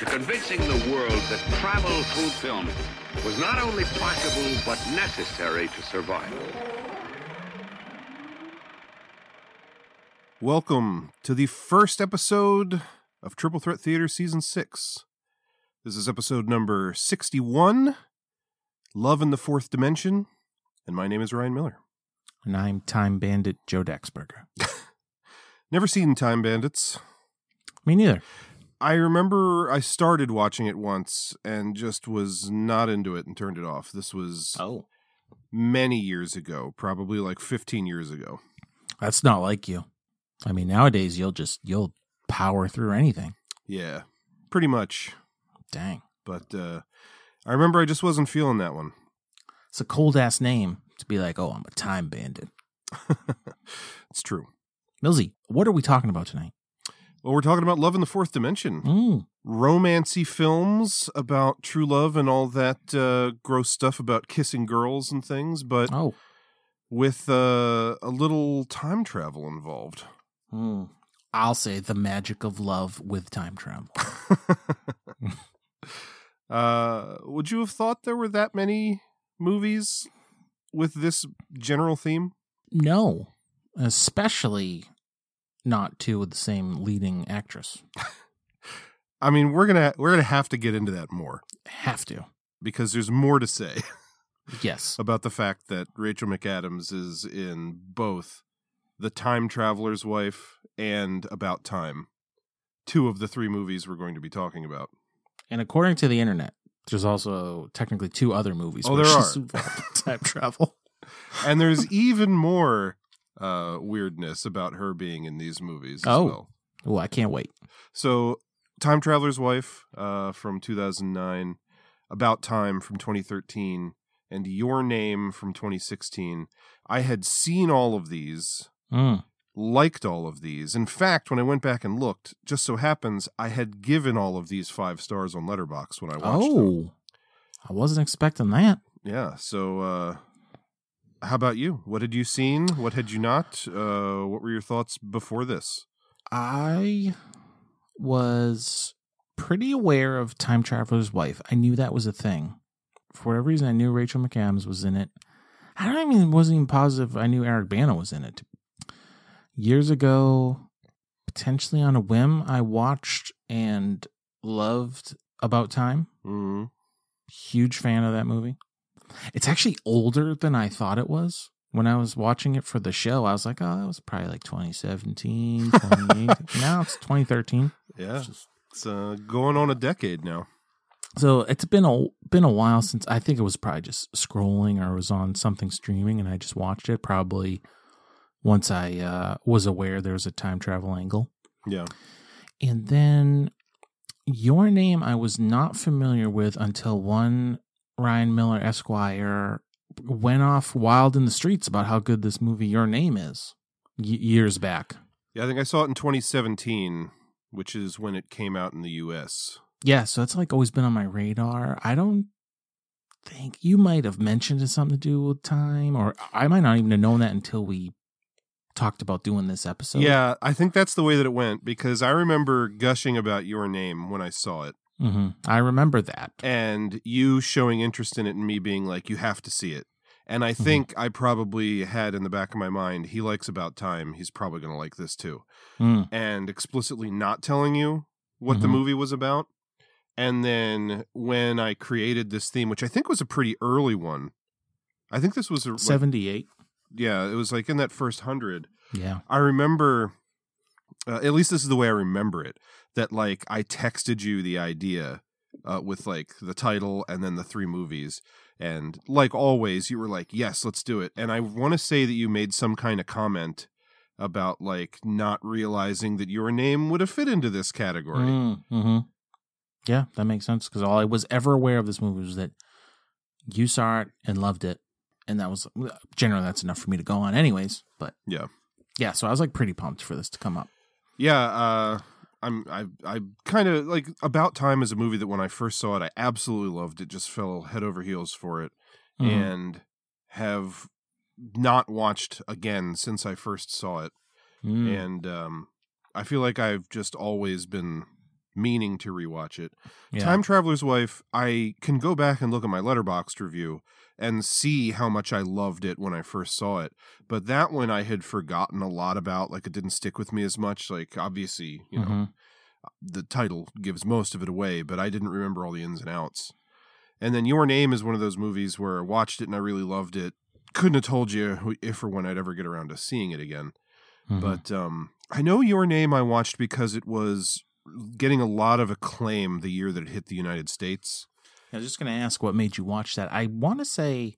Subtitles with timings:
[0.00, 2.66] to convincing the world that travel through film
[3.22, 6.32] was not only possible, but necessary to survive.
[10.40, 12.80] Welcome to the first episode
[13.22, 15.04] of Triple Threat Theater Season 6.
[15.84, 17.94] This is episode number 61
[18.94, 20.24] Love in the Fourth Dimension.
[20.86, 21.76] And my name is Ryan Miller.
[22.46, 24.46] And I'm Time Bandit Joe Daxberger.
[25.70, 26.98] Never seen Time Bandits.
[27.84, 28.22] Me neither.
[28.80, 33.58] I remember I started watching it once and just was not into it and turned
[33.58, 33.92] it off.
[33.92, 34.86] This was Oh.
[35.52, 38.40] many years ago, probably like 15 years ago.
[39.00, 39.84] That's not like you.
[40.46, 41.94] I mean, nowadays you'll just you'll
[42.28, 43.34] power through anything.
[43.66, 44.02] Yeah,
[44.50, 45.12] pretty much.
[45.72, 46.02] Dang.
[46.24, 46.80] But uh,
[47.46, 48.92] I remember I just wasn't feeling that one.
[49.68, 52.48] It's a cold ass name to be like, oh, I'm a time bandit.
[54.10, 54.48] it's true.
[55.04, 56.52] Millsy, what are we talking about tonight?
[57.22, 58.82] Well, we're talking about love in the fourth dimension.
[58.82, 59.26] Mm.
[59.46, 65.24] Romancy films about true love and all that uh, gross stuff about kissing girls and
[65.24, 66.14] things, but Oh.
[66.88, 70.04] with uh, a little time travel involved.
[70.52, 70.88] Mm.
[71.32, 73.88] I'll say the magic of love with time travel.
[76.50, 79.00] uh, would you have thought there were that many
[79.38, 80.08] movies
[80.72, 81.24] with this
[81.58, 82.32] general theme?
[82.72, 83.34] No,
[83.76, 84.84] especially
[85.64, 87.82] not two with the same leading actress.
[89.20, 92.24] I mean, we're gonna we're gonna have to get into that more Have to.
[92.62, 93.80] because there's more to say
[94.62, 94.96] Yes.
[94.98, 98.42] about the fact that Rachel McAdams is in both
[98.98, 102.06] The Time Traveler's Wife and About Time,
[102.86, 104.88] two of the three movies we're going to be talking about.
[105.50, 106.54] And according to the internet,
[106.88, 108.86] there's also technically two other movies.
[108.88, 109.24] Oh, there are.
[109.94, 110.76] time travel.
[111.44, 112.96] And there's even more
[113.40, 116.24] uh, weirdness about her being in these movies as Oh.
[116.24, 116.48] well.
[116.86, 117.50] Oh, I can't wait.
[117.92, 118.38] So,
[118.80, 121.56] Time Traveler's Wife uh, from 2009,
[122.10, 123.92] About Time from 2013,
[124.30, 126.46] and Your Name from 2016.
[126.86, 129.24] I had seen all of these, Mm.
[129.54, 130.74] liked all of these.
[130.74, 134.36] In fact, when I went back and looked, just so happens I had given all
[134.36, 136.58] of these five stars on Letterboxd when I watched them.
[136.58, 136.92] Oh,
[137.68, 138.80] I wasn't expecting that.
[139.04, 139.34] Yeah.
[139.36, 140.16] So, uh,
[141.22, 141.82] how about you?
[141.84, 142.68] What had you seen?
[142.70, 143.66] What had you not?
[143.68, 145.86] Uh, what were your thoughts before this?
[146.32, 147.14] I
[147.98, 148.94] was
[149.36, 151.40] pretty aware of Time Traveler's Wife.
[151.50, 152.54] I knew that was a thing.
[153.14, 155.10] For whatever reason, I knew Rachel McAdams was in it.
[155.76, 158.42] I don't even wasn't even positive I knew Eric Bana was in it.
[159.54, 160.68] Years ago,
[161.26, 164.06] potentially on a whim, I watched and
[164.42, 166.06] loved About Time.
[166.24, 166.64] Mm-hmm.
[167.30, 168.56] Huge fan of that movie.
[169.34, 171.50] It's actually older than I thought it was.
[171.72, 174.28] When I was watching it for the show, I was like, oh, that was probably
[174.28, 176.60] like 2017, 2018.
[176.60, 177.70] now it's 2013.
[177.96, 178.16] Yeah.
[178.18, 180.46] It's just- It's uh, going on a decade now.
[181.18, 184.80] So it's been a been a while since I think it was probably just scrolling
[184.80, 187.60] or was on something streaming and I just watched it probably
[188.44, 191.28] once I uh, was aware there was a time travel angle.
[191.66, 191.86] Yeah.
[192.62, 193.50] And then
[194.24, 197.58] your name I was not familiar with until one
[198.00, 199.62] Ryan Miller Esquire
[200.04, 203.54] went off wild in the streets about how good this movie Your Name is
[203.98, 204.96] y- years back.
[205.34, 207.10] Yeah, I think I saw it in 2017,
[207.50, 209.58] which is when it came out in the US.
[209.84, 211.78] Yeah, so it's like always been on my radar.
[211.82, 212.26] I don't
[213.24, 216.78] think you might have mentioned it's something to do with time, or I might not
[216.78, 217.92] even have known that until we
[218.74, 220.02] talked about doing this episode.
[220.02, 223.68] yeah, I think that's the way that it went because I remember gushing about your
[223.68, 226.32] name when I saw it hmm I remember that.
[226.42, 229.86] and you showing interest in it and me being like, you have to see it.
[230.26, 233.74] And I think I probably had in the back of my mind, he likes About
[233.74, 234.12] Time.
[234.12, 235.42] He's probably going to like this too.
[235.80, 236.08] Mm.
[236.12, 238.04] and explicitly not telling you
[238.38, 238.70] what the Mhm.
[238.72, 239.46] movie was about.
[240.16, 244.32] And then when I created this theme, which I think was a pretty early one,
[245.10, 246.46] I think this was a, like, 78.
[246.94, 248.68] yeah, it was like in that first hundred.
[248.92, 249.20] Yeah.
[249.28, 250.12] I remember,
[251.06, 252.58] uh, at least this is the way I remember it,
[252.96, 255.22] that like I texted you the idea
[255.64, 258.20] uh, with like the title and then the three movies.
[258.58, 261.12] And like always, you were like, yes, let's do it.
[261.16, 263.68] And I want to say that you made some kind of comment
[264.18, 268.26] about like not realizing that your name would have fit into this category.
[268.26, 268.98] Mm, hmm
[269.86, 272.50] Yeah, that makes sense because all I was ever aware of this movie was that
[273.46, 274.78] You saw it and loved it,
[275.26, 275.66] and that was
[276.14, 277.82] generally that's enough for me to go on, anyways.
[277.98, 278.48] But Yeah.
[278.98, 280.68] yeah, so I was like pretty pumped for this to come up.
[281.16, 281.98] Yeah, uh,
[282.42, 285.78] I'm I I kind of like About Time is a movie that when I first
[285.78, 287.08] saw it, I absolutely loved it.
[287.08, 288.72] Just fell head over heels for it,
[289.20, 289.28] Mhm.
[289.30, 289.80] and
[290.28, 290.88] have
[291.56, 294.12] not watched again since I first saw it.
[294.64, 295.04] Mm.
[295.04, 295.68] And um,
[296.14, 298.04] I feel like I've just always been
[298.54, 299.72] meaning to rewatch it.
[300.12, 300.22] yeah.
[300.24, 303.80] Time Traveler's Wife, I can go back and look at my letterboxd review
[304.20, 306.92] and see how much I loved it when I first saw it.
[307.26, 309.50] But that one I had forgotten a lot about.
[309.50, 310.90] Like it didn't stick with me as much.
[310.90, 312.32] Like obviously, you know, Mhm.
[313.02, 316.08] the title gives most of it away, but I didn't remember all the ins and
[316.10, 316.52] outs.
[317.20, 319.58] And then Your Name is one of those movies where I watched it and I
[319.58, 320.34] really loved it.
[320.74, 323.72] Couldn't have told you if or when I'd ever get around to seeing it again.
[324.30, 324.40] Mhm.
[324.40, 327.64] But um, I know Your Name I watched because it was
[328.16, 331.26] getting a lot of acclaim the year that it hit the United States.
[331.72, 333.32] I was just gonna ask what made you watch that.
[333.32, 334.36] I want to say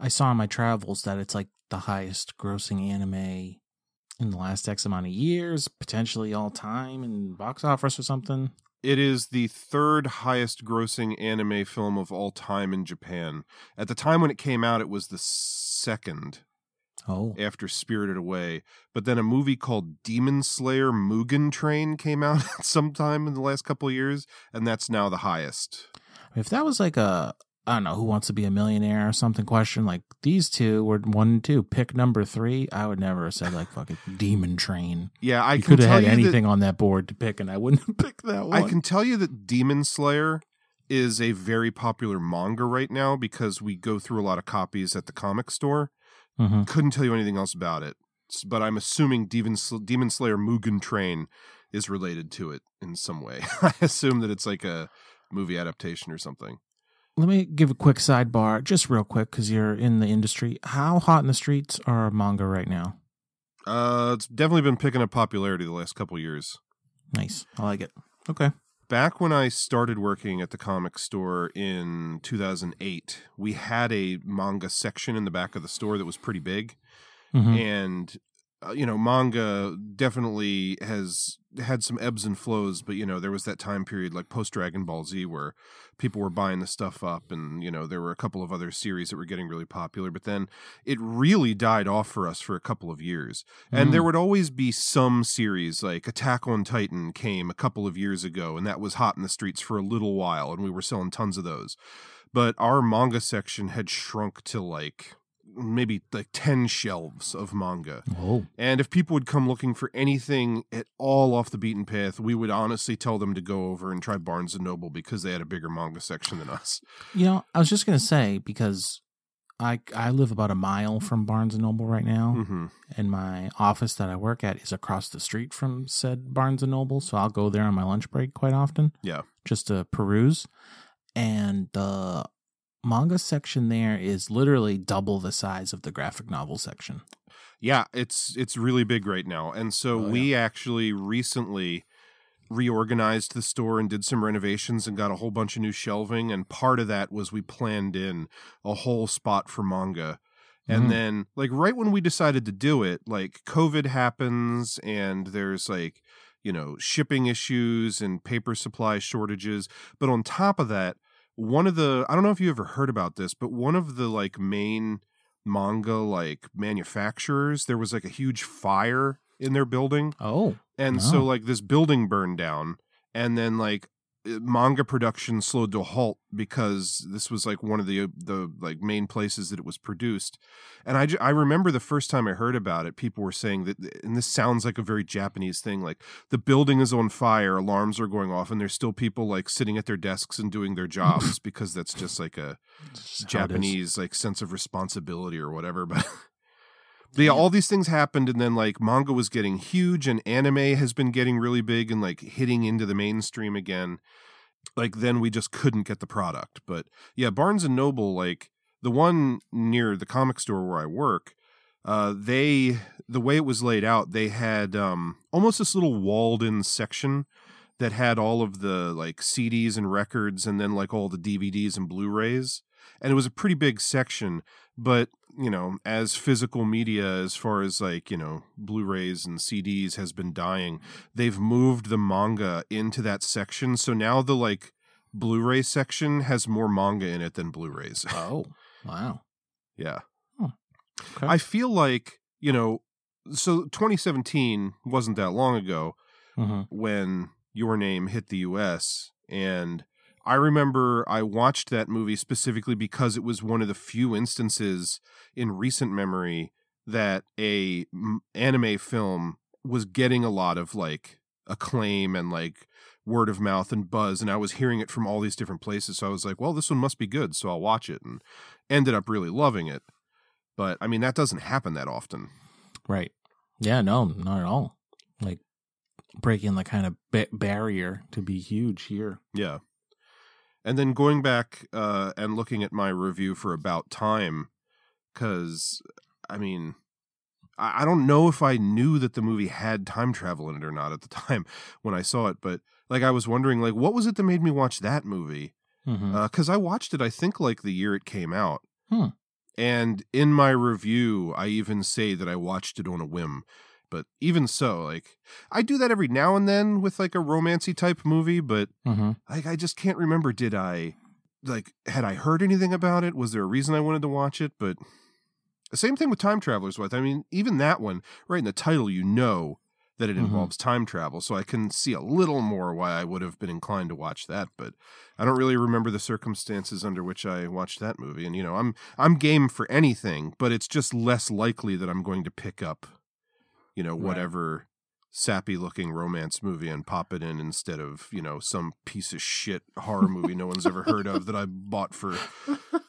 [0.00, 3.56] I saw in my travels that it's like the highest grossing anime
[4.18, 8.50] in the last X amount of years, potentially all time in box office or something.
[8.82, 13.44] It is the third highest grossing anime film of all time in Japan.
[13.76, 16.40] At the time when it came out, it was the second
[17.08, 18.62] Oh, after Spirited Away.
[18.92, 23.62] But then a movie called Demon Slayer Mugen Train came out sometime in the last
[23.62, 25.86] couple of years, and that's now the highest.
[26.36, 27.34] If that was like a
[27.68, 30.84] I don't know who wants to be a millionaire or something question like these two
[30.84, 34.56] were one and two pick number three, I would never have said like fucking Demon
[34.56, 35.10] Train.
[35.20, 37.56] Yeah, I could have had you that- anything on that board to pick, and I
[37.56, 38.62] wouldn't have picked that one.
[38.62, 40.40] I can tell you that Demon Slayer
[40.88, 44.94] is a very popular manga right now because we go through a lot of copies
[44.94, 45.90] at the comic store.
[46.38, 46.68] Mhm.
[46.68, 47.96] Couldn't tell you anything else about it,
[48.46, 51.26] but I'm assuming Demon, Demon Slayer Mugen Train
[51.72, 53.40] is related to it in some way.
[53.62, 54.88] I assume that it's like a
[55.32, 56.58] movie adaptation or something.
[57.16, 60.58] Let me give a quick sidebar, just real quick, because you're in the industry.
[60.64, 62.96] How hot in the streets are manga right now?
[63.66, 66.58] Uh, it's definitely been picking up popularity the last couple years.
[67.14, 67.90] Nice, I like it.
[68.28, 68.50] Okay.
[68.88, 74.68] Back when I started working at the comic store in 2008, we had a manga
[74.68, 76.76] section in the back of the store that was pretty big.
[77.34, 77.58] Mhm.
[77.60, 78.16] and
[78.66, 83.30] uh, you know manga definitely has had some ebbs and flows but you know there
[83.30, 85.54] was that time period like post dragon ball z where
[85.98, 88.70] people were buying the stuff up and you know there were a couple of other
[88.70, 90.48] series that were getting really popular but then
[90.84, 93.92] it really died off for us for a couple of years and Mm.
[93.92, 98.24] there would always be some series like attack on titan came a couple of years
[98.24, 100.82] ago and that was hot in the streets for a little while and we were
[100.82, 101.76] selling tons of those
[102.32, 105.14] but our manga section had shrunk to like
[105.56, 108.02] maybe like 10 shelves of manga.
[108.18, 112.20] Oh, And if people would come looking for anything at all off the beaten path,
[112.20, 115.32] we would honestly tell them to go over and try Barnes and Noble because they
[115.32, 116.80] had a bigger manga section than us.
[117.14, 119.00] you know, I was just gonna say because
[119.58, 122.66] I I live about a mile from Barnes and Noble right now, hmm
[122.96, 126.70] and my office that I work at is across the street from said Barnes and
[126.72, 128.92] Noble, so I'll go there on my lunch break quite often.
[129.02, 129.22] Yeah.
[129.46, 130.46] just to peruse.
[131.14, 132.26] And the
[132.86, 137.02] manga section there is literally double the size of the graphic novel section.
[137.60, 139.52] Yeah, it's it's really big right now.
[139.52, 141.84] And so Oh, we actually recently
[142.50, 146.32] reorganized the store and did some renovations and got a whole bunch of new shelving
[146.32, 148.28] and part of that was we planned in
[148.64, 150.20] a whole spot for manga.
[150.68, 150.90] And Mm.
[150.90, 156.02] then like right when we decided to do it, like COVID happens and there's like,
[156.44, 159.68] you know, shipping issues and paper supply shortages,
[160.00, 160.96] but on top of that,
[161.36, 163.96] one of the I don't know if you ever heard about this, but one of
[163.96, 165.00] the like main
[165.44, 171.18] manga like manufacturers there was like a huge fire in their building Oh, and so
[171.18, 171.24] Oh.
[171.24, 172.76] like this building burned down
[173.14, 173.88] and then like
[174.26, 178.52] manga production slowed to a halt because this was like one of the uh, the
[178.60, 180.38] like main places that it was produced
[180.84, 183.76] and I, I remember the first time i heard about it people were saying that
[184.02, 188.00] and this sounds like a very japanese thing like the building is on fire alarms
[188.00, 190.86] are going off and there's still people like sitting at their desks and doing their
[190.86, 192.58] jobs because that's just like a
[192.94, 193.50] Just how it is.
[193.50, 195.86] Japanese like sense of responsibility or whatever.
[195.96, 196.06] But,
[197.16, 200.76] but yeah, all these things happened, and then like manga was getting huge, and anime
[200.76, 203.98] has been getting really big and like hitting into the mainstream again.
[204.76, 206.60] Like then we just couldn't get the product.
[206.66, 208.50] But yeah, Barnes and Noble, like
[208.82, 211.34] the one near the comic store where I work,
[211.84, 216.42] uh, they the way it was laid out, they had um almost this little walled
[216.42, 217.24] in section
[217.78, 221.76] that had all of the like CDs and records and then like all the DVDs
[221.76, 222.62] and Blu-rays.
[223.00, 224.42] And it was a pretty big section,
[224.76, 229.96] but you know, as physical media as far as like, you know, Blu-rays and CDs
[229.96, 230.80] has been dying,
[231.14, 233.76] they've moved the manga into that section.
[233.76, 234.72] So now the like
[235.12, 238.06] Blu-ray section has more manga in it than Blu-rays.
[238.10, 238.46] Oh,
[238.84, 239.20] wow.
[239.76, 240.00] yeah.
[240.40, 241.26] Okay.
[241.26, 242.80] I feel like, you know,
[243.32, 245.96] so 2017 wasn't that long ago
[246.34, 249.84] hmm when Your Name hit the US and
[250.26, 255.00] I remember I watched that movie specifically because it was one of the few instances
[255.34, 256.52] in recent memory
[256.86, 262.66] that a m- anime film was getting a lot of like acclaim and like
[263.04, 265.98] word of mouth and buzz and I was hearing it from all these different places
[265.98, 268.20] so I was like well this one must be good so I'll watch it and
[268.68, 269.82] ended up really loving it
[270.56, 272.30] but I mean that doesn't happen that often
[272.88, 273.12] Right.
[273.60, 274.76] Yeah, no, not at all.
[275.20, 275.40] Like
[276.20, 279.20] breaking the kind of ba- barrier to be huge here.
[279.34, 279.58] Yeah.
[280.66, 284.48] And then going back uh, and looking at my review for About Time,
[285.14, 285.80] because,
[286.28, 286.74] I mean,
[287.56, 290.64] I, I don't know if I knew that the movie had time travel in it
[290.64, 291.46] or not at the time
[291.82, 294.42] when I saw it, but like I was wondering, like, what was it that made
[294.42, 295.54] me watch that movie?
[296.24, 298.62] Because I watched it, I think, like the year it came out.
[298.90, 299.06] Hmm.
[299.56, 303.44] And in my review, I even say that I watched it on a whim.
[303.90, 305.18] But even so, like,
[305.50, 309.12] I do that every now and then with like a romancy type movie, but hmm
[309.30, 310.96] like I just can't remember did I
[311.44, 313.14] like had I heard anything about it?
[313.14, 314.52] Was there a reason I wanted to watch it?
[314.58, 314.78] But
[315.70, 316.94] the same thing with Time Traveler's Wife.
[316.94, 319.58] I mean, even that one, right in the title, you know
[319.98, 320.24] that it Mhm.
[320.26, 323.48] involves time travel, so I can see a little more why I would have been
[323.48, 324.74] inclined to watch that, but
[325.18, 328.26] I don't really remember the circumstances under which I watched that movie.
[328.26, 332.02] And you know, I'm I'm game for anything, but it's just less likely that I'm
[332.02, 332.86] going to pick up,
[333.76, 334.02] you know, Right.
[334.02, 334.66] whatever
[335.12, 339.22] sappy looking romance movie and pop it in instead of, you know, some piece of
[339.22, 342.18] shit horror movie no one's ever heard of that I bought for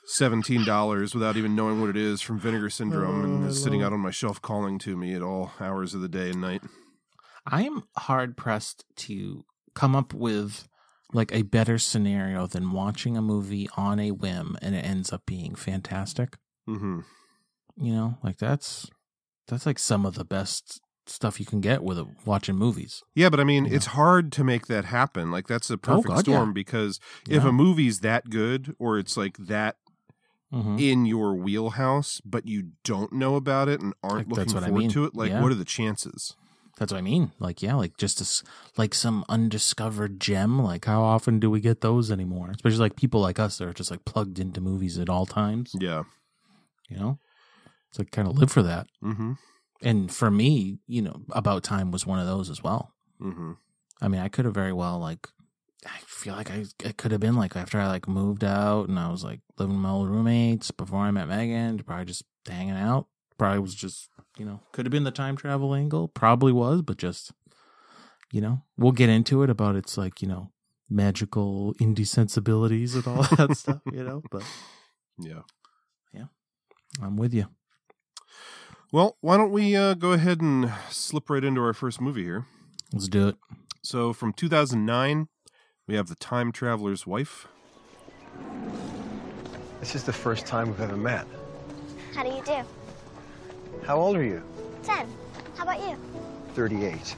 [0.06, 3.82] seventeen dollars without even knowing what it is from Vinegar Syndrome and Oh, is sitting
[3.84, 6.62] out on my shelf calling to me at all hours of the day and night.
[7.46, 10.68] I am hard pressed to come up with
[11.14, 15.26] like a better scenario than watching a movie on a whim and it ends up
[15.26, 16.36] being fantastic.
[16.68, 17.00] Mm-hmm.
[17.80, 18.90] You know, like that's
[19.48, 23.02] that's like some of the best stuff you can get with a, watching movies.
[23.16, 23.76] Yeah, but I mean, Yeah.
[23.76, 25.32] it's hard to make that happen.
[25.32, 26.54] Like that's a perfect Oh, God, storm yeah.
[26.54, 27.00] because
[27.30, 27.50] if Yeah.
[27.50, 29.78] a movie's that good or it's like that
[30.54, 30.80] Mhm.
[30.82, 34.68] in your wheelhouse, but you don't know about it and aren't Like, looking what I
[34.68, 34.90] forward mean.
[34.92, 36.36] to it, like what are the chances?
[36.78, 37.32] That's what I mean.
[37.40, 38.44] Like, yeah, like just
[38.78, 40.62] like some undiscovered gem.
[40.62, 42.52] Like, how often do we get those anymore?
[42.52, 45.72] Especially like people like us that are just like plugged into movies at all times.
[45.80, 46.04] Yeah.
[46.90, 47.20] You know,
[47.90, 48.88] it's like kind of live for that.
[49.04, 49.34] Mm-hmm.
[49.82, 52.94] And for me, you know, about time was one of those as well.
[53.22, 53.54] Mm-hmm.
[54.02, 55.28] I mean, I could have very well like.
[55.86, 58.98] I feel like I it could have been like after I like moved out and
[58.98, 62.76] I was like living with my old roommates before I met Megan, probably just hanging
[62.76, 63.08] out.
[63.38, 66.08] Probably was just you know could have been the time travel angle.
[66.08, 67.32] Probably was, but just
[68.32, 70.52] you know we'll get into it about its like you know
[70.90, 73.82] magical indie sensibilities and all that stuff.
[73.92, 74.44] You know, but
[75.20, 75.42] yeah,
[76.12, 76.26] Yeah.
[77.02, 77.46] I'm with you.
[78.90, 82.46] Well, why don't we uh, go ahead and slip right into our first movie here?
[82.94, 83.36] Let's do it.
[83.82, 85.28] So from 2009,
[85.88, 87.50] we have The Time Traveler's Wife.
[89.82, 91.28] This is the first time we've ever met.
[92.16, 92.64] How do you do?
[93.86, 94.42] How old are you?
[94.84, 95.06] Ten.
[95.58, 95.98] How about you?
[96.54, 97.16] 38.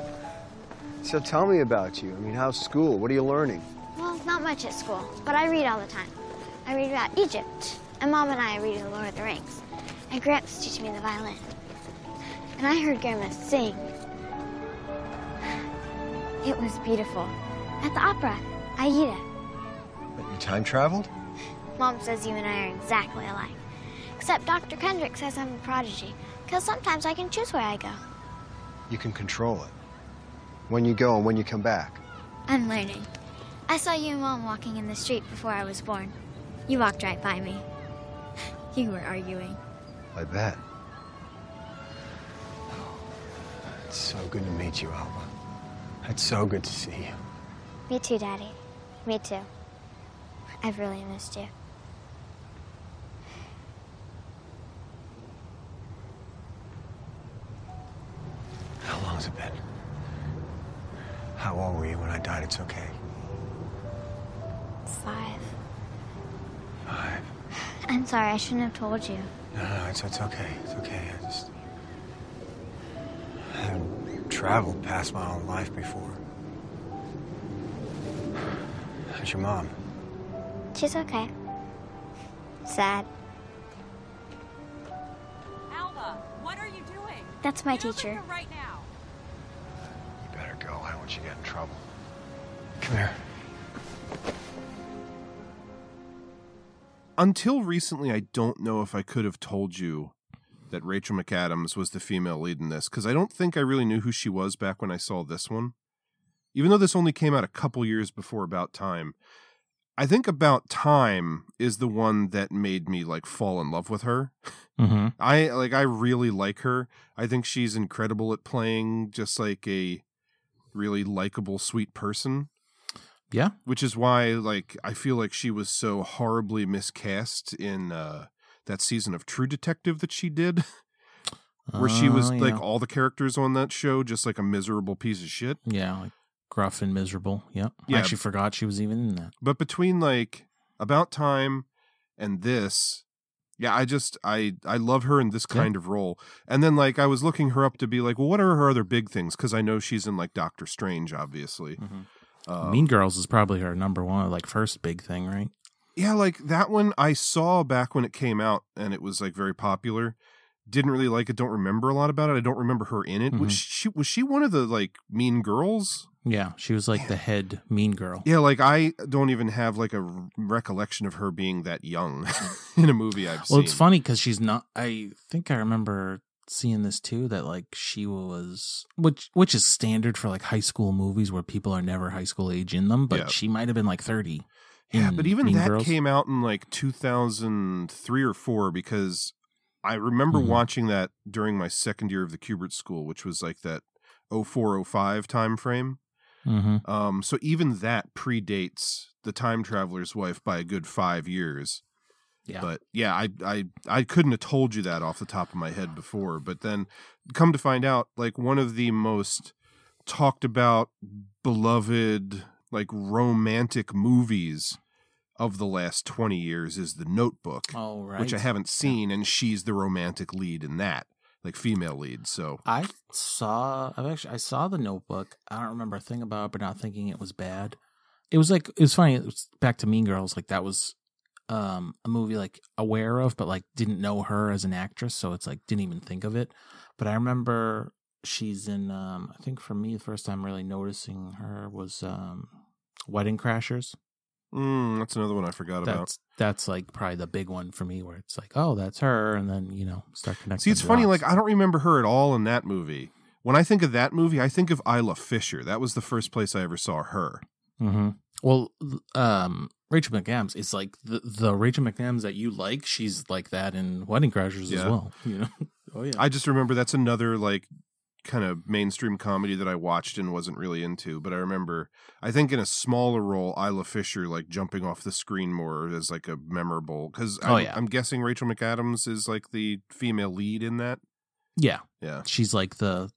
[1.02, 2.10] so tell me about you.
[2.10, 2.98] I mean, how's school?
[2.98, 3.62] What are you learning?
[3.98, 6.08] Well, not much at school, but I read all the time.
[6.66, 9.60] I read about Egypt, and Mom and I are reading The Lord of the Rings.
[10.14, 11.34] And Gramps teaching me the violin.
[12.58, 13.74] And I heard Grandma sing.
[16.46, 17.28] It was beautiful.
[17.82, 18.38] At the opera,
[18.78, 19.16] Aida.
[20.16, 21.08] But you time traveled?
[21.80, 23.56] Mom says you and I are exactly alike.
[24.14, 24.76] Except Dr.
[24.76, 27.90] Kendrick says I'm a prodigy, because sometimes I can choose where I go.
[28.92, 29.70] You can control it.
[30.68, 31.98] When you go and when you come back.
[32.46, 33.04] I'm learning.
[33.68, 36.12] I saw you and Mom walking in the street before I was born.
[36.68, 37.56] You walked right by me.
[38.76, 39.56] You were arguing.
[40.16, 40.56] I bet.
[43.86, 45.10] It's so good to meet you, Alba.
[46.08, 47.14] It's so good to see you.
[47.90, 48.48] Me too, Daddy.
[49.06, 49.40] Me too.
[50.62, 51.46] I've really missed you.
[58.82, 59.52] How long's it been?
[61.36, 62.44] How old were you when I died?
[62.44, 62.88] It's okay.
[64.86, 65.40] Five.
[66.86, 67.22] Five.
[67.88, 69.18] I'm sorry, I shouldn't have told you.
[69.54, 70.50] No, no, it's, it's okay.
[70.64, 71.00] It's okay.
[71.18, 71.50] I just
[73.54, 76.10] I haven't traveled past my own life before.
[79.12, 79.68] How's your mom?
[80.74, 81.28] She's okay.
[82.66, 83.06] Sad.
[85.72, 87.24] Alba, what are you doing?
[87.42, 88.10] That's my Get over teacher.
[88.12, 88.80] here right now.
[90.24, 90.80] You better go.
[90.82, 91.76] I don't want you to get in trouble.
[92.80, 93.10] Come here.
[97.16, 100.12] Until recently, I don't know if I could have told you
[100.70, 103.84] that Rachel McAdams was the female lead in this because I don't think I really
[103.84, 105.74] knew who she was back when I saw this one.
[106.54, 109.14] Even though this only came out a couple years before About Time,
[109.96, 114.02] I think About Time is the one that made me like fall in love with
[114.02, 114.32] her.
[114.80, 115.08] Mm-hmm.
[115.20, 116.88] I like I really like her.
[117.16, 120.02] I think she's incredible at playing just like a
[120.72, 122.48] really likable, sweet person.
[123.32, 123.50] Yeah.
[123.64, 128.26] Which is why like I feel like she was so horribly miscast in uh
[128.66, 130.64] that season of True Detective that she did.
[131.70, 134.96] Where she was Oh, like all the characters on that show just like a miserable
[134.96, 135.56] piece of shit.
[135.64, 136.12] Yeah, like
[136.50, 137.44] gruff and miserable.
[137.52, 137.72] Yep.
[137.88, 137.96] Yeah.
[137.96, 139.32] I actually forgot she was even in that.
[139.40, 140.46] But between like
[140.78, 141.64] About Time
[142.18, 143.04] and this,
[143.58, 145.62] yeah, I just I I love her in this Yeah.
[145.62, 146.18] kind of role.
[146.46, 148.68] And then like I was looking her up to be like, well, what are her
[148.68, 149.34] other big things?
[149.34, 151.78] Because I know she's in like Doctor Strange, obviously.
[152.46, 155.48] Um, mean Girls is probably her number one, like first big thing, right?
[155.96, 159.34] Yeah, like that one I saw back when it came out and it was like
[159.34, 160.16] very popular.
[160.68, 162.34] Didn't really like it, don't remember a lot about it.
[162.36, 163.32] I don't remember her in it.
[163.34, 163.66] Was Mhm.
[163.68, 166.08] she was she one of the like mean girls?
[166.24, 168.22] Yeah, she was like the head mean girl.
[168.24, 170.00] Yeah, like I don't even have like a
[170.38, 172.26] recollection of her being that young
[172.76, 173.56] in a movie I've seen.
[173.56, 174.64] Well, it's funny because she's not.
[174.74, 176.22] I think I remember
[176.54, 177.28] seeing this too.
[177.28, 181.72] That like she was, which which is standard for like high school movies where people
[181.72, 183.06] are never high school age in them.
[183.06, 183.26] But Yeah.
[183.28, 184.42] she might have been like thirty.
[184.92, 185.84] Yeah, but even Mean that Girls.
[185.84, 189.32] came out in like 2003 or 4 because
[189.82, 190.46] I remember Mhm.
[190.46, 193.82] watching that during my second year of the Kubert school, which was like that
[194.30, 195.98] 0405 time frame.
[196.46, 196.88] Mhm.
[196.88, 201.82] Um, so even that predates the time traveler's wife by a good five years.
[202.46, 202.60] Yeah.
[202.60, 205.70] But yeah, I I I couldn't have told you that off the top of my
[205.70, 206.40] head before.
[206.40, 206.86] But then
[207.32, 209.52] come to find out, like one of the most
[210.06, 210.90] talked about,
[211.42, 214.76] beloved, like romantic movies
[215.36, 218.20] of the last twenty years is The Notebook, Oh right.
[218.20, 221.06] which I haven't seen, and she's the romantic lead in that,
[221.42, 222.26] like female lead.
[222.26, 223.92] So I saw.
[223.96, 225.36] I've actually I saw the Notebook.
[225.50, 227.76] I don't remember a thing about it, but not thinking it was bad.
[228.30, 229.14] It was like it was funny.
[229.14, 230.36] It was back to Mean Girls.
[230.36, 230.94] Like that was
[231.48, 235.32] um a movie like aware of, but like didn't know her as an actress, so
[235.32, 236.52] it's like didn't even think of it.
[236.98, 237.92] But I remember
[238.24, 238.90] she's in.
[238.90, 242.48] um I think for me, the first time really noticing her was um
[243.06, 243.94] Wedding Crashers.
[244.54, 245.98] mm, that's another one I forgot about.
[245.98, 249.34] That's that's like probably the big one for me, where it's like, oh, that's her,
[249.34, 250.62] and then you know start connecting.
[250.64, 251.02] See, it's funny.
[251.02, 251.22] dots.
[251.22, 253.10] Like I don't remember her at all in that movie.
[253.42, 255.62] When I think of that movie, I think of Isla Fisher.
[255.62, 257.40] That was the first place I ever saw her.
[257.78, 258.10] Mm-hmm.
[258.42, 258.72] Well,
[259.14, 262.84] um, Rachel McAdams is like the the Rachel McAdams that you like.
[262.84, 265.12] She's like that in Wedding Crashers as well.
[265.24, 265.48] You know.
[265.94, 266.12] oh yeah.
[266.18, 267.66] I just remember that's another like
[268.24, 271.20] kind of mainstream comedy that I watched and wasn't really into.
[271.20, 271.90] But I remember,
[272.22, 276.10] I think in a smaller role, Isla Fisher like jumping off the screen more as
[276.10, 277.72] like a memorable because Oh, I'm, yeah.
[277.76, 280.98] I'm guessing Rachel McAdams is like the female lead in that.
[281.56, 281.80] yeah.
[282.00, 283.10] Yeah, She's like the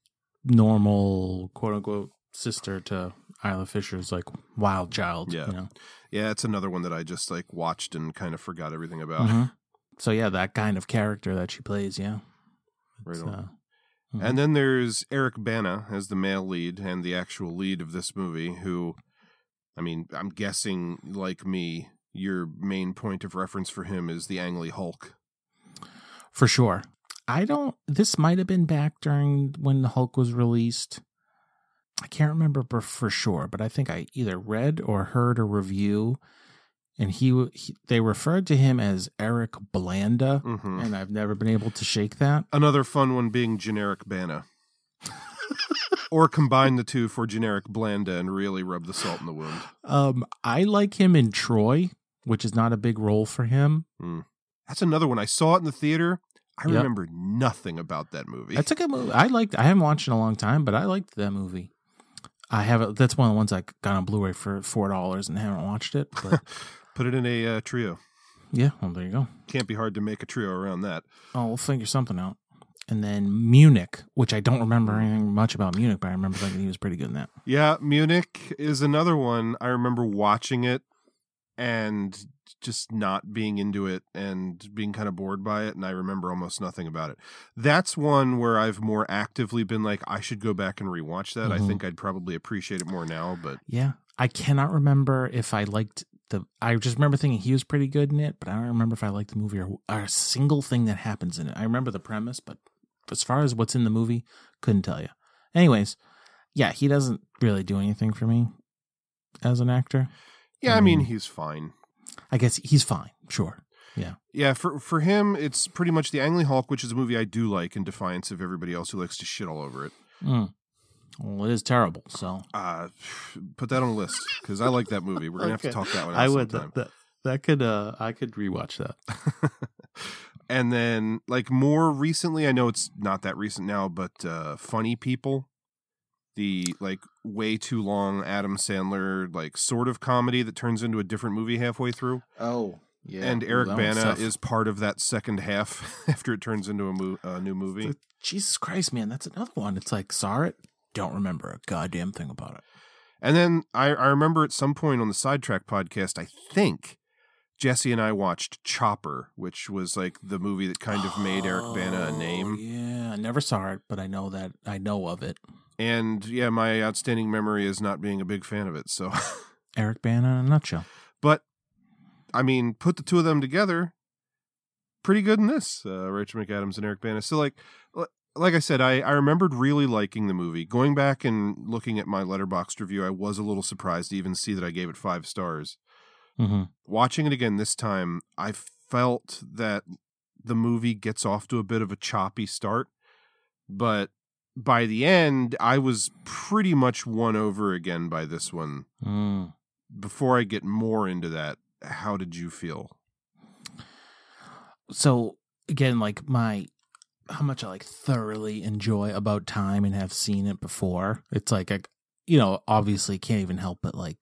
[0.44, 3.13] normal quote unquote sister to
[3.44, 4.26] Isla Fisher's like
[4.58, 5.34] wild child.
[5.34, 5.48] Yeah.
[5.48, 5.70] You know.
[6.12, 9.28] Yeah, it's another one that I just like watched and kind of forgot everything about.
[9.30, 9.52] Mhm.
[10.00, 11.98] So yeah, that kind of character that she plays.
[11.98, 12.20] Yeah.
[13.04, 13.30] Right on.
[13.30, 13.48] uh,
[14.15, 14.24] mhm.
[14.24, 18.15] And then there's Eric Bana as the male lead and the actual lead of this
[18.15, 18.96] movie, who,
[19.78, 24.39] I mean, I'm guessing, like me, your main point of reference for him is the
[24.39, 25.13] Ang Lee Hulk.
[26.32, 26.84] for sure.
[27.28, 27.76] I don't.
[27.88, 31.02] This might have been back during when the Hulk was released.
[32.01, 36.19] I can't remember for- sure, but I think I either read or heard a review,
[36.99, 40.83] and he, he they referred to him as Eric Blanda, Mhm.
[40.83, 42.45] and I've never been able to shake that.
[42.53, 44.45] Another fun one being generic Bana.
[46.12, 49.62] or combine the two for generic Blanda and really rub the salt in the wound.
[49.83, 51.89] Um, I like him in Troy,
[52.23, 53.86] which is not a big role for him.
[54.67, 55.19] That's another one.
[55.19, 56.19] I saw it in the theater.
[56.57, 56.75] I Yep.
[56.77, 58.55] remember nothing about that movie.
[58.55, 59.12] That's a good movie.
[59.12, 59.55] I liked.
[59.57, 61.71] I haven't watched it in a long time, but I liked that movie.
[62.49, 62.81] I have.
[62.81, 62.95] it.
[62.95, 65.95] That's one of the ones I got on Blu-ray for four dollars and haven't watched
[65.95, 66.07] it.
[66.23, 66.41] But
[66.95, 67.99] Put it in a uh, trio.
[68.51, 69.27] yeah, well, there you go.
[69.47, 71.03] Can't be hard to make a trio around that.
[71.36, 72.38] Oh, we'll figure something out.
[72.89, 76.62] And then Munich, which I don't remember anything much about Munich, but I remember thinking
[76.62, 77.29] he was pretty good in that.
[77.45, 79.57] Yeah, Munich is another one.
[79.60, 80.81] I remember watching it
[81.58, 82.26] and
[82.62, 85.76] just not being into it and being kind of bored by it.
[85.76, 87.17] And I remember almost nothing about it.
[87.56, 91.52] That's one where I've more actively been like, I should go back and rewatch that.
[91.52, 91.67] I Mhm.
[91.67, 93.38] think I'd probably appreciate it more now.
[93.41, 96.46] But Yeah, I cannot remember if I liked the.
[96.62, 99.04] I just remember thinking he was pretty good in it, but I don't remember if
[99.04, 101.54] I liked the movie or, or a single thing that happens in it.
[101.58, 102.58] I remember the premise, but
[103.12, 104.26] as far as what's in the movie,
[104.62, 105.10] couldn't tell you.
[105.56, 105.96] Anyways,
[106.54, 108.48] yeah, he doesn't really do anything for me
[109.43, 110.10] as an actor.
[110.62, 111.74] Yeah, I I mean, mean- he's fine.
[112.32, 113.63] I guess he's fine, sure.
[113.96, 114.15] Yeah.
[114.34, 117.17] Yeah, for for him, it's pretty much the Ang Lee Hulk, which is a movie
[117.17, 119.91] I do like, in defiance of everybody else who likes to shit all over it.
[120.24, 120.54] Mm.
[121.20, 122.04] Well, it is terrible.
[122.10, 122.89] So Uh,
[123.56, 125.30] put that on a list because I like that movie.
[125.30, 125.74] We're gonna have to Okay.
[125.74, 126.15] talk that one.
[126.15, 126.89] Out I would that, that
[127.24, 129.52] that could uh I could rewatch that.
[130.50, 134.96] and then like more recently, I know it's not that recent now, but uh, Funny
[134.96, 135.50] People,
[136.38, 141.04] the like way too long Adam Sandler like sort of comedy that turns into a
[141.04, 142.21] different movie halfway through.
[142.39, 146.86] Oh yeah, and Eric Bana is part of that second half after it turns into
[146.88, 147.93] a, mo- a new movie.
[148.21, 149.76] Jesus Christ, man, that's another one.
[149.78, 150.56] It's like saw it,
[150.93, 152.63] don't remember a goddamn thing about it.
[153.21, 156.97] And then I, I remember at some point on the Sidetrack podcast, I think
[157.58, 161.73] Jesse and I watched Chopper, which was like the movie that kind of made Eric
[161.73, 162.58] Bana a Oh, name.
[162.60, 165.38] Yeah, I never saw it, but I know that I know of it.
[165.80, 168.90] And yeah, my outstanding memory is not being a big fan of it.
[168.90, 169.12] So,
[169.78, 170.86] Eric Bana in a nutshell.
[171.22, 171.44] but
[172.34, 173.94] I mean, put the two of them together,
[175.04, 175.84] pretty good in this.
[175.86, 177.22] Uh, Rachel McAdams and Eric Bana.
[177.22, 177.54] So like,
[178.36, 180.66] like I said, I I remembered really liking the movie.
[180.66, 184.36] Going back and looking at my letterboxd review, I was a little surprised to even
[184.36, 185.78] see that I gave it five stars.
[186.40, 186.63] Mm-hmm.
[186.86, 189.84] watching it again this time, I felt that
[190.44, 192.90] the movie gets off to a bit of a choppy start,
[193.68, 194.12] but
[194.63, 198.86] by the end, I was pretty much won over again by this one.
[199.06, 199.54] Mm.
[200.00, 202.89] Before I get more into that, how did you feel?
[204.91, 205.38] So
[205.70, 206.67] again, like my
[207.30, 211.24] how much I like thoroughly enjoy about time and have seen it before.
[211.32, 211.82] It's like I,
[212.26, 214.17] you know, obviously can't even help but like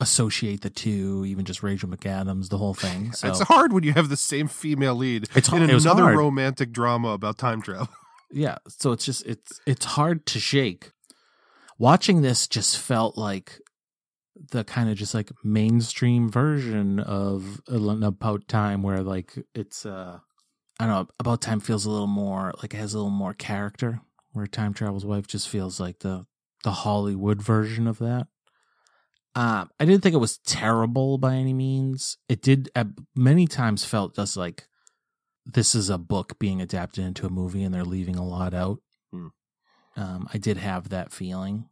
[0.00, 3.12] associate the two, even just Rachel McAdams, the whole thing.
[3.14, 6.16] So It's hard when you have the same female lead It's in another hard.
[6.18, 7.88] romantic drama about time travel.
[8.32, 10.92] Yeah, so it's just it's it's hard to shake.
[11.78, 13.60] Watching this just felt like
[14.50, 20.18] the kind of just like mainstream version of about time where like it's uh
[20.80, 23.34] I don't know about time feels a little more like it has a little more
[23.34, 24.00] character
[24.32, 26.26] where time travel's wife just feels like the
[26.64, 28.28] the Hollywood version of that.
[29.34, 32.18] Um, I didn't think it was terrible by any means.
[32.28, 32.84] It did uh,
[33.16, 34.66] many times felt just like
[35.44, 38.78] this is a book being adapted into a movie and they're leaving a lot out.
[39.12, 39.28] Hmm.
[39.96, 41.68] Um, I did have that feeling.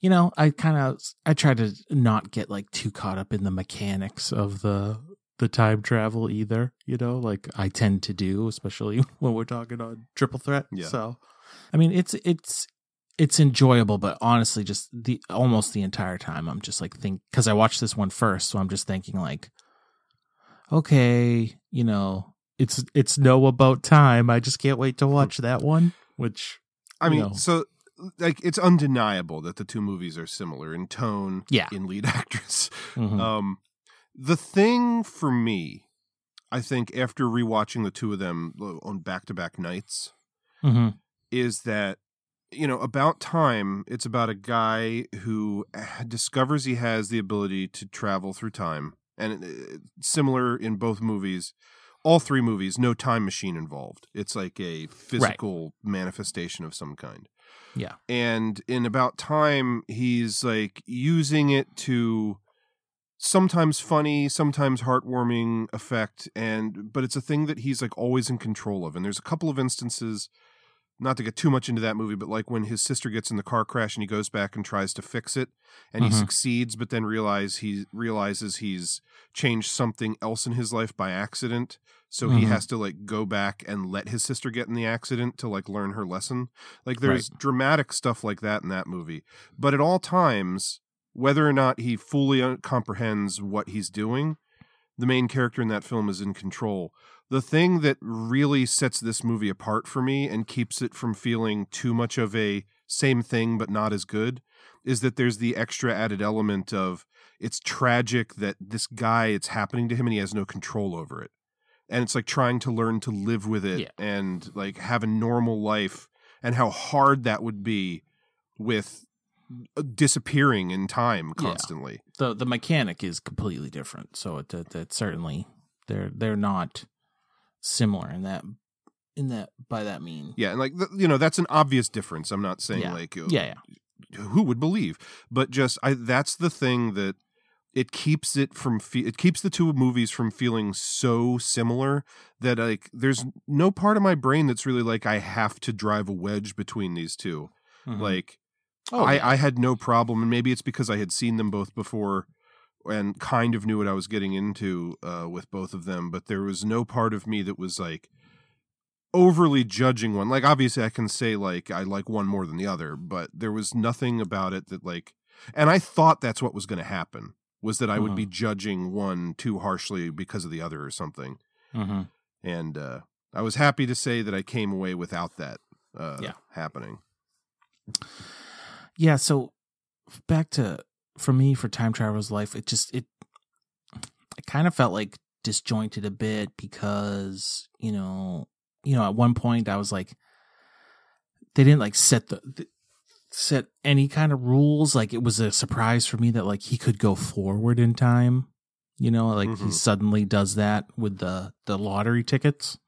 [0.00, 3.44] You know, I kind of I try to not get like too caught up in
[3.44, 4.98] the mechanics of the
[5.38, 6.72] the time travel either.
[6.84, 10.66] You know, like I tend to do, especially when we're talking on triple threat.
[10.70, 10.86] Yeah.
[10.86, 11.16] So,
[11.72, 12.66] I mean, it's it's
[13.18, 17.48] it's enjoyable, but honestly, just the almost the entire time, I'm just like think because
[17.48, 19.50] I watched this one first, so I'm just thinking like,
[20.70, 24.30] okay, you know, it's it's no about time.
[24.30, 25.92] I just can't wait to watch that one.
[26.16, 26.58] Which
[27.00, 27.32] I you mean, know.
[27.34, 27.64] so
[28.18, 31.68] like it's undeniable that the two movies are similar in tone, Yeah.
[31.72, 32.70] in lead actress.
[32.94, 33.20] Mhm.
[33.20, 33.58] Um,
[34.14, 35.84] the thing for me,
[36.50, 40.12] I think, after rewatching the two of them on back to back nights,
[40.64, 40.98] Mhm.
[41.30, 41.98] is that
[42.52, 43.84] you know about time.
[43.86, 48.94] It's about a guy who uh, discovers he has the ability to travel through time,
[49.18, 51.52] and uh, similar in both movies.
[52.06, 54.06] All three movies, no time machine involved.
[54.14, 57.28] It's like a physical manifestation of some kind.
[57.74, 62.38] Yeah, and in about time he's like using it to
[63.18, 68.38] sometimes funny sometimes heartwarming effect and but it's a thing that he's like always in
[68.38, 68.94] control of.
[68.94, 70.28] And there's a couple of instances
[71.00, 73.36] not to get too much into that movie but like when his sister gets in
[73.36, 75.48] the car crash and he goes back and tries to fix it
[75.92, 76.20] and he Mhm.
[76.20, 79.00] succeeds but then realize he realizes he's
[79.34, 82.48] changed something else in his life by accident so he Mhm.
[82.48, 85.68] has to like go back and let his sister get in the accident to like
[85.68, 86.48] learn her lesson.
[86.84, 89.22] Like there's dramatic stuff like that in that movie.
[89.58, 90.80] But at all times
[91.12, 94.36] whether or not he fully comprehends what he's doing
[94.98, 96.90] the main character in that film is in control.
[97.28, 101.66] The thing that really sets this movie apart for me and keeps it from feeling
[101.70, 104.40] too much of a same thing but not as good
[104.86, 107.04] is that there's the extra added element of
[107.40, 111.20] it's tragic that this guy it's happening to him and he has no control over
[111.22, 111.30] it
[111.88, 113.90] and it's like trying to learn to live with it Yeah.
[114.04, 116.08] and like have a normal life
[116.42, 118.02] and how hard that would be
[118.58, 119.04] with
[119.76, 121.48] uh, disappearing in time Yeah.
[121.48, 124.16] constantly the the mechanic is completely different.
[124.16, 125.46] So it that, that certainly
[125.86, 126.84] they're they're not
[127.60, 128.44] similar in that
[129.16, 130.34] in that by that mean.
[130.36, 132.92] yeah and like you know that's an obvious difference i'm not saying Yeah.
[132.92, 133.54] like Yeah,
[134.10, 134.18] yeah.
[134.20, 134.98] who would believe
[135.30, 137.16] but just i that's the thing that
[137.76, 142.04] it keeps it from fe- it keeps the two movies from feeling so similar
[142.40, 146.08] that like there's no part of my brain that's really like i have to drive
[146.08, 147.50] a wedge between these 2
[147.86, 148.00] Mhm.
[148.00, 148.38] like
[148.92, 149.28] Oh, I, yeah.
[149.32, 152.26] I had no problem and maybe it's because i had seen them both before
[152.88, 156.26] and kind of knew what I was getting into uh, with both of them, but
[156.26, 158.08] there was no part of me that was like
[159.12, 160.28] overly judging one.
[160.28, 163.52] Like obviously I can say like I like one more than the other, but there
[163.52, 165.14] was nothing about it that like
[165.54, 168.92] and I thought that's what was going to happen was that I would be judging
[168.92, 171.38] one too harshly because of the other or something.
[171.74, 172.02] Mm-hmm.
[172.44, 173.00] And uh
[173.34, 175.58] I was happy to say that I came away without that
[175.96, 176.32] uh Yeah.
[176.52, 176.98] happening.
[178.96, 179.52] Yeah, so
[180.26, 180.78] back to
[181.18, 183.04] for me for time traveler's life, it just it
[184.38, 188.48] it kind of felt like disjointed a bit because you know
[188.84, 190.14] you know at one point I was like
[191.54, 192.66] they didn't like set the
[193.38, 196.78] set any kind of rules like it was a surprise for me that like he
[196.78, 198.46] could go forward in time
[198.98, 199.72] you know like he Mhm.
[199.74, 202.78] suddenly does that with the the lottery tickets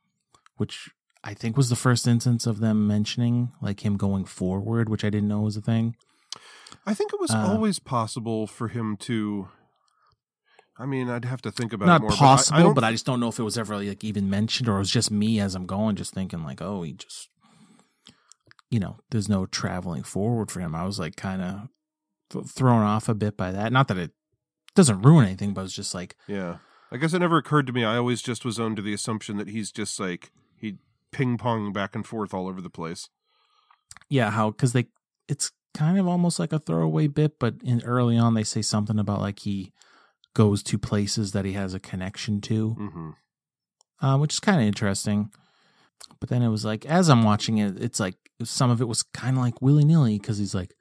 [0.56, 0.88] which
[1.22, 5.10] I think was the first instance of them mentioning like him going forward which I
[5.10, 5.96] didn't know was a thing
[6.86, 9.48] I think it was Uh, always possible for him to.
[10.78, 12.10] I mean, I'd have to think about it not more.
[12.10, 14.30] possible, but but I, I, don't just don't know if it was ever like even
[14.30, 17.28] mentioned or it was just me as I'm going, just thinking like, oh, he just,
[18.70, 20.74] you know, there's no traveling forward for him.
[20.74, 21.68] I was like kind of
[22.30, 23.72] th- thrown off a bit by that.
[23.72, 24.12] Not that it
[24.74, 26.58] doesn't ruin anything, but it's just like, Yeah,
[26.92, 27.84] I guess it never occurred to me.
[27.84, 30.76] I always just was under the assumption that he's just like he
[31.12, 33.08] ping pong back and forth all over the place.
[34.08, 34.86] yeah, how because they,
[35.28, 38.98] it's kind of almost like a throwaway bit, but in early on they say something
[38.98, 39.72] about like he
[40.34, 42.70] goes to places that he has a connection to.
[42.70, 43.10] hmm
[44.00, 45.30] uh, which is kind of interesting.
[46.20, 49.02] But then it was like, as I'm watching it, it's like some of it was
[49.02, 50.74] kind of like willy nilly because he's like,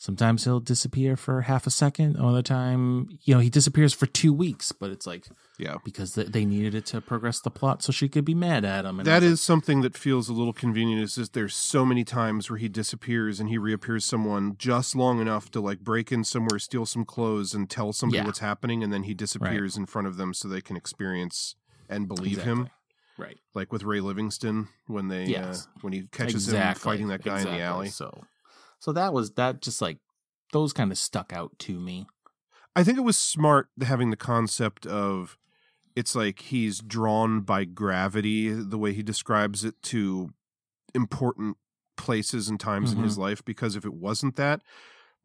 [0.00, 4.32] sometimes he'll disappear for half a second, other time, you know, he disappears for two
[4.32, 4.70] weeks.
[4.70, 5.26] But it's like
[5.58, 8.64] Yeah, because th- they needed it to progress the plot, so she could be mad
[8.64, 9.00] at him.
[9.00, 11.02] And that is something that feels a little convenient.
[11.02, 15.20] Is just there's so many times where he disappears and he reappears someone just long
[15.20, 18.26] enough to like break in somewhere, steal some clothes, and tell somebody Yeah.
[18.26, 21.56] what's happening, and then he disappears in front of them so they can experience
[21.88, 22.68] and believe him.
[23.18, 23.24] Exactly.
[23.26, 23.38] right.
[23.54, 25.66] Like with Ray Livingston when they Yes.
[25.66, 27.88] uh, when he catches him fighting that guy in the alley.
[27.88, 28.24] So,
[28.78, 29.60] so that was that.
[29.60, 29.98] Just like
[30.52, 32.06] those kind of stuck out to me.
[32.76, 35.36] I think it was smart having the concept of
[35.96, 40.30] it's like he's drawn by gravity, the way he describes it, to
[40.94, 41.56] important
[41.96, 43.44] places and times in his life.
[43.44, 44.62] Because if it wasn't that,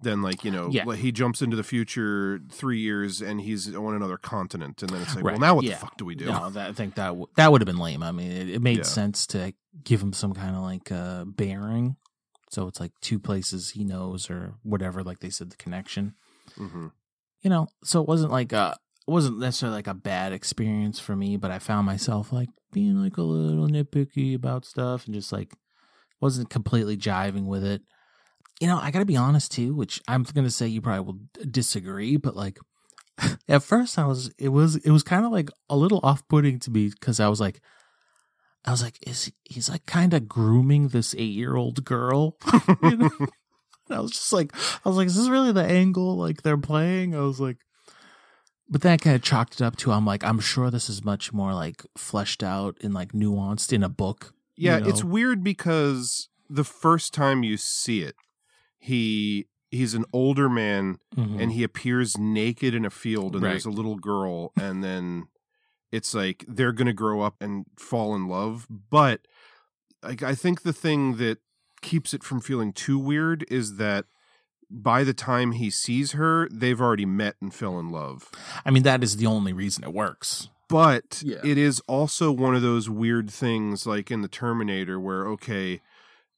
[0.01, 0.71] then like you know, Mm-hmm.
[0.71, 0.83] Yeah.
[0.85, 5.01] like he jumps into the future three years and he's on another continent, and then
[5.01, 5.75] it's like, well, now what Yeah.
[5.75, 6.25] the fuck do we do?
[6.25, 8.03] No, that, I think that w- that would have been lame.
[8.03, 8.83] I mean, it, it made Yeah.
[8.83, 9.53] sense to
[9.83, 11.95] give him some kind of like uh, bearing.
[12.51, 15.03] So it's like two places he knows or whatever.
[15.03, 16.13] Like they said, the connection.
[16.57, 16.87] hmm
[17.41, 18.75] You know, so it wasn't like a
[19.07, 22.95] it wasn't necessarily like a bad experience for me, but I found myself like being
[22.95, 25.53] like a little nitpicky about stuff and just like
[26.21, 27.81] wasn't completely jiving with it.
[28.63, 31.01] You know, I got to be honest too, which I'm going to say you probably
[31.01, 31.19] will
[31.51, 32.59] disagree, but like
[33.49, 36.71] at first I was it was it was kind of like a little off-putting to
[36.71, 37.59] me cuz I was like
[38.63, 42.37] I was like is he's like kind of grooming this 8-year-old girl,
[42.83, 43.09] you know?
[43.19, 46.55] And I was just like I was like is this really the angle like they're
[46.55, 47.13] playing?
[47.15, 47.57] I was like
[48.69, 51.03] but then I kind of chalked it up to I'm like I'm sure this is
[51.03, 54.33] much more like fleshed out and like nuanced in a book.
[54.55, 58.15] you Yeah, it's weird because the first time you see it,
[58.83, 61.41] he he's an older man Mhm.
[61.41, 63.51] and he appears naked in a field and Right.
[63.51, 65.27] there's a little girl and then
[65.91, 69.21] it's like they're going to grow up and fall in love but
[70.03, 71.39] like i think the thing that
[71.81, 74.05] keeps it from feeling too weird is that
[74.69, 78.29] by the time he sees her they've already met and fell in love
[78.65, 80.49] I mean that is the only reason it works.
[80.69, 81.39] but Yeah.
[81.43, 85.81] it is also one of those weird things like in the terminator where okay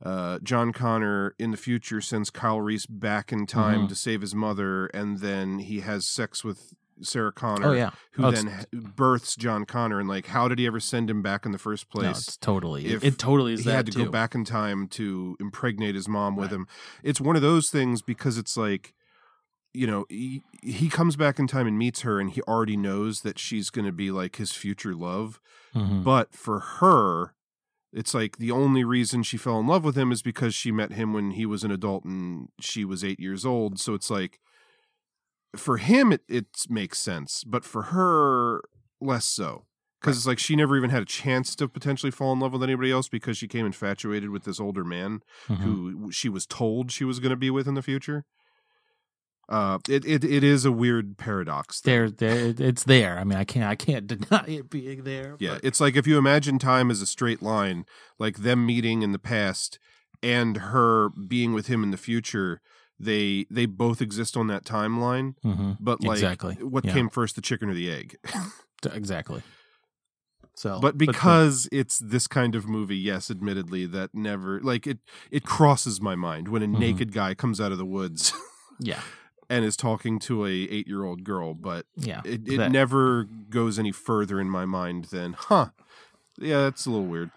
[0.04, 3.90] uh, John Connor in the future sends Kyle Reese back in time Mhm.
[3.90, 7.92] to save his mother, and then he has sex with Sarah Connor, Oh yeah.
[8.14, 10.00] who Oh, then births John Connor.
[10.00, 12.20] And like, how did he ever send him back in the first No, place?
[12.28, 13.70] it's totally if it, totally is that.
[13.72, 14.06] he had to too.
[14.06, 16.68] go back in time to impregnate his mom with him.
[17.04, 18.94] It's one of those things because it's like,
[19.74, 23.22] you know, he, he comes back in time and meets her, and he already knows
[23.22, 25.42] that she's going to be like his future love.
[25.76, 26.02] Mhm.
[26.02, 27.35] But for her,
[27.96, 30.92] it's like the only reason she fell in love with him is because she met
[30.92, 33.80] him when he was an adult and she was eight years old.
[33.80, 34.40] So it's like,
[35.56, 38.62] for him, it, it makes sense, but for her,
[39.00, 39.66] less so.
[40.02, 42.62] Because it's like she never even had a chance to potentially fall in love with
[42.62, 45.58] anybody else because she came infatuated with this older man Mhm.
[45.62, 48.26] who she was told she was going to be with in the future.
[49.48, 51.80] Uh, it, it it is a weird paradox.
[51.82, 53.20] there, there, it's there.
[53.20, 55.36] I mean, I can't, I can't deny it being there.
[55.40, 57.86] Yeah, but- it's like if you imagine time as a straight line,
[58.18, 59.78] like them meeting in the past
[60.24, 62.60] and her being with him in the future,
[63.00, 65.36] they they both exist on that timeline.
[65.44, 66.56] hmm But like, Exactly.
[66.56, 66.94] what Yeah.
[66.94, 68.18] came first, the chicken or the egg?
[68.94, 69.44] exactly.
[70.56, 75.00] So, but the- because it's this kind of movie, yes, admittedly, that never like it
[75.30, 76.80] it crosses my mind when a Mhm.
[76.80, 78.32] naked guy comes out of the woods
[78.80, 79.02] yeah,
[79.50, 83.26] and is talking to a eight year old girl, but yeah, it, it that- never
[83.50, 85.68] goes any further in my mind than, huh?
[86.38, 87.32] Yeah, that's a little weird.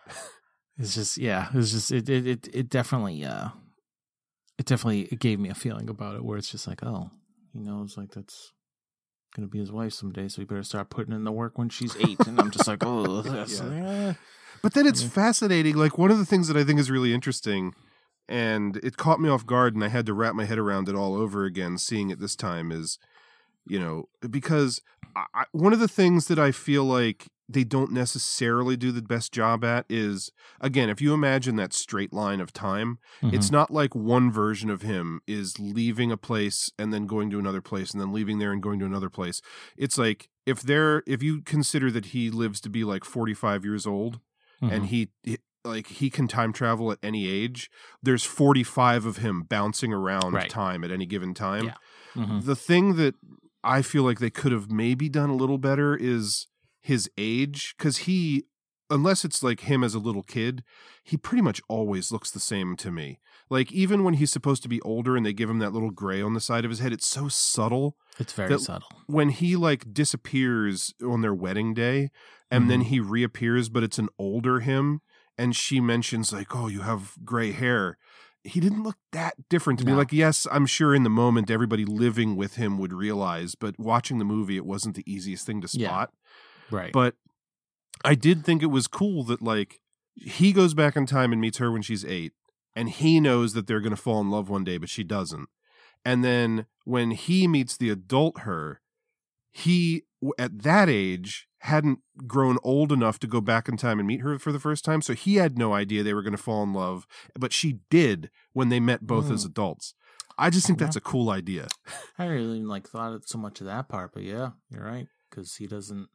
[0.79, 3.49] It's just yeah, it's just it it it, it definitely uh
[4.59, 7.11] it definitely it gave me a feeling about it where it's just like, oh,
[7.53, 8.53] he knows like that's
[9.35, 11.97] gonna be his wife someday, so he better start putting in the work when she's
[11.97, 12.19] eight.
[12.27, 13.21] and I'm just like, oh
[13.61, 14.15] eh.
[14.63, 15.77] But then it's fascinating.
[15.77, 17.75] Like one of the things that I think is really interesting,
[18.29, 20.95] and it caught me off guard, and I had to wrap my head around it
[20.95, 22.99] all over again, seeing it this time is,
[23.67, 24.81] you know, because
[25.17, 29.33] I, one of the things that I feel like they don't necessarily do the best
[29.33, 33.95] job at is, again, if you imagine that straight line of time, it's not like
[33.95, 38.01] one version of him is leaving a place and then going to another place and
[38.03, 39.41] then leaving there and going to another place.
[39.79, 43.87] It's like if they're if you consider that he lives to be like 45 years
[43.87, 44.21] old
[44.63, 44.73] Mhm.
[44.73, 45.09] and he
[45.69, 47.71] like he can time travel at any age,
[48.03, 50.51] there's 45 of him bouncing around Right.
[50.51, 51.67] time at any given time.
[51.67, 51.75] Yeah.
[52.17, 52.45] Mhm.
[52.45, 53.15] The thing that
[53.63, 56.47] I feel like they could have maybe done a little better is
[56.81, 58.45] his age cuz he
[58.91, 60.65] unless it's like him as a little kid,
[61.05, 63.21] he pretty much always looks the same to me.
[63.51, 66.23] Like even when he's supposed to be older and they give him that little gray
[66.23, 67.97] on the side of his head, it's so subtle.
[68.19, 68.89] it's very subtle.
[69.07, 72.11] When he like disappears on their wedding day
[72.51, 75.01] and then he reappears but it's an older him
[75.39, 77.97] and she mentions like, "Oh, you have gray hair."
[78.45, 79.93] He didn't look that different to me.
[79.93, 84.19] Like, yes, I'm sure in the moment everybody living with him would realize, but watching
[84.19, 85.89] the movie it wasn't the easiest thing to Yeah.
[85.89, 86.13] spot.
[86.71, 86.93] Right.
[86.93, 87.17] But
[88.05, 89.81] I did think it was cool that like
[90.15, 92.33] he goes back in time and meets her when she's eight,
[92.77, 95.49] and he knows that they're going to fall in love one day, but she doesn't.
[96.05, 98.81] And then when he meets the adult her,
[99.51, 100.05] he
[100.39, 104.39] at that age hadn't grown old enough to go back in time and meet her
[104.39, 106.73] for the first time, so he had no idea they were going to fall in
[106.73, 107.07] love,
[107.39, 109.51] but she did when they met both as Mm.
[109.51, 109.95] adults.
[110.39, 110.87] I just think Yeah.
[110.87, 111.67] that's a cool idea.
[112.19, 115.57] I really like thought of so much of that part, but yeah, you're right because
[115.57, 116.09] he doesn't.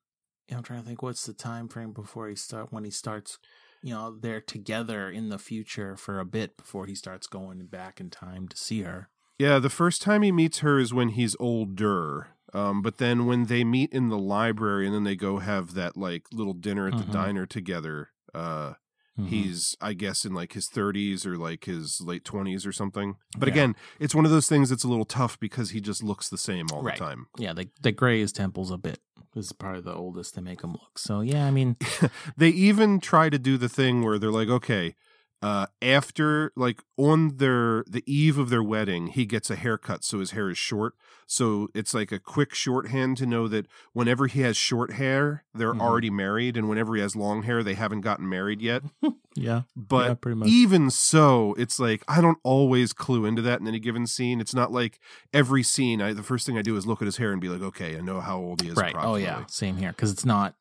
[0.48, 2.92] You know, I'm trying to think what's the time frame before he start when he
[2.92, 3.38] starts.
[3.82, 8.00] You know, they're together in the future for a bit before he starts going back
[8.00, 9.10] in time to see her.
[9.38, 12.30] Yeah, the first time he meets her is when he's older.
[12.54, 15.98] Um, but then when they meet in the library and then they go have that
[15.98, 17.12] like little dinner at the Mhm.
[17.12, 18.74] diner together, uh,
[19.20, 19.28] Mhm.
[19.28, 23.16] he's I guess in like his 30s or like his late 20s or something.
[23.38, 23.54] But Yeah.
[23.54, 26.38] again, it's one of those things that's a little tough because he just looks the
[26.38, 26.96] same all Right.
[26.98, 27.28] the time.
[27.38, 29.00] yeah, they they gray his temples a bit.
[29.34, 31.00] This is probably the oldest they make him look.
[31.00, 31.76] So yeah, I mean,
[32.38, 34.96] they even try to do the thing where they're like, okay,
[35.44, 40.20] uh, after like on their the eve of their wedding, he gets a haircut, so
[40.20, 40.94] his hair is short.
[41.28, 45.74] So it's like a quick shorthand to know that whenever he has short hair, they're
[45.74, 45.82] Mhm.
[45.82, 48.84] already married, and whenever he has long hair, they haven't gotten married yet.
[49.36, 50.50] yeah, But yeah, pretty much.
[50.50, 54.40] even so, it's like I don't always clue into that in any given scene.
[54.42, 55.00] It's not like
[55.34, 56.02] every scene.
[56.02, 57.98] I the first thing I do is look at his hair and be like, okay,
[57.98, 58.78] I know how old he is.
[58.78, 58.96] right.
[58.98, 60.56] Oh yeah, same here because it's not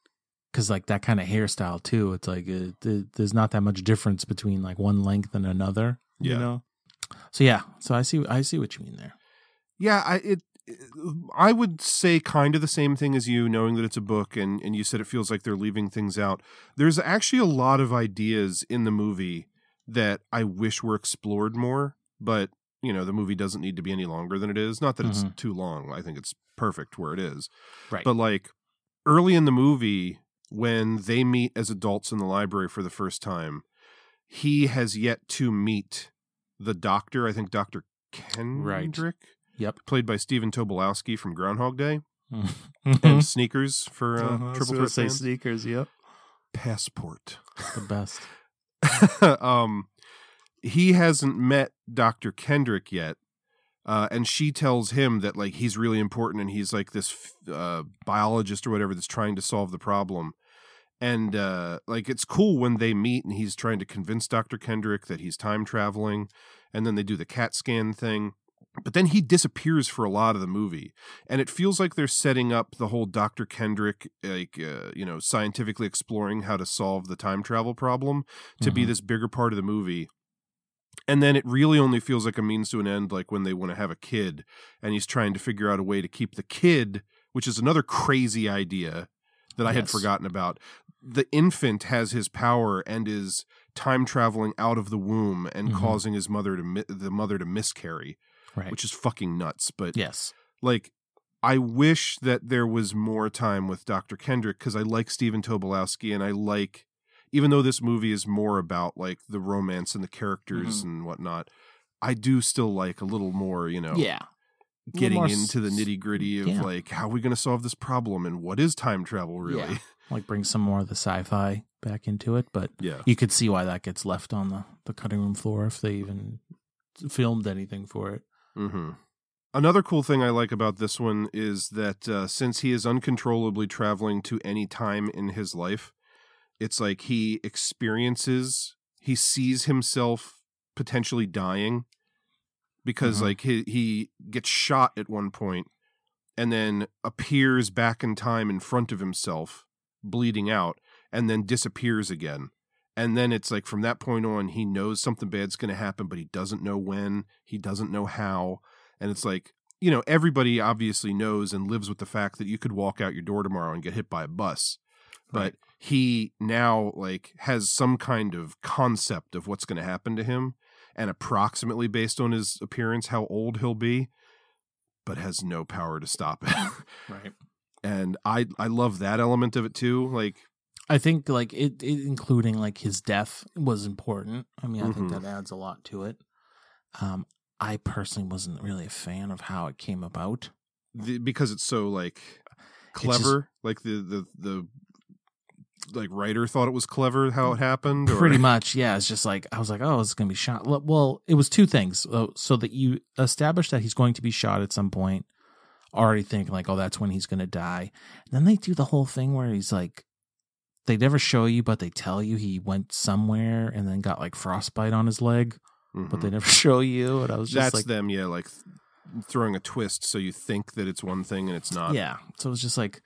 [0.52, 2.12] because like that kind of hairstyle too.
[2.12, 5.98] It's like uh th- there's not that much difference between like one length and another.
[6.20, 6.32] Yeah.
[6.34, 6.62] You know.
[7.30, 9.14] So yeah, so I see I see what you mean there.
[9.78, 10.78] Yeah, I it, it-
[11.36, 14.36] I would say kind of the same thing as you, knowing that it's a book,
[14.36, 16.40] and and you said it feels like they're leaving things out.
[16.76, 19.46] There's actually a lot of ideas in the movie
[19.88, 22.50] that I wish were explored more, but
[22.82, 24.80] you know the movie doesn't need to be any longer than it is.
[24.80, 25.36] Not that it's Mhm.
[25.36, 25.92] too long.
[25.92, 27.48] I think it's perfect where it is.
[27.90, 28.04] Right.
[28.04, 28.48] But like
[29.04, 30.20] early in the movie,
[30.52, 33.62] when they meet as adults in the library for the first time,
[34.28, 36.10] he has yet to meet
[36.60, 37.26] the doctor.
[37.26, 39.16] I think Doctor Kendrick
[39.58, 39.80] Yep.
[39.86, 42.00] played by Stephen Tobolowsky from Groundhog Day,
[43.02, 45.18] and Sneakers for uh, Uh-huh, Triple Threat say fans.
[45.18, 45.64] sneakers.
[45.66, 45.88] Yep.
[46.52, 47.38] Passport.
[47.74, 48.20] The best.
[49.42, 49.86] um,
[50.62, 52.32] he hasn't met Dr.
[52.32, 53.16] Kendrick yet.
[53.84, 57.82] Uh, and she tells him that like he's really important and he's like this uh,
[58.07, 60.34] biologist or whatever that's trying to solve the problem.
[61.03, 64.57] And uh, like it's cool when they meet and he's trying to convince Dr.
[64.57, 66.28] Kendrick that he's time traveling,
[66.72, 68.34] and then they do the CAT scan thing.
[68.84, 70.92] But then he disappears for a lot of the movie,
[71.26, 73.44] and it feels like they're setting up the whole Dr.
[73.44, 78.24] Kendrick, like uh, you know, scientifically exploring how to solve the time travel problem
[78.61, 78.86] to be Mhm.
[78.86, 80.09] this bigger part of the movie.
[81.09, 83.53] And then it really only feels like a means to an end, like when they
[83.53, 84.44] want to have a kid,
[84.80, 87.82] and he's trying to figure out a way to keep the kid, which is another
[87.82, 89.09] crazy idea
[89.57, 90.59] that I had forgotten about.
[91.03, 93.44] The infant has his power and is
[93.74, 95.78] time traveling out of the womb and Mhm.
[95.78, 98.18] causing his mother to mi- the mother to miscarry.
[98.55, 98.70] Right.
[98.70, 99.70] which is fucking nuts.
[99.70, 100.34] But yes.
[100.61, 100.92] like
[101.42, 104.14] I wish that there was more time with Dr.
[104.14, 106.84] Kendrick because I like Stephen Tobolowsky and I like
[107.32, 110.84] even though this movie is more about like the romance and the characters Mhm.
[110.84, 111.48] and whatnot,
[112.03, 114.18] I do still like a little more, you know, Yeah.
[114.87, 116.62] Little getting into the nitty gritty of yeah.
[116.62, 119.61] like how are we going to solve this problem and what is time travel really?
[119.61, 119.78] Yeah.
[120.11, 123.01] Like bring some more of the sci-fi back into it, but Yeah.
[123.07, 125.93] you could see why that gets left on the, the cutting room floor if they
[125.93, 126.41] even
[127.09, 128.22] filmed anything for it.
[128.55, 128.91] hmm
[129.55, 133.66] Another cool thing I like about this one is that uh, since he is uncontrollably
[133.66, 135.93] traveling to any time in his life,
[136.59, 140.41] it's like he experiences, he sees himself
[140.74, 141.85] potentially dying
[142.85, 143.22] because Mhm.
[143.22, 145.68] like he he gets shot at one point
[146.37, 149.64] and then appears back in time in front of himself
[150.03, 150.78] bleeding out
[151.12, 152.51] and then disappears again
[152.97, 156.07] and then it's like from that point on he knows something bad's going to happen
[156.07, 158.59] but he doesn't know when he doesn't know how
[159.01, 162.59] and it's like you know everybody obviously knows and lives with the fact that you
[162.59, 164.78] could walk out your door tomorrow and get hit by a bus
[165.30, 170.24] but he now like has some kind of concept of what's going to happen to
[170.24, 170.55] him
[170.97, 174.09] and approximately based on his appearance how old he'll be
[175.05, 176.55] but has no power to stop it
[177.09, 177.32] Right.
[177.82, 180.36] and i i love that element of it too like
[180.88, 184.47] I think like it, it including like his death was important.
[184.62, 185.22] I mean, I think Mhm.
[185.22, 186.16] that adds a lot to it.
[187.01, 187.24] Um,
[187.61, 190.51] I personally wasn't really a fan of how it came about.
[190.93, 192.20] the, because it's so like
[192.93, 194.66] clever like the the the
[195.93, 198.97] like writer thought it was clever how it happened or Pretty much, yeah.
[198.97, 200.66] It's just like I was like, oh, it's gonna be shot.
[200.66, 202.01] Well- it was two things.
[202.01, 205.26] So, so that you establish that he's going to be shot at some point.
[205.95, 207.91] Already thinking like, oh, that's when he's gonna die.
[208.24, 210.05] And then they do the whole thing where he's like,
[210.87, 214.35] they never show you, but they tell you he went somewhere and then got like
[214.35, 215.57] frostbite on his leg,
[215.95, 216.33] but they Mhm.
[216.33, 217.22] never show you.
[217.22, 220.33] And I was just that's like, them yeah like th- throwing a twist so you
[220.33, 222.16] think that it's one thing and it's not Yeah.
[222.39, 223.03] So it was just like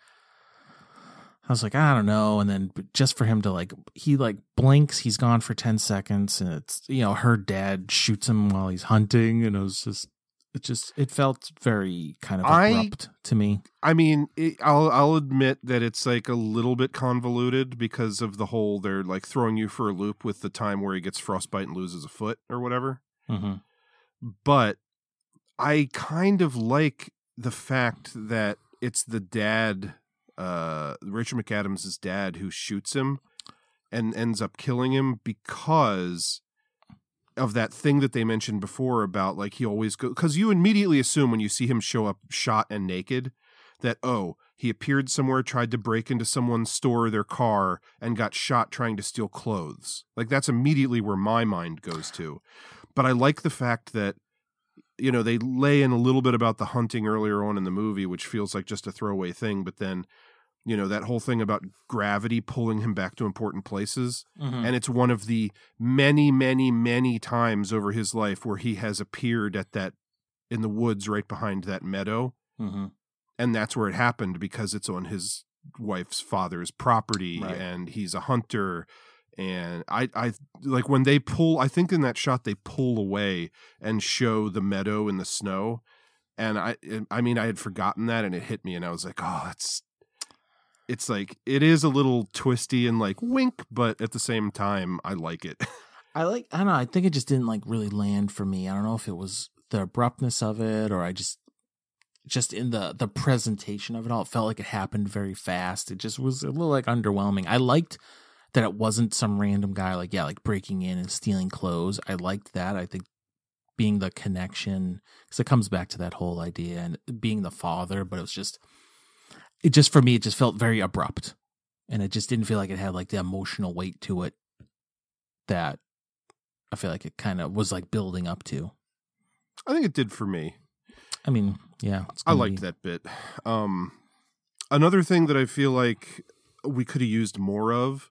[1.48, 2.40] I was like, I don't know.
[2.40, 6.40] And then just for him to like he like blinks, he's gone for ten seconds
[6.40, 10.08] and it's you know, her dad shoots him while he's hunting and it was just
[10.54, 13.60] it just it felt very kind of I- abrupt to me.
[13.82, 18.38] I mean, it, I'll I'll admit that it's like a little bit convoluted because of
[18.38, 21.18] the whole they're like throwing you for a loop with the time where he gets
[21.18, 23.02] frostbite and loses a foot or whatever.
[23.30, 23.54] Mm-hmm.
[24.44, 24.78] But
[25.58, 29.94] I kind of like the fact that it's the dad,
[30.38, 33.20] uh, Rachel McAdams' dad, who shoots him
[33.92, 36.40] and ends up killing him because
[37.36, 40.98] of that thing that they mentioned before about like he always go because you immediately
[40.98, 43.30] assume when you see him show up shot and naked
[43.80, 48.16] that oh he appeared somewhere tried to break into someone's store or their car and
[48.16, 52.40] got shot trying to steal clothes like that's immediately where my mind goes to.
[52.94, 54.16] But i like the fact that
[54.98, 57.70] you know they lay in a little bit about the hunting earlier on in the
[57.70, 60.06] movie which feels like just a throwaway thing but then
[60.68, 64.64] you know that whole thing about gravity pulling him back to important places Mm-hmm.
[64.66, 69.00] and it's one of the many many many times over his life where he has
[69.00, 69.94] appeared at that
[70.50, 72.86] in the woods right behind that meadow Mm-hmm.
[73.38, 75.44] and that's where it happened because it's on his
[75.78, 77.56] wife's father's property Right.
[77.56, 78.86] and he's a hunter
[79.38, 83.50] and I I like when they pull I think in that shot they pull away
[83.80, 85.82] and show the meadow in the snow
[86.38, 86.76] and I
[87.10, 89.42] I mean I had forgotten that and it hit me and I was like oh
[89.44, 89.82] that's
[90.88, 95.00] it's like it is a little twisty and like wink but at the same time
[95.04, 95.62] I like it
[96.16, 98.70] I like I don't know, I think it just didn't like really land for me.
[98.70, 101.38] I don't know if it was the abruptness of it or I just
[102.26, 105.90] just in the the presentation of it all, it felt like it happened very fast.
[105.90, 107.44] It just was a little like underwhelming.
[107.46, 107.98] I liked
[108.54, 112.00] that it wasn't some random guy like yeah, like breaking in and stealing clothes.
[112.08, 112.76] I liked that.
[112.76, 113.04] I think
[113.76, 118.06] being the connection because it comes back to that whole idea and being the father,
[118.06, 118.58] but it was just
[119.66, 121.34] it just for me it just felt very abrupt.
[121.88, 124.34] And it just didn't feel like it had like the emotional weight to it
[125.48, 125.78] that
[126.72, 128.72] I feel like it kind of was like building up to.
[129.66, 130.56] I think it did for me
[131.24, 133.02] I mean, yeah, I liked be- that bit.
[133.44, 133.90] Um,
[134.70, 136.24] another thing that I feel like
[136.64, 138.10] we could have used more of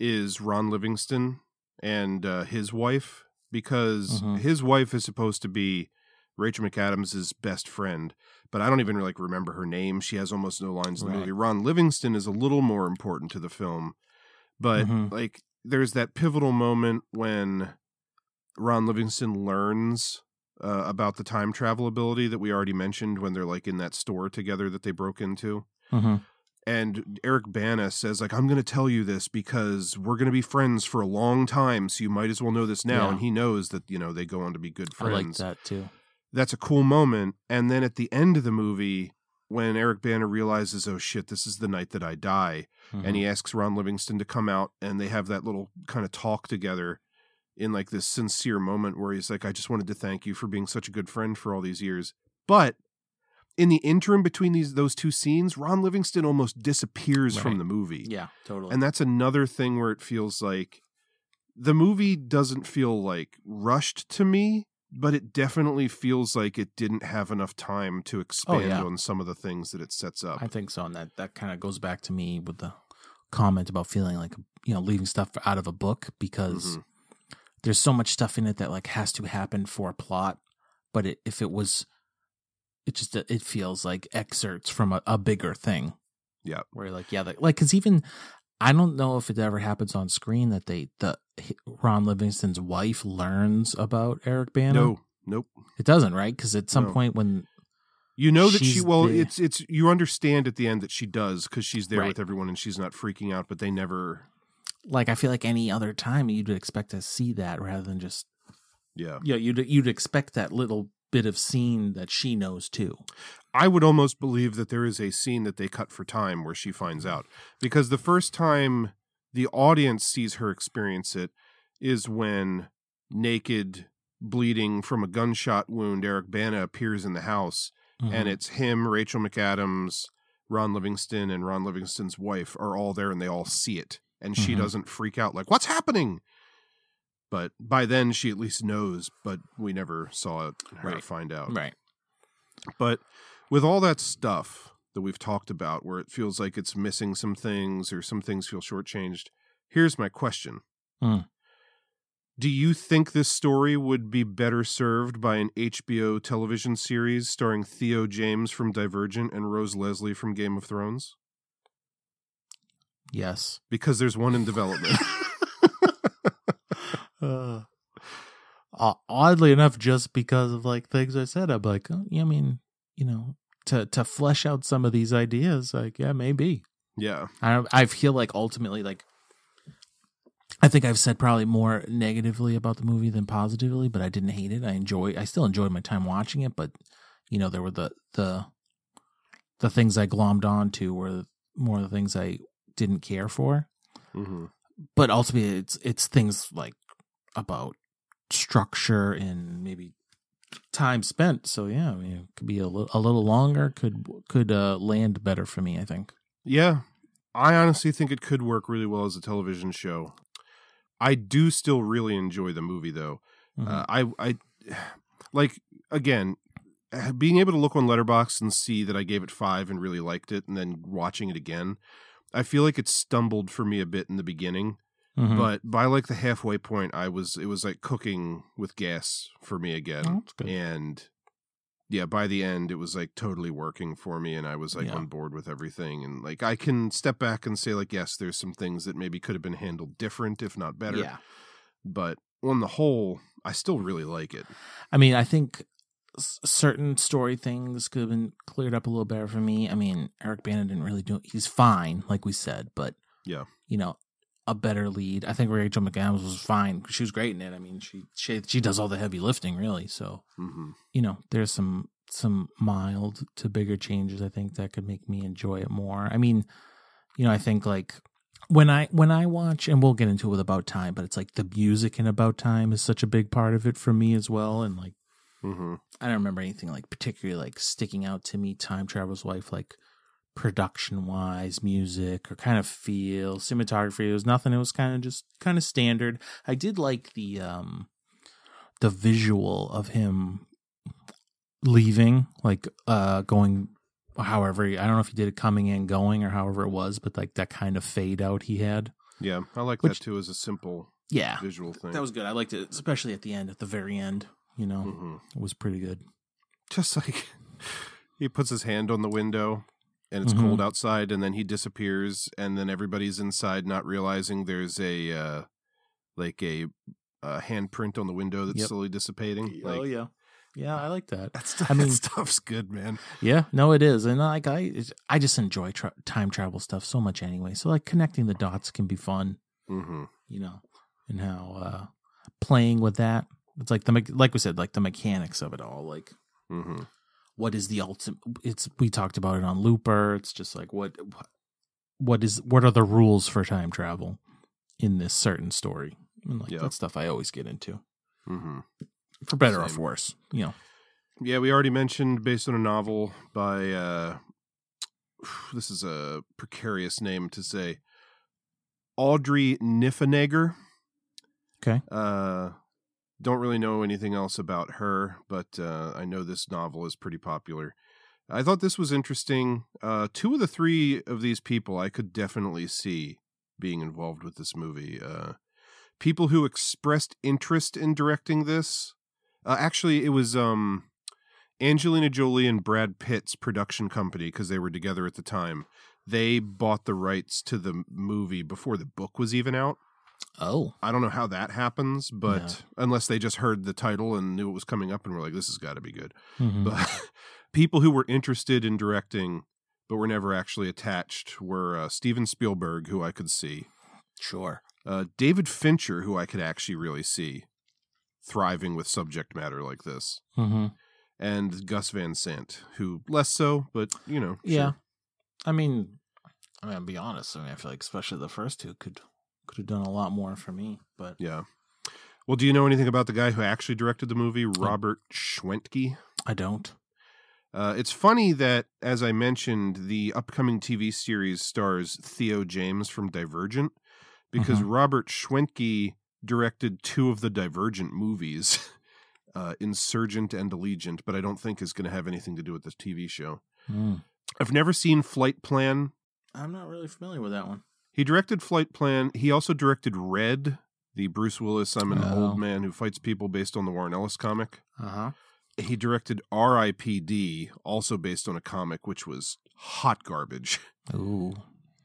[0.00, 1.40] is Ron Livingston
[1.82, 4.38] and uh, his wife because Mhm.
[4.38, 5.90] his wife is supposed to be
[6.38, 8.14] Rachel McAdams' best friend,
[8.50, 10.00] but I don't even like remember her name.
[10.00, 11.20] She has almost no lines in the Right.
[11.20, 11.32] movie.
[11.32, 13.94] Ron Livingston is a little more important to the film,
[14.60, 15.10] but Mhm.
[15.12, 17.74] like there's that pivotal moment when
[18.56, 20.22] Ron Livingston learns
[20.60, 23.94] uh, about the time travel ability that we already mentioned when they're like in that
[23.94, 25.64] store together that they broke into.
[25.92, 26.22] Mhm.
[26.66, 30.32] And Eric Bana says like I'm going to tell you this because we're going to
[30.32, 33.04] be friends for a long time, so you might as well know this now.
[33.04, 33.10] Yeah.
[33.12, 35.38] And he knows that you know they go on to be good I like friends.
[35.38, 35.88] that too.
[36.32, 37.36] That's a cool moment.
[37.48, 39.12] And then at the end of the movie,
[39.48, 43.22] when Eric Bana realizes, oh shit, this is the night that I die, and he
[43.22, 43.30] mm-hmm.
[43.30, 47.00] asks Ron Livingston to come out, and they have that little kind of talk together
[47.56, 50.46] in like this sincere moment where he's like, I just wanted to thank you for
[50.46, 52.14] being such a good friend for all these years.
[52.46, 52.76] But
[53.56, 58.06] in the interim between these those two scenes, Ron Livingston almost disappears from the movie.
[58.08, 58.72] Yeah, totally.
[58.72, 60.82] And that's another thing where it feels like
[61.56, 67.02] the movie doesn't feel like rushed to me, but it definitely feels like it didn't
[67.02, 68.82] have enough time to expand Oh, yeah.
[68.82, 70.42] on some of the things that it sets up.
[70.42, 72.72] I think so, and that that kind of goes back to me with the
[73.30, 74.34] comment about feeling like
[74.64, 76.84] you know leaving stuff out of a book because Mhm.
[77.62, 80.38] there's so much stuff in it that like has to happen for a plot,
[80.94, 81.84] but it, if it was,
[82.86, 85.92] it just it feels like excerpts from a, a bigger thing.
[86.44, 86.60] Yeah.
[86.72, 88.02] where you're like yeah, like like because even
[88.60, 91.18] I don't know if it ever happens on screen that they the
[91.82, 94.72] Ron Livingston's wife learns about Eric Bana.
[94.74, 95.46] No, nope.
[95.78, 96.36] it doesn't, right?
[96.36, 96.92] Because at some No.
[96.92, 97.44] point when
[98.16, 101.06] You know that she well, the- it's it's you understand at the end that she
[101.06, 102.08] does because she's there Right.
[102.08, 104.22] with everyone and she's not freaking out, but they never.
[104.84, 108.26] like I feel like any other time you'd expect to see that rather than just
[108.96, 112.96] Yeah, yeah you'd you'd expect that little bit of scene that she knows too.
[113.54, 116.54] I would almost believe that there is a scene that they cut for time where
[116.54, 117.26] she finds out
[117.60, 118.90] because the first time
[119.32, 121.30] the audience sees her experience it
[121.80, 122.68] is when
[123.10, 123.86] naked,
[124.20, 127.72] bleeding from a gunshot wound, Eric Bana appears in the house,
[128.02, 128.14] Mm-hmm.
[128.14, 130.04] and it's him, Rachel McAdams,
[130.48, 134.36] Ron Livingston, and Ron Livingston's wife are all there, and they all see it, and
[134.36, 134.58] she Mhm.
[134.58, 136.20] doesn't freak out like, "What's happening?"
[137.28, 139.10] But by then, she at least knows.
[139.24, 141.02] But we never saw it, her Right.
[141.04, 141.52] find out.
[141.52, 141.74] right.
[142.78, 143.00] But
[143.50, 147.36] with all that stuff that we've talked about, where it feels like it's missing some
[147.36, 149.26] things or some things feel shortchanged,
[149.68, 150.58] here's my question.
[151.00, 151.18] Hmm.
[152.36, 157.62] Do you think this story would be better served by an HBO television series starring
[157.62, 161.14] Theo James from Divergent and Rose Leslie from Game of Thrones?
[163.12, 163.60] Yes.
[163.70, 164.98] Because there's one in development.
[167.20, 167.62] Uh,
[169.08, 172.60] oddly enough, just because of like things I said, I'm like, oh, yeah, I mean,
[172.94, 173.34] you know,
[173.68, 176.62] to to flesh out some of these ideas, like, yeah, maybe.
[176.96, 177.28] yeah.
[177.42, 179.04] I I feel like ultimately, like,
[180.60, 184.30] I think I've said probably more negatively about the movie than positively, but I didn't
[184.30, 184.64] hate it.
[184.64, 185.14] I enjoy.
[185.16, 186.72] I still enjoyed my time watching it, but
[187.30, 188.46] you know, there were the the
[189.60, 191.24] the things I glommed onto were
[191.56, 192.38] more the things I
[192.76, 193.68] didn't care for.
[194.12, 194.46] hmm
[194.96, 196.74] But ultimately, it's it's things like
[197.36, 197.76] about
[198.30, 199.92] structure and maybe
[200.72, 201.46] time spent.
[201.46, 203.72] So yeah, I mean, it could be a little a little longer.
[203.74, 205.78] Could could uh, land better for me.
[205.78, 206.12] I think.
[206.44, 206.80] Yeah.
[207.34, 210.14] I honestly think it could work really well as a television show.
[211.00, 213.20] I do still really enjoy the movie though.
[213.58, 213.68] Mhm.
[213.68, 214.36] Uh, I I
[215.32, 216.36] like again
[217.18, 220.00] being able to look on Letterboxd and see that I gave it five and really
[220.00, 221.76] liked it, and then watching it again.
[222.32, 224.78] I feel like it stumbled for me a bit in the beginning,
[225.18, 225.36] Mhm.
[225.36, 229.58] but by like the halfway point, I was it was like cooking with gas for
[229.58, 230.04] me again,
[230.40, 231.08] Oh, and
[231.90, 234.86] yeah, by the end, it was like totally working for me, and I was like
[234.86, 234.94] Yeah.
[234.96, 238.36] on board with everything, and like I can step back and say like, yes, there's
[238.36, 241.16] some things that maybe could have been handled different, if not better, Yeah.
[241.84, 244.46] but on the whole, I still really like it.
[244.92, 245.64] I mean, I think
[246.20, 249.68] certain story things could have been cleared up a little better for me.
[249.68, 251.16] I mean, Eric Bana didn't really do.
[251.16, 251.22] It.
[251.32, 252.94] He's fine, like we said, but
[253.24, 253.44] Yeah.
[253.66, 253.96] you know,
[254.48, 255.24] a better lead.
[255.24, 256.82] I think Rachel McAdams was fine.
[256.88, 257.54] She was great in it.
[257.54, 259.86] I mean, she she she does all the heavy lifting, really.
[259.86, 264.22] So hmm you know, there's some some mild to bigger changes.
[264.22, 266.08] I think that could make me enjoy it more.
[266.10, 266.44] I mean,
[267.18, 267.94] you know, I think like
[268.48, 271.16] when I when I watch, and we'll get into it with About Time, but it's
[271.16, 274.14] like the music in About Time is such a big part of it for me
[274.14, 274.94] as well, and like.
[275.42, 278.54] hmm I don't remember anything like particularly like sticking out to me.
[278.54, 279.74] Time Travel's Wife, like
[280.38, 284.08] production wise, music or kind of feel, cinematography.
[284.08, 284.52] It was nothing.
[284.52, 286.20] It was kind of just kind of standard.
[286.46, 287.88] I did like the um
[288.80, 290.46] the visual of him
[291.64, 293.68] leaving, like uh going.
[294.16, 296.98] However, I don't know if he did it coming and going or however it was,
[296.98, 298.92] but like that kind of fade out he had.
[299.20, 301.92] Yeah, I like Which- that too as a simple Yeah, visual thing.
[301.92, 302.26] that was good.
[302.26, 304.26] I liked it, especially at the end, at the very end.
[304.56, 306.00] You know, hmm it was pretty good.
[306.70, 307.26] just like
[308.18, 309.64] he puts his hand on the window
[310.10, 310.40] and it's Mhm.
[310.40, 315.42] cold outside and then he disappears and then everybody's inside not realizing there's a uh
[316.16, 316.66] like a,
[317.22, 318.68] a handprint on the window that's Yep.
[318.68, 320.06] slowly dissipating like oh yeah,
[320.56, 321.32] yeah, I like that.
[321.32, 324.72] that's I mean- that stuff's good man Yeah, no, it is, and like I,
[325.08, 327.54] I just enjoy tra- time travel stuff so much anyway.
[327.54, 329.38] So like connecting the dots can be fun,
[329.68, 330.60] hmm you know,
[331.08, 331.86] and how uh
[332.40, 333.26] playing with that
[333.60, 335.84] It's like the me- like we said, like the mechanics of it all.
[335.84, 336.12] Like,
[336.48, 336.82] hmm
[337.38, 338.18] what is the ultimate?
[338.42, 340.14] It's we talked about it on Looper.
[340.16, 340.96] It's just like what
[341.98, 344.18] what is what are the rules for time travel
[344.78, 345.96] in this certain story?
[346.28, 346.58] And like Yeah.
[346.58, 347.80] that stuff I always get into,
[348.26, 348.60] hmm
[349.26, 350.14] for better or for worse.
[350.32, 350.54] You know,
[351.20, 354.18] Yeah, we already mentioned based on a novel by uh
[355.54, 357.78] this is a precarious name to say.
[358.96, 360.54] Audrey Niffenegger.
[361.62, 361.82] Okay.
[361.90, 362.50] Uh
[363.20, 367.18] don't really know anything else about her, but uh I know this novel is pretty
[367.18, 367.74] popular.
[368.30, 369.64] I thought this was interesting.
[369.82, 373.18] Uh two of the three of these people I could definitely see
[373.58, 375.00] being involved with this movie.
[375.00, 375.34] Uh
[375.98, 378.94] people who expressed interest in directing this.
[379.44, 380.84] Uh, actually, it was um
[381.60, 385.66] Angelina Jolie and Brad Pitt's production company because they were together at the time.
[386.06, 389.76] They bought the rights to the movie before the book was even out.
[390.40, 394.36] Oh, I don't know how that happens, but unless they just heard the title and
[394.36, 396.64] knew it was coming up and were like, "This has got to be good." Mhm.
[396.64, 397.10] But
[397.52, 399.42] people who were interested in directing
[399.88, 403.66] but were never actually attached were uh, Steven Spielberg, who I could see,
[404.20, 404.60] sure.
[404.84, 407.44] uh, David Fincher, who I could actually really see
[408.22, 410.66] thriving with subject matter like this, hmm
[411.20, 414.76] and Gus Van Sant, who less so, but you know, Yeah, sure.
[415.46, 415.98] I mean,
[416.62, 417.36] I mean, I'll be honest.
[417.36, 419.00] I mean, I feel like especially the first two could
[419.48, 421.42] could have done a lot more for me, but yeah.
[422.26, 425.96] Well, do you know anything about the guy who actually directed the movie, Robert Schwentke?
[426.26, 426.70] I don't.
[427.54, 433.10] Uh, it's funny that, as I mentioned, the upcoming TV series stars Theo James from
[433.10, 433.72] Divergent,
[434.30, 438.68] because Robert Schwentke directed two of the Divergent movies,
[439.34, 442.52] uh, Insurgent and Allegiant, but I don't think is going to have anything to do
[442.52, 443.40] with this TV show.
[443.72, 444.02] Mm.
[444.38, 445.92] I've never seen Flight Plan.
[446.34, 447.62] I'm not really familiar with that one.
[447.98, 449.10] He directed Flight Plan.
[449.12, 450.58] He also directed Red,
[450.94, 452.28] the Bruce Willis I'm an Oh.
[452.28, 454.60] old man who fights people based on the Warren Ellis comic.
[454.78, 455.10] Uh huh.
[455.56, 460.60] He directed R.I.P.D., also based on a comic, which was hot garbage.
[460.94, 461.32] Ooh.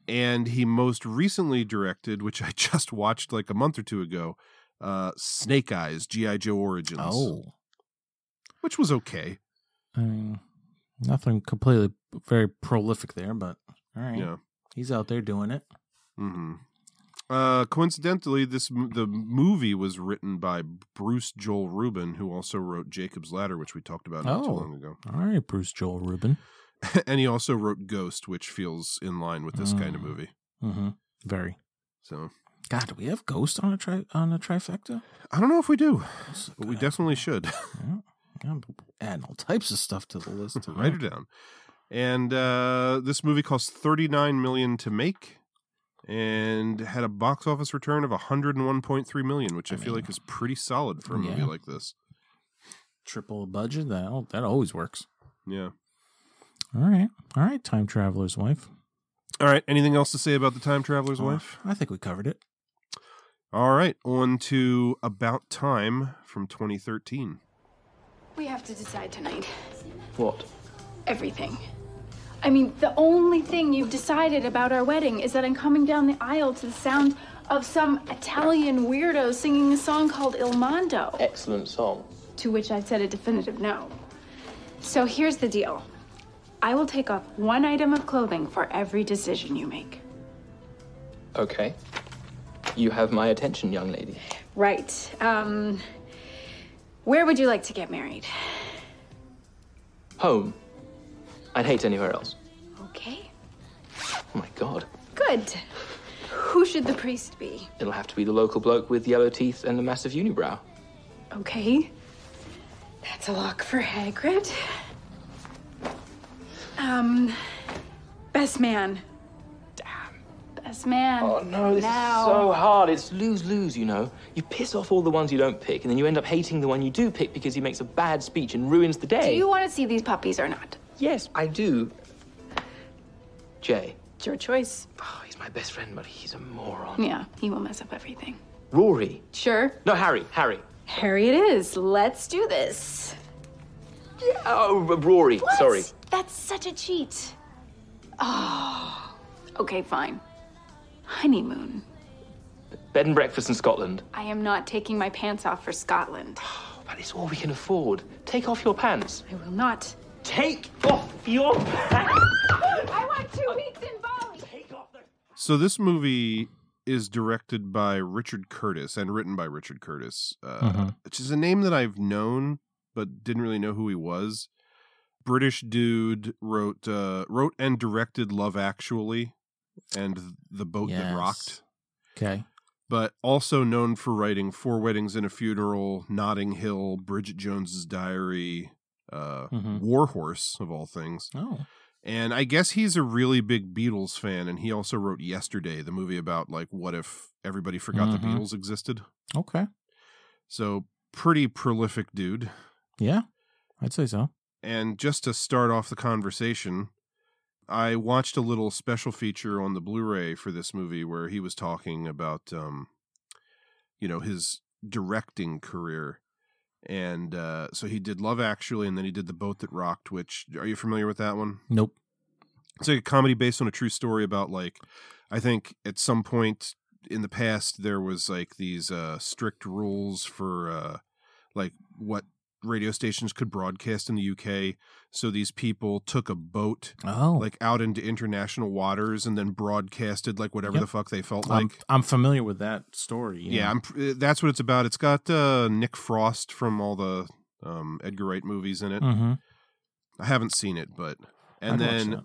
[0.07, 4.38] And he most recently directed, which I just watched like a month or two ago,
[4.80, 6.38] uh, Snake Eyes, G.I.
[6.38, 7.53] Joe Origins, Oh.
[8.61, 9.39] which was okay.
[9.95, 10.39] I mean,
[10.99, 11.89] nothing completely
[12.30, 13.57] very prolific there, but
[13.97, 14.20] all right.
[14.20, 14.36] Yeah.
[14.76, 15.64] He's out there doing it.
[16.18, 16.53] Hmm
[17.30, 20.61] Uh, coincidentally, this the movie was written by
[20.93, 24.55] Bruce Joel Rubin, who also wrote Jacob's Ladder, which we talked about not too Oh.
[24.55, 24.97] long ago.
[25.11, 26.38] All right, Bruce Joel Rubin.
[27.07, 30.07] and he also wrote Ghost, which feels in line with this kind of Mm.
[30.07, 30.30] movie.
[30.61, 30.89] Mm-hmm.
[31.26, 31.57] Very.
[32.03, 32.30] So
[32.70, 35.01] God, do we have Ghost on a tri on a trifecta?
[35.32, 36.03] I don't know if we do,
[36.57, 37.45] but we definitely should.
[38.43, 38.51] Yeah.
[38.51, 38.61] I'm
[38.99, 40.57] adding all types of stuff to the list.
[40.68, 41.28] Write it down.
[41.89, 45.38] And uh, this movie cost thirty nine million to make,
[46.08, 49.72] and had a box office return of one hundred and one point three million, which
[49.72, 51.93] I, I feel like is pretty solid for a movie like this.
[53.06, 53.89] Triple budget.
[53.89, 55.08] That that always works.
[55.47, 55.70] Yeah.
[56.76, 57.64] All right, all right.
[57.64, 58.68] Time traveler's wife.
[59.39, 59.64] All right.
[59.68, 61.58] Anything else to say about the time traveler's Uh, wife?
[61.66, 62.39] I think we covered it.
[63.51, 63.95] All right.
[64.06, 67.39] On to About Time from 2013.
[68.36, 69.45] We have to decide tonight.
[70.18, 70.45] What?
[71.06, 71.58] Everything.
[72.43, 76.07] I mean, the only thing you've decided about our wedding is that I'm coming down
[76.07, 77.15] the aisle to the sound
[77.49, 82.03] of some Italian weirdo singing a song called Il Mondo, Excellent song.
[82.37, 83.89] to which I said a definitive no.
[84.81, 85.83] So here's the deal
[86.61, 90.01] I will take off one item of clothing for every decision you make.
[91.37, 91.73] Okay.
[92.75, 94.17] You have my attention, young lady.
[94.55, 94.91] Right.
[95.21, 95.79] Um,
[97.05, 98.25] where would you like to get married?
[100.17, 100.53] Home.
[101.56, 102.36] I'd hate anywhere else.
[102.86, 103.30] Okay.
[103.99, 104.86] Oh my god.
[105.16, 105.54] Good.
[106.32, 107.68] Who should the priest be?
[107.80, 110.60] It'll have to be the local bloke with yellow teeth and a massive unibrow.
[111.34, 111.91] Okay.
[113.04, 114.51] That's a lock for Hagrid.
[116.78, 117.34] Um,
[118.34, 118.99] best man.
[120.74, 121.21] Best man.
[121.21, 122.21] Oh no, this now.
[122.21, 122.89] is so hard.
[122.89, 124.11] It's lose lose, you know.
[124.34, 126.61] You piss off all the ones you don't pick, and then you end up hating
[126.61, 129.30] the one you do pick because he makes a bad speech and ruins the day.
[129.30, 130.76] Do you want to see these puppies or not?
[130.97, 131.91] Yes, I do.
[133.61, 133.95] Jay.
[134.17, 134.88] It's your choice.
[134.99, 137.03] Oh, he's my best friend, but he's a moron.
[137.03, 138.36] Yeah, he will mess up everything.
[138.71, 139.21] Rory.
[139.32, 139.71] Sure.
[139.86, 140.26] No, Harry.
[140.32, 140.59] Harry.
[140.86, 141.78] Harry it is.
[141.78, 143.13] Let's do this.
[144.47, 145.38] Oh, Rory.
[145.38, 145.55] What?
[145.59, 145.84] Sorry.
[146.09, 147.36] That's such a cheat.
[148.17, 149.15] Oh.
[149.59, 150.19] Okay, fine.
[151.14, 151.82] Honeymoon.
[152.93, 154.03] Bed and breakfast in Scotland.
[154.14, 156.39] I am not taking my pants off for Scotland.
[156.86, 158.03] But it's all we can afford.
[158.26, 159.24] Take off your pants.
[159.32, 159.95] I will not.
[160.24, 161.55] Take off your
[161.89, 162.22] pants.
[162.51, 164.66] I want two weeks in Bali.
[165.34, 166.49] So this movie
[166.86, 170.95] is directed by Richard Curtis and written by Richard Curtis, uh, Mhm.
[171.05, 172.59] which is a name that I've known
[172.93, 174.49] but didn't really know who he was.
[175.26, 179.34] British dude wrote uh, wrote and directed Love Actually
[179.95, 180.19] and
[180.51, 181.63] The Boat That Rocked,
[182.17, 182.43] Okay.
[182.89, 188.71] but also known for writing Four Weddings and a Funeral, Notting Hill, Bridget Jones's Diary,
[189.11, 189.80] uh, Mhm.
[189.82, 191.30] War Horse of all things.
[191.36, 191.65] Oh.
[192.03, 195.91] And I guess he's a really big Beatles fan, and he also wrote Yesterday, the
[195.91, 198.36] movie about like what if everybody forgot the Mhm.
[198.38, 199.01] Beatles existed.
[199.36, 199.67] Okay.
[200.47, 202.51] So pretty prolific dude.
[202.99, 203.21] Yeah.
[203.82, 204.32] I'd say so.
[204.61, 206.89] And just to start off the conversation,
[207.70, 211.55] I watched a little special feature on the Blu-ray for this movie where he was
[211.55, 212.88] talking about, um,
[213.99, 216.20] you know, his directing career.
[216.86, 220.11] And uh, so he did Love Actually, and then he did The Boat That Rocked.
[220.11, 221.59] Which are you familiar with that one?
[221.70, 221.93] Nope.
[222.80, 224.80] it's like a comedy based on a true story about like
[225.32, 226.76] i think at some point
[227.09, 230.97] in the past there was like these uh strict rules for uh
[231.55, 232.26] like what
[232.64, 234.76] radio stations could broadcast in the uk
[235.11, 237.34] so these people took a boat Oh.
[237.39, 240.82] like out into international waters and then broadcasted like whatever Yep.
[240.82, 243.43] the fuck they felt I'm, like I'm familiar with that story.
[243.47, 243.82] yeah, I'm,
[244.18, 247.28] that's what it's about it's got uh nick frost from all the
[247.64, 249.38] um edgar wright movies in it Mhm.
[250.20, 251.18] i haven't seen it but
[251.61, 252.22] and I'd then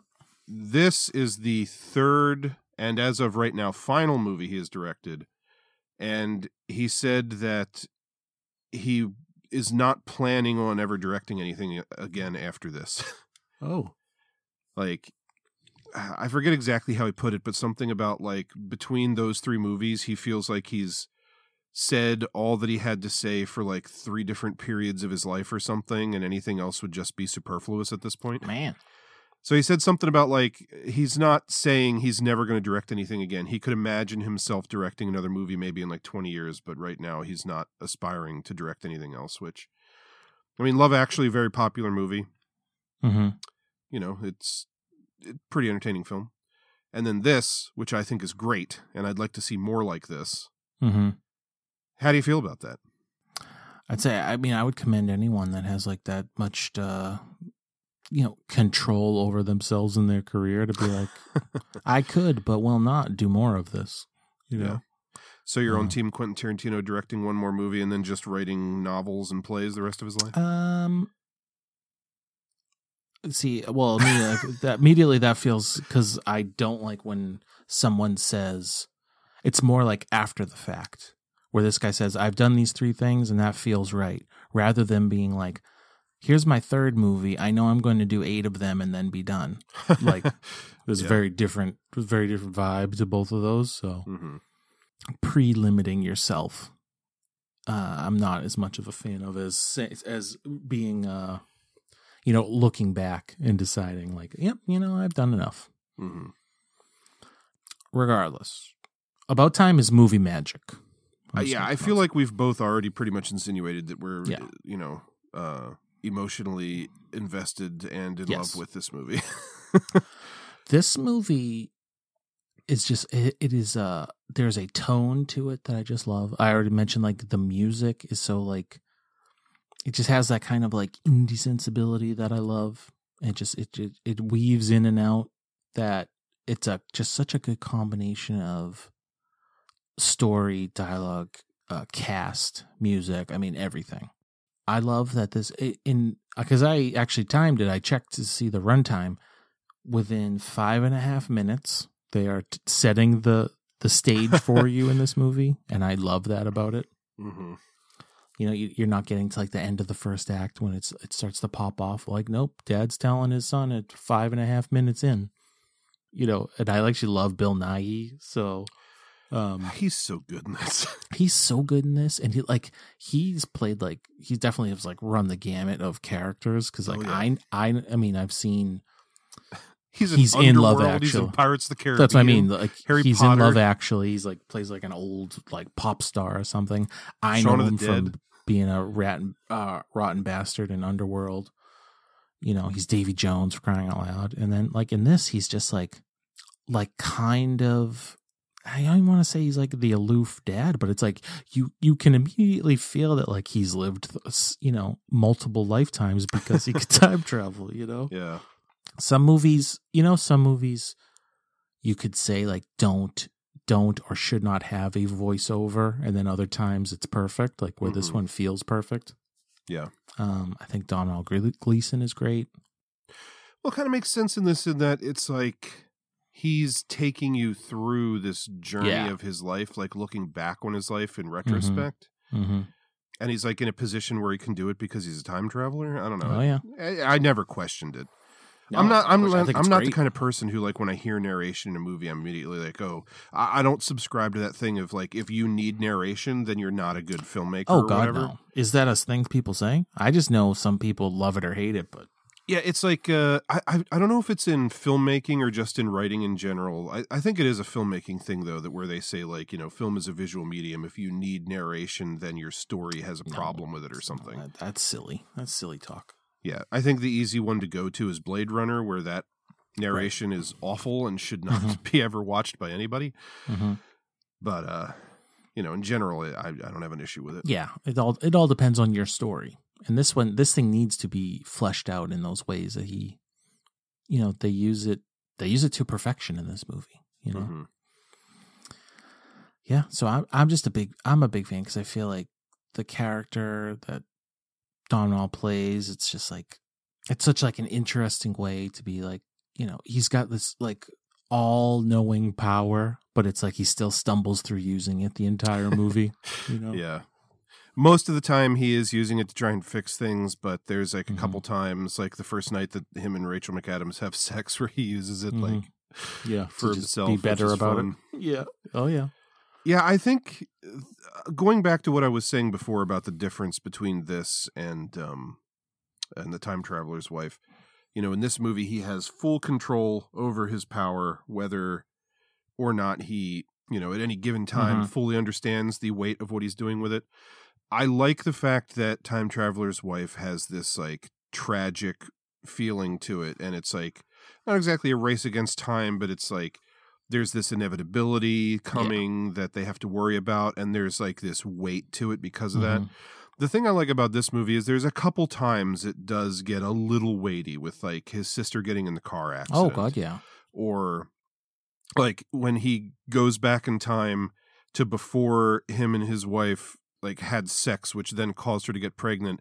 [0.47, 5.26] this is the third and as of right now final movie he has directed
[5.99, 7.84] and he said that
[8.72, 9.07] he
[9.51, 13.03] is not planning on ever directing anything again after this
[13.62, 13.92] Oh.
[14.76, 15.11] like
[15.94, 20.03] i forget exactly how he put it but something about like between those three movies
[20.03, 21.09] he feels like he's
[21.72, 25.53] said all that he had to say for like three different periods of his life
[25.53, 28.74] or something and anything else would just be superfluous at this point Man.
[29.43, 33.22] So he said something about like he's not saying he's never going to direct anything
[33.22, 33.47] again.
[33.47, 37.22] He could imagine himself directing another movie maybe in like 20 years, but right now
[37.22, 39.68] he's not aspiring to direct anything else, which
[40.59, 42.26] I mean, Love Actually a very popular movie.
[43.05, 43.28] Mm-hmm.
[43.91, 44.66] You know, it's
[45.26, 46.30] a pretty entertaining film.
[46.93, 50.09] And then this, which I think is great, and I'd like to see more like
[50.09, 50.49] this.
[50.82, 51.11] Mm-hmm.
[51.99, 52.78] How do you feel about that?
[53.89, 57.18] I'd say, I mean, I would commend anyone that has like that much, uh,
[58.11, 61.09] you know, control over themselves in their career to be like,
[61.84, 64.06] I could, but will not do more of this.
[64.48, 64.80] You know,
[65.44, 65.90] So you're on Uh.
[65.90, 69.82] Team Quentin Tarantino directing one more movie and then just writing novels and plays the
[69.82, 70.36] rest of his life?
[70.36, 71.11] Um.
[73.30, 78.86] See, well, immediately, that immediately that feels because I don't like when someone says
[79.42, 81.14] it's more like after the fact,
[81.50, 85.09] where this guy says, "I've done these three things and that feels right," rather than
[85.09, 85.61] being like,
[86.20, 87.38] "Here's my third movie.
[87.38, 89.58] I know I'm going to do eight of them and then be done."
[90.00, 90.34] Like, it
[90.86, 91.08] was Yeah.
[91.08, 93.72] very different, was very different vibe to both of those.
[93.72, 94.36] So, hmm
[95.22, 96.70] pre-limiting yourself
[97.66, 101.38] uh, i'm not as much of a fan of as as being uh
[102.26, 106.26] you know looking back and deciding like yep you know i've done enough hmm
[107.92, 108.74] regardless
[109.28, 110.60] about time is movie magic
[111.36, 114.46] Uh, yeah, I feel like we've both already pretty much insinuated that we're, Yeah.
[114.64, 115.02] you know,
[115.34, 118.38] uh, emotionally invested and in Yes.
[118.38, 119.20] love with this movie.
[120.70, 121.70] this movie
[122.66, 126.34] is just it, it is uh there's a tone to it that i just love
[126.38, 128.80] i already mentioned like the music is so like
[129.86, 132.90] it just has that kind of like indie sensibility that i love
[133.22, 135.30] it just it it, it weaves in and out
[135.76, 136.09] that
[136.46, 138.90] it's a just such a good combination of
[139.99, 141.30] story dialogue
[141.70, 144.11] uh cast music i mean everything
[144.68, 145.50] i love that this
[145.84, 149.16] in because i actually timed it i checked to see the runtime.
[149.90, 153.50] Within five and a half minutes they are t- setting the
[153.80, 156.86] the stage for you in this movie and i love that about it.
[157.18, 157.54] Hmm
[158.38, 160.72] you know you, you're not getting to like the end of the first act when
[160.72, 164.40] it's it starts to pop off like nope dad's telling his son at five and
[164.40, 165.30] a half minutes in.
[166.12, 168.64] You know and i actually love bill Nighy, so
[169.31, 170.87] um He's so good in this.
[171.14, 174.99] he's so good in this and he like he's played like he definitely has like
[175.03, 177.12] run the gamut of characters because like Oh, yeah.
[177.12, 178.81] i i i mean i've seen
[179.91, 181.37] He's, in He's in Love Underworld, He's in Actually.
[181.37, 181.99] Pirates the Caribbean.
[182.03, 182.49] That's what I mean.
[182.49, 183.33] Like Harry he's Potter.
[183.33, 184.11] in Love Actually.
[184.11, 186.89] He's like plays like an old like pop star or something.
[187.22, 188.14] I Shaun know him from Dead.
[188.47, 191.51] being a rat, uh, rotten bastard in Underworld.
[192.41, 194.35] You know, he's Davy Jones for crying out loud.
[194.37, 196.01] And then like in this, he's just like,
[196.68, 198.17] like kind of.
[198.70, 201.20] I don't want to say he's like the aloof dad, but it's like
[201.52, 204.08] you you can immediately feel that like he's lived,
[204.60, 207.72] you know, multiple lifetimes because he could time travel.
[207.74, 208.40] You know, Yeah.
[208.98, 210.96] some movies, you know, some movies
[211.82, 213.28] you could say like don't
[213.66, 217.90] don't or should not have a voiceover, and then other times it's perfect, like where
[217.90, 218.14] this Mhm.
[218.14, 219.14] one feels perfect.
[219.68, 219.88] Yeah.
[220.18, 222.48] Um, I think Domhnall Gleeson is great.
[223.62, 225.84] Well, it kind of makes sense in this in that it's like
[226.39, 229.11] he's taking you through this journey Yeah.
[229.11, 232.09] of his life, like looking back on his life in retrospect.
[232.32, 232.61] Mm-hmm.
[233.20, 235.49] And he's like in a position where he can do it because he's a time
[235.49, 235.99] traveler.
[235.99, 236.30] I don't know.
[236.36, 238.07] Oh yeah, I, I never questioned it.
[238.70, 239.07] No, I'm not.
[239.09, 239.57] I'm not.
[239.57, 242.07] I'm not the kind of person who like when I hear narration in a movie,
[242.07, 245.49] I'm immediately like, oh, I, I don't subscribe to that thing of like if you
[245.49, 247.64] need narration, then you're not a good filmmaker.
[247.68, 248.18] Oh or God, whatever.
[248.20, 248.39] no!
[248.55, 249.86] Is that a thing people say?
[249.97, 252.07] I just know some people love it or hate it, but
[252.49, 255.78] Yeah, it's like uh, I, I I don't know if it's in filmmaking or just
[255.78, 256.90] in writing in general.
[256.90, 259.59] I, I think it is a filmmaking thing though, that where they say like you
[259.59, 260.84] know, film is a visual medium.
[260.84, 264.38] If you need narration, then your story has a problem with it or something.
[264.40, 265.26] that- that's silly.
[265.36, 266.14] That's silly talk.
[266.42, 269.24] Yeah, I think the easy one to go to is Blade Runner, where that
[269.76, 273.12] narration is awful and should not be ever watched by anybody.
[273.46, 273.74] Mm-hmm.
[274.40, 274.92] But uh,
[275.55, 277.42] you know, in general, I I don't have an issue with it.
[277.44, 279.59] Yeah, it all it all depends on your story.
[279.87, 283.18] And this one, this thing needs to be fleshed out in those ways that he,
[284.09, 285.01] you know, they use it.
[285.39, 287.03] They use it to perfection in this movie.
[287.22, 287.41] You know.
[287.41, 287.66] Mhm.
[289.64, 292.29] Yeah, so I'm I'm just a big I'm a big fan because I feel like
[292.74, 294.03] the character that
[294.89, 296.59] Domhnall plays, it's just like
[297.11, 299.20] it's such like an interesting way to be like
[299.57, 300.87] you know he's got this like
[301.31, 306.12] all knowing power, but it's like he still stumbles through using it the entire movie.
[306.49, 307.01] You know, Yeah.
[307.81, 310.95] Most of the time, he is using it to try and fix things, but there's
[310.95, 311.20] like a Mm-hmm.
[311.20, 314.83] couple times, like the first night that him and Rachel McAdams have sex, where he
[314.83, 315.41] uses it Mhm.
[315.43, 315.70] like
[316.26, 317.09] yeah, for to himself.
[317.11, 317.97] be better about fun.
[318.12, 318.20] it.
[318.20, 319.09] Yeah, oh yeah,
[319.64, 323.59] Yeah, I think uh, going back to what I was saying before about the difference
[323.61, 325.39] between this and um
[326.16, 327.39] and the time traveler's wife,
[327.95, 331.85] you know, in this movie he has full control over his power whether
[332.57, 334.89] or not he, you know, at any given time Mhm.
[334.89, 337.05] fully understands the weight of what he's doing with it.
[337.70, 342.04] I like the fact that time traveler's wife has this like tragic
[342.46, 344.00] feeling to it and it's like
[344.46, 346.58] not exactly a race against time, but it's like
[347.10, 351.90] there's this inevitability coming that they have to worry about and there's like this weight
[351.92, 352.80] to it because of that.
[352.82, 352.88] Mhm.
[353.38, 356.60] the thing i like about this movie is there's a couple times it does get
[356.60, 360.18] a little weighty with like his sister getting in the car accident oh god, yeah,
[360.52, 361.08] or
[361.96, 364.32] like when he goes back in time
[364.74, 368.96] to before him and his wife like had sex which then caused her to get
[368.96, 369.40] pregnant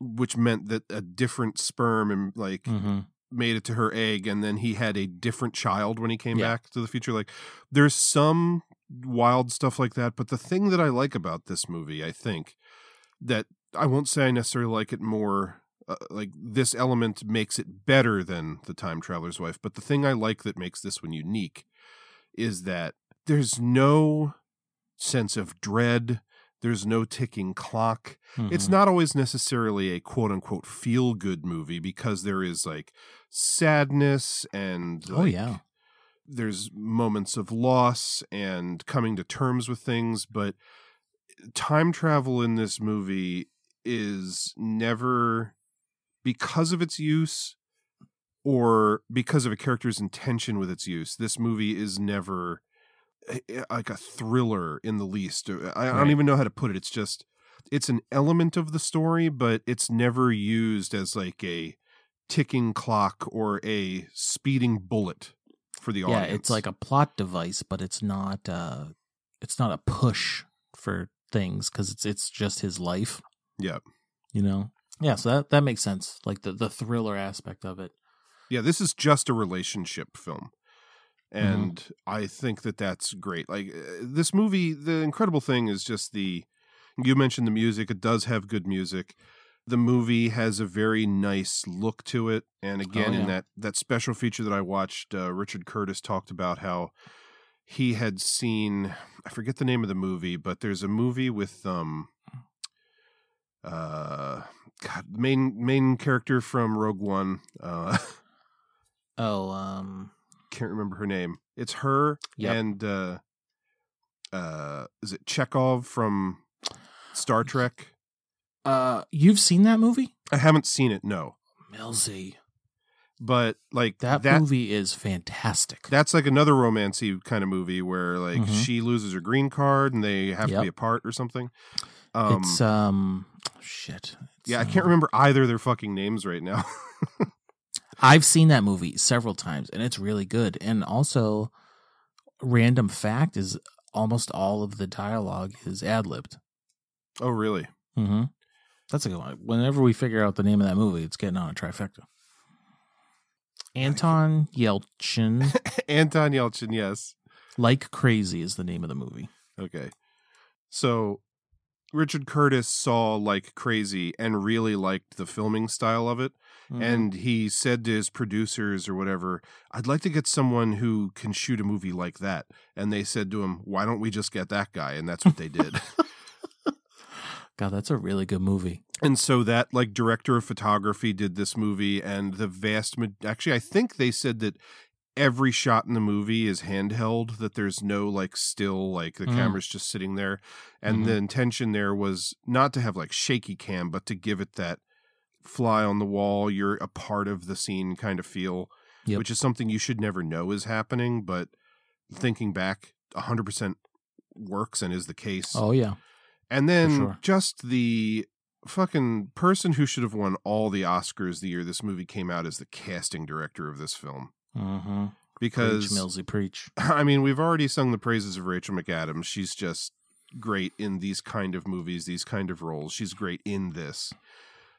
[0.00, 3.00] which meant that a different sperm and like hmm
[3.34, 6.38] made it to her egg and then he had a different child when he came
[6.38, 6.48] Yeah.
[6.48, 7.30] back to the future like
[7.70, 8.62] there's some
[9.06, 12.56] wild stuff like that but the thing that i like about this movie i think
[13.22, 17.86] that i won't say i necessarily like it more uh, like this element makes it
[17.86, 21.14] better than the time traveler's wife but the thing i like that makes this one
[21.14, 21.64] unique
[22.36, 22.94] is that
[23.26, 24.34] there's no
[24.98, 26.20] sense of dread
[26.62, 28.16] there's no ticking clock
[28.50, 28.70] it's Mhm.
[28.70, 32.92] not always necessarily a quote unquote feel good movie because there is like
[33.28, 35.58] sadness and Oh, yeah.
[36.26, 40.54] there's moments of loss and coming to terms with things but
[41.54, 43.48] time travel in this movie
[43.84, 45.54] is never
[46.24, 47.56] because of its use
[48.44, 52.62] or because of a character's intention with its use this movie is never
[53.70, 56.76] like a thriller in the least I, I don't even know how to put it
[56.76, 57.24] it's just
[57.70, 61.76] it's an element of the story but it's never used as like a
[62.28, 65.34] ticking clock or a speeding bullet
[65.80, 66.06] for the yeah.
[66.06, 68.48] audience Yeah, It's like a plot device, but it's not.
[68.48, 68.86] uh
[69.40, 70.44] It's not a push
[70.76, 73.20] for things because it's it's just his life.
[73.58, 73.78] yeah
[74.32, 74.70] You know.
[75.00, 76.18] Yeah, so that that makes sense.
[76.24, 77.92] Like the the thriller aspect of it.
[78.50, 80.50] yeah this is just a relationship film
[81.34, 81.44] Mm-hmm.
[81.46, 86.12] and i think that that's great like uh, this movie the incredible thing is just
[86.12, 86.44] the
[87.02, 89.14] you mentioned the music it does have good music
[89.66, 93.76] the movie has a very nice look to it and again Oh, in that that
[93.76, 96.90] special feature that i watched uh, richard curtis talked about how
[97.64, 101.64] he had seen i forget the name of the movie but there's a movie with
[101.64, 102.08] um
[103.64, 104.42] uh
[104.82, 107.96] God, main main character from rogue one uh
[109.18, 110.10] Oh, um,
[110.52, 111.38] can't remember her name.
[111.56, 112.54] It's her Yep.
[112.56, 113.18] and uh
[114.32, 116.38] uh is it Chekhov from
[117.12, 117.88] Star Trek?
[118.64, 121.34] uh, you've seen that movie, I haven't seen it, no.
[121.74, 122.36] Millsy.
[123.20, 125.88] But like That, that movie is fantastic.
[125.88, 128.64] that's like another romancy kind of movie where like Mhm.
[128.64, 131.50] she loses her green card and they have to be apart or something.
[132.14, 133.26] Um it's um,
[133.60, 134.16] shit.
[134.38, 136.64] It's, yeah, I can't remember either their fucking names right now.
[138.00, 140.58] I've seen that movie several times, and it's really good.
[140.60, 141.50] And also,
[142.40, 143.58] random fact is
[143.94, 146.38] almost all of the dialogue is ad libbed.
[147.20, 147.66] Oh, really?
[147.98, 148.24] Mm-hmm.
[148.90, 149.38] That's a good one.
[149.44, 152.04] Whenever we figure out the name of that movie, it's getting on a trifecta.
[153.74, 155.54] Anton Yelchin,
[155.88, 157.14] Anton Yelchin, yes.
[157.56, 159.28] like crazy, is the name of the movie.
[159.58, 159.90] Okay.
[160.68, 161.20] So
[161.92, 166.32] Richard Curtis saw like crazy and really liked the filming style of it.
[166.72, 166.82] Mhm.
[166.82, 169.42] And he said to his producers or whatever,
[169.72, 172.46] I'd like to get someone who can shoot a movie like that.
[172.74, 174.92] And they said to him, Why don't we just get that guy?
[174.94, 175.80] And that's what they did.
[177.58, 178.82] God, that's a really good movie.
[179.02, 183.58] and so that like director of photography did this movie and the vast actually I
[183.58, 184.56] think they said that
[185.16, 189.34] every shot in the movie is handheld that there's no like still like the Mm.
[189.34, 190.40] camera's just sitting there
[190.80, 191.04] and Mhm.
[191.04, 194.78] the intention there was not to have like shaky cam but to give it that
[195.44, 198.70] fly on the wall you're a part of the scene kind of feel
[199.04, 199.18] Yep.
[199.18, 201.48] which is something you should never know is happening but
[202.12, 203.74] thinking back 100%
[204.34, 205.94] works and is the case Oh yeah,
[206.50, 207.18] and then sure.
[207.20, 208.26] just the
[208.66, 212.46] fucking person who should have won all the Oscars the year this movie came out
[212.46, 214.30] is the casting director of this film.
[214.56, 215.06] mm-hmm.
[215.40, 216.70] Because preach, Millsy, preach.
[216.76, 219.24] I mean, we've already sung the praises of Rachel McAdams.
[219.24, 219.92] She's just
[220.38, 222.92] great in these kind of movies, these kind of roles.
[222.92, 224.12] She's great in this.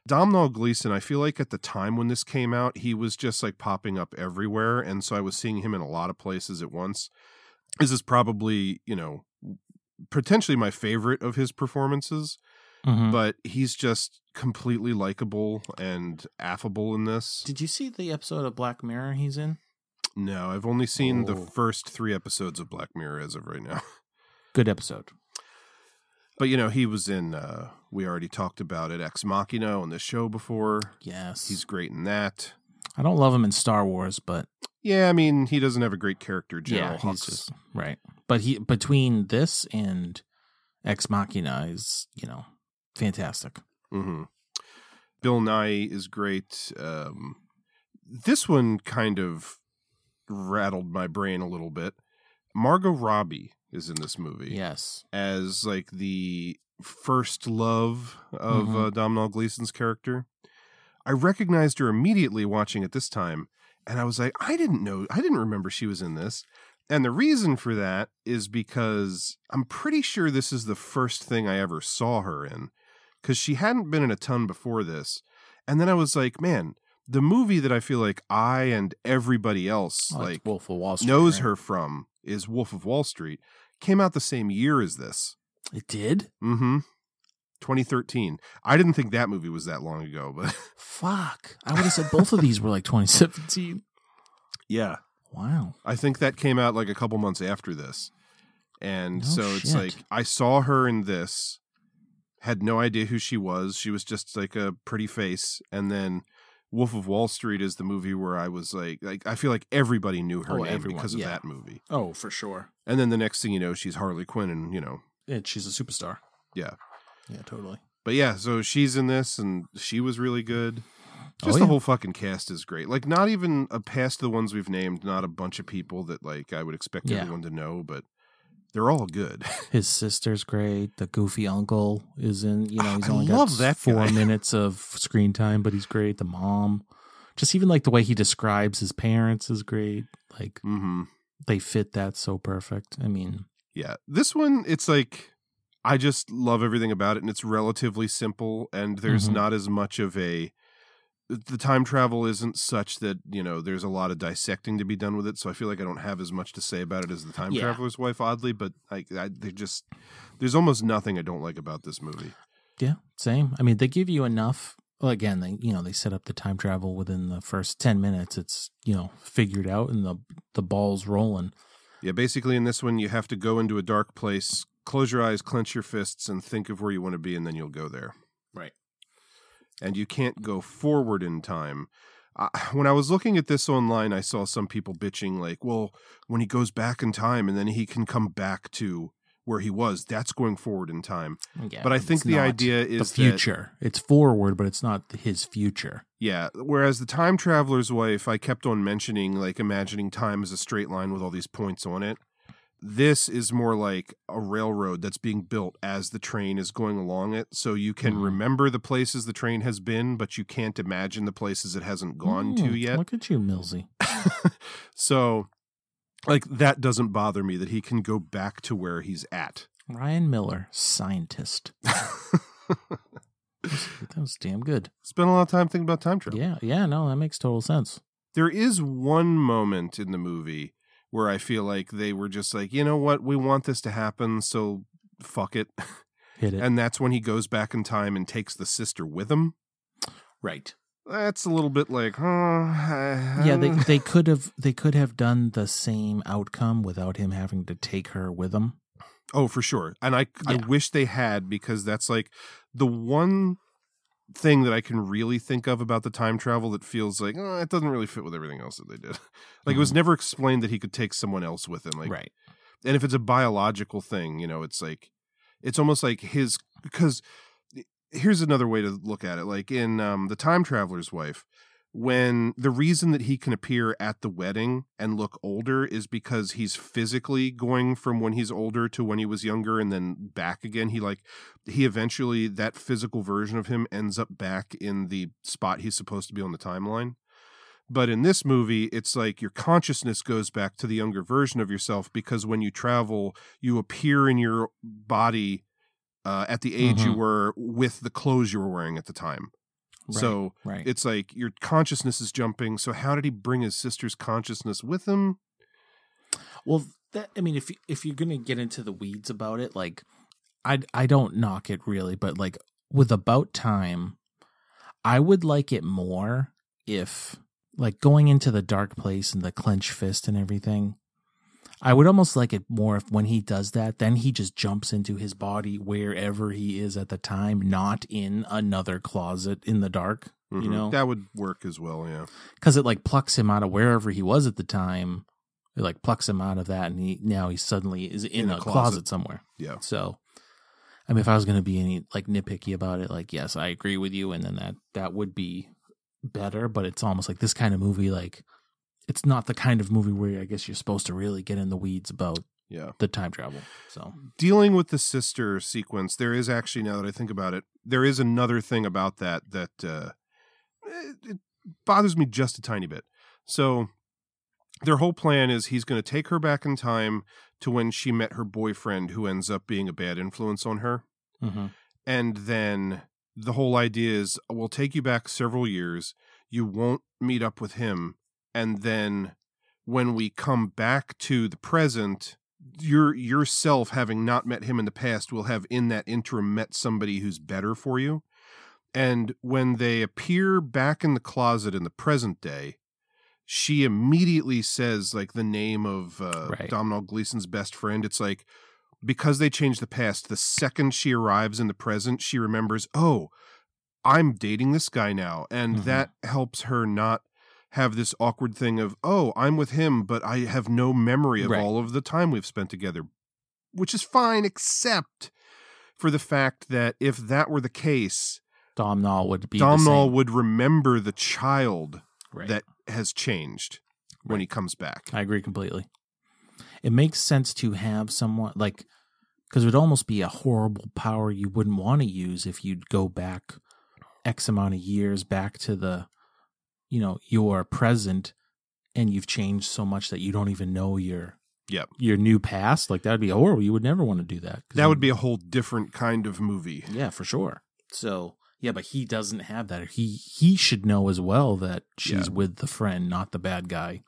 [0.06, 3.42] Domhnall Gleeson, I feel like at the time when this came out, he was just
[3.42, 4.80] like popping up everywhere.
[4.82, 7.10] And so I was seeing him in a lot of places at once.
[7.80, 9.24] This is probably, you know,
[10.10, 12.38] potentially my favorite of his performances,
[12.86, 13.12] Mhm.
[13.14, 17.42] but he's just completely likable and affable in this.
[17.46, 19.58] Did you see the episode of Black Mirror he's in?
[20.16, 21.46] No, I've only seen the Oh.
[21.46, 23.82] first three episodes of Black Mirror as of right now.
[24.54, 25.10] Good episode.
[26.38, 29.90] But you know, he was in uh we already talked about it, Ex Machina on
[29.90, 30.82] this show before.
[31.02, 32.54] Yes, He's great in that.
[32.98, 34.48] I don't love him in Star Wars, but
[34.82, 37.26] Yeah, I mean, he doesn't have a great character, General yeah, Hux.
[37.26, 37.98] just right.
[38.28, 40.22] But he between this and
[40.84, 42.46] Ex Machina is you know
[42.96, 43.60] fantastic.
[43.94, 44.24] Mm-hmm.
[45.22, 46.72] Bill Nighy is great.
[46.78, 47.36] Um
[48.06, 49.58] this one kind of
[50.30, 51.94] rattled my brain a little bit.
[52.56, 54.52] Margot Robbie is in this movie.
[54.52, 58.88] Yes, as like the first love of Mhm.
[58.88, 60.26] uh, Domhnall Gleeson's character.
[61.06, 63.48] I recognized her immediately watching it this time,
[63.86, 66.46] and I was like, I didn't know, I didn't remember she was in this.
[66.90, 71.48] And the reason for that is because I'm pretty sure this is the first thing
[71.48, 72.72] I ever saw her in,
[73.22, 75.22] because she hadn't been in a ton before this.
[75.68, 76.76] And then I was like, man,
[77.08, 80.98] the movie that I feel like I and everybody else Oh, like Wolf of Wall
[80.98, 81.44] Street knows right?
[81.44, 83.40] her from is Wolf of Wall Street.
[83.84, 85.36] Came out the same year as this.
[85.74, 86.32] It did.
[86.42, 86.80] Mm-hmm.
[87.60, 88.38] 2013.
[88.64, 92.10] I didn't think that movie was that long ago, but Fuck, I would have said
[92.12, 93.82] both of these were like 2017.
[94.70, 94.98] yeah,
[95.34, 95.74] Wow.
[95.84, 98.12] I think that came out like a couple months after this.
[98.82, 101.60] And No so it's like I saw her in this,
[102.42, 103.76] had no idea who she was.
[103.76, 105.62] She was just like a pretty face.
[105.72, 106.22] And then
[106.74, 109.66] Wolf of Wall Street is the movie where I was like, like I feel like
[109.72, 111.28] everybody knew her Oh, name everyone, because of yeah.
[111.28, 111.82] that movie.
[111.90, 112.70] Oh, for sure.
[112.88, 115.68] And then the next thing you know, she's Harley Quinn, and you know, And she's
[115.68, 116.18] a superstar.
[116.56, 116.72] yeah.
[117.30, 117.78] Yeah, totally.
[118.04, 120.82] But yeah, so she's in this, and she was really good.
[120.84, 121.68] Oh, Just Oh, the yeah.
[121.68, 122.90] whole fucking cast is great.
[122.90, 126.24] Like, not even a past the ones we've named, not a bunch of people that
[126.26, 127.20] like I would expect Yeah.
[127.22, 128.04] everyone to know, but
[128.74, 129.44] they're all good.
[129.72, 130.98] His sister's great.
[130.98, 132.70] The goofy uncle is in.
[132.70, 134.12] You know, he's I only love got that four guy.
[134.14, 136.18] minutes of screen time, but he's great.
[136.18, 136.84] The mom,
[137.36, 140.06] just even like the way he describes his parents is great.
[140.40, 141.04] Like hmm
[141.46, 142.98] they fit that so perfect.
[143.04, 143.46] I mean,
[143.76, 145.32] Yeah, this one, it's like
[145.84, 149.34] I just love everything about it, and it's relatively simple, and there's Mhm.
[149.34, 150.52] not as much of a.
[151.46, 154.96] The time travel isn't such that you know there's a lot of dissecting to be
[154.96, 157.04] done with it, so I feel like I don't have as much to say about
[157.06, 157.62] it as the time Yeah.
[157.62, 158.20] traveler's wife.
[158.22, 159.84] Oddly, but like I, they just
[160.40, 162.32] there's almost nothing I don't like about this movie.
[162.80, 163.56] yeah, same.
[163.60, 164.76] I mean, they give you enough.
[165.02, 168.00] Well, again, they you know they set up the time travel within the first ten
[168.02, 168.38] minutes.
[168.38, 170.16] It's you know figured out and the
[170.54, 171.52] the ball's rolling.
[172.02, 175.22] Yeah, basically in this one you have to go into a dark place, close your
[175.24, 177.70] eyes, clench your fists, and think of where you want to be, and then you'll
[177.70, 178.14] go there.
[178.54, 178.74] Right.
[179.82, 181.88] And you can't go forward in time.
[182.36, 185.92] Uh, when I was looking at this online, I saw some people bitching, like, well,
[186.28, 189.12] when he goes back in time and then he can come back to
[189.46, 191.38] where he was, that's going forward in time.
[191.70, 193.72] Yeah, but I think the idea is the that- future.
[193.82, 196.06] it's forward, but it's not his future.
[196.18, 196.48] yeah.
[196.56, 200.90] Whereas the time traveler's wife, I kept on mentioning, like, imagining time as a straight
[200.90, 202.18] line with all these points on it.
[202.86, 207.34] This is more like a railroad that's being built as the train is going along
[207.34, 207.48] it.
[207.54, 208.24] So you can Mhm.
[208.24, 212.18] remember the places the train has been, but you can't imagine the places it hasn't
[212.18, 212.98] gone to Mm, yet.
[212.98, 213.88] Look at you, Millsy.
[214.96, 215.48] So
[216.28, 219.68] like that doesn't bother me that he can go back to where he's at.
[219.90, 221.72] Ryan Miller, scientist.
[221.84, 222.42] that
[224.18, 224.90] was damn good.
[225.02, 226.40] Spent a lot of time thinking about time travel.
[226.40, 228.02] Yeah, yeah, no, that makes total sense.
[228.36, 230.74] There is one moment in the movie
[231.14, 233.92] where I feel like they were just like, you know what, we want this to
[233.92, 234.84] happen, so
[235.22, 235.68] fuck it.
[236.40, 236.60] Hit it.
[236.60, 239.54] And that's when he goes back in time and takes the sister with him.
[240.42, 240.74] right.
[241.06, 243.44] That's a little bit like, huh?
[243.44, 247.30] Yeah, they uh, they could have they could have done the same outcome without him
[247.32, 248.80] having to take her with him.
[249.36, 249.96] Oh, for sure.
[250.02, 252.32] And I I wish they had because that's like
[252.74, 253.58] the one
[254.36, 257.60] thing that I can really think of about the time travel that feels like oh,
[257.60, 259.18] it doesn't really fit with everything else that they did.
[259.66, 262.00] like it was never explained that he could take someone else with him.
[262.00, 262.32] Like right.
[262.86, 265.12] and if it's a biological thing, you know, it's like
[265.62, 267.22] it's almost like his because
[268.12, 269.46] here's another way to look at it.
[269.46, 271.46] Like in um, the time traveler's wife,
[271.94, 276.54] when the reason that he can appear at the wedding and look older is because
[276.54, 280.64] he's physically going from when he's older to when he was younger and then back
[280.64, 280.90] again.
[280.90, 281.20] He like
[281.66, 286.28] he eventually that physical version of him ends up back in the spot he's supposed
[286.30, 287.16] to be on the timeline.
[287.90, 291.70] But in this movie, it's like your consciousness goes back to the younger version of
[291.70, 295.64] yourself because when you travel, you appear in your body
[296.26, 297.18] uh, at the age you Mhm.
[297.18, 299.52] were with the clothes you were wearing at the time.
[300.08, 300.86] Right, So right.
[300.86, 302.78] it's like your consciousness is jumping.
[302.78, 305.38] So how did he bring his sister's consciousness with him?
[306.66, 310.04] Well, that I mean, if if you're gonna get into the weeds about it, like
[310.66, 312.58] I I don't knock it really, but like
[312.92, 314.18] with about time,
[315.04, 316.54] I would like it more
[316.86, 317.36] if
[317.78, 320.96] like going into the dark place and the clenched fist and everything.
[321.86, 324.94] I would almost like it more if when he does that, then he just jumps
[324.94, 329.90] into his body wherever he is at the time, not in another closet in the
[329.90, 330.32] dark.
[330.50, 330.70] You Mhm.
[330.72, 332.08] know, that would work as well.
[332.08, 332.26] Yeah.
[332.56, 335.26] because it like plucks him out of wherever he was at the time.
[335.76, 338.50] It like plucks him out of that, and he now he suddenly is in, In
[338.52, 338.72] a, a closet.
[338.72, 339.08] closet.
[339.08, 339.42] somewhere.
[339.58, 339.80] Yeah.
[339.82, 340.20] So,
[341.10, 343.56] I mean, if I was going to be any like nitpicky about it, like yes,
[343.58, 345.68] I agree with you, and then that that would be
[346.24, 346.68] better.
[346.70, 348.44] But it's almost like this kind of movie, like
[349.08, 351.70] it's not the kind of movie where I guess you're supposed to really get in
[351.70, 352.40] the weeds about
[352.70, 352.92] Yeah.
[353.00, 353.62] the time travel.
[353.90, 357.66] So dealing with the sister sequence, there is actually now that I think about it,
[357.86, 360.12] there is another thing about that that uh,
[361.24, 361.38] it,
[361.86, 363.04] bothers me just a tiny bit.
[363.46, 363.90] So
[364.84, 367.24] their whole plan is he's going to take her back in time
[367.62, 371.04] to when she met her boyfriend, who ends up being a bad influence on her,
[371.42, 371.72] mhm.
[372.06, 373.04] and then
[373.36, 376.14] the whole idea is we'll take you back several years.
[376.50, 378.16] You won't meet up with him,
[378.54, 379.36] and then
[379.86, 382.38] when we come back to the present
[382.80, 386.74] your yourself having not met him in the past will have in that interim met
[386.74, 388.24] somebody who's better for you
[388.94, 392.78] and when they appear back in the closet in the present day
[393.46, 396.70] she immediately says like the name of uh, Right.
[396.70, 398.46] Domhnall Gleeson's best friend it's like
[399.04, 403.30] because they changed the past the second she arrives in the present she remembers oh
[404.06, 405.84] I'm dating this guy now and Mhm.
[405.84, 407.22] that helps her not
[407.74, 411.50] have this awkward thing of oh i'm with him but i have no memory of
[411.52, 411.62] Right.
[411.62, 413.04] all of the time we've spent together
[413.74, 415.32] which is fine except
[415.98, 418.40] for the fact that if that were the case
[418.76, 420.12] Domhnall would be same.
[420.14, 422.02] would remember the child
[422.34, 422.48] Right.
[422.48, 423.80] that has changed
[424.24, 425.86] when he comes back I agree completely.
[426.82, 428.86] It makes sense to have someone like
[429.50, 432.90] because it would almost be a horrible power you wouldn't want to use if you'd
[432.90, 433.54] go back
[434.26, 436.08] X amount of years back to the,
[436.94, 438.34] you know, your present
[438.96, 441.38] and you've changed so much that you don't even know your
[441.70, 441.90] Yep.
[441.98, 442.90] your new past.
[442.90, 443.64] Like that'd be horrible.
[443.64, 446.40] You would never want to do that that would be a whole different kind of
[446.40, 447.64] movie yeah, for sure.
[447.92, 449.88] So yeah, but he doesn't have that.
[449.92, 450.08] He
[450.40, 452.34] he should know as well that she's Yeah.
[452.34, 454.04] with the friend, not the bad guy.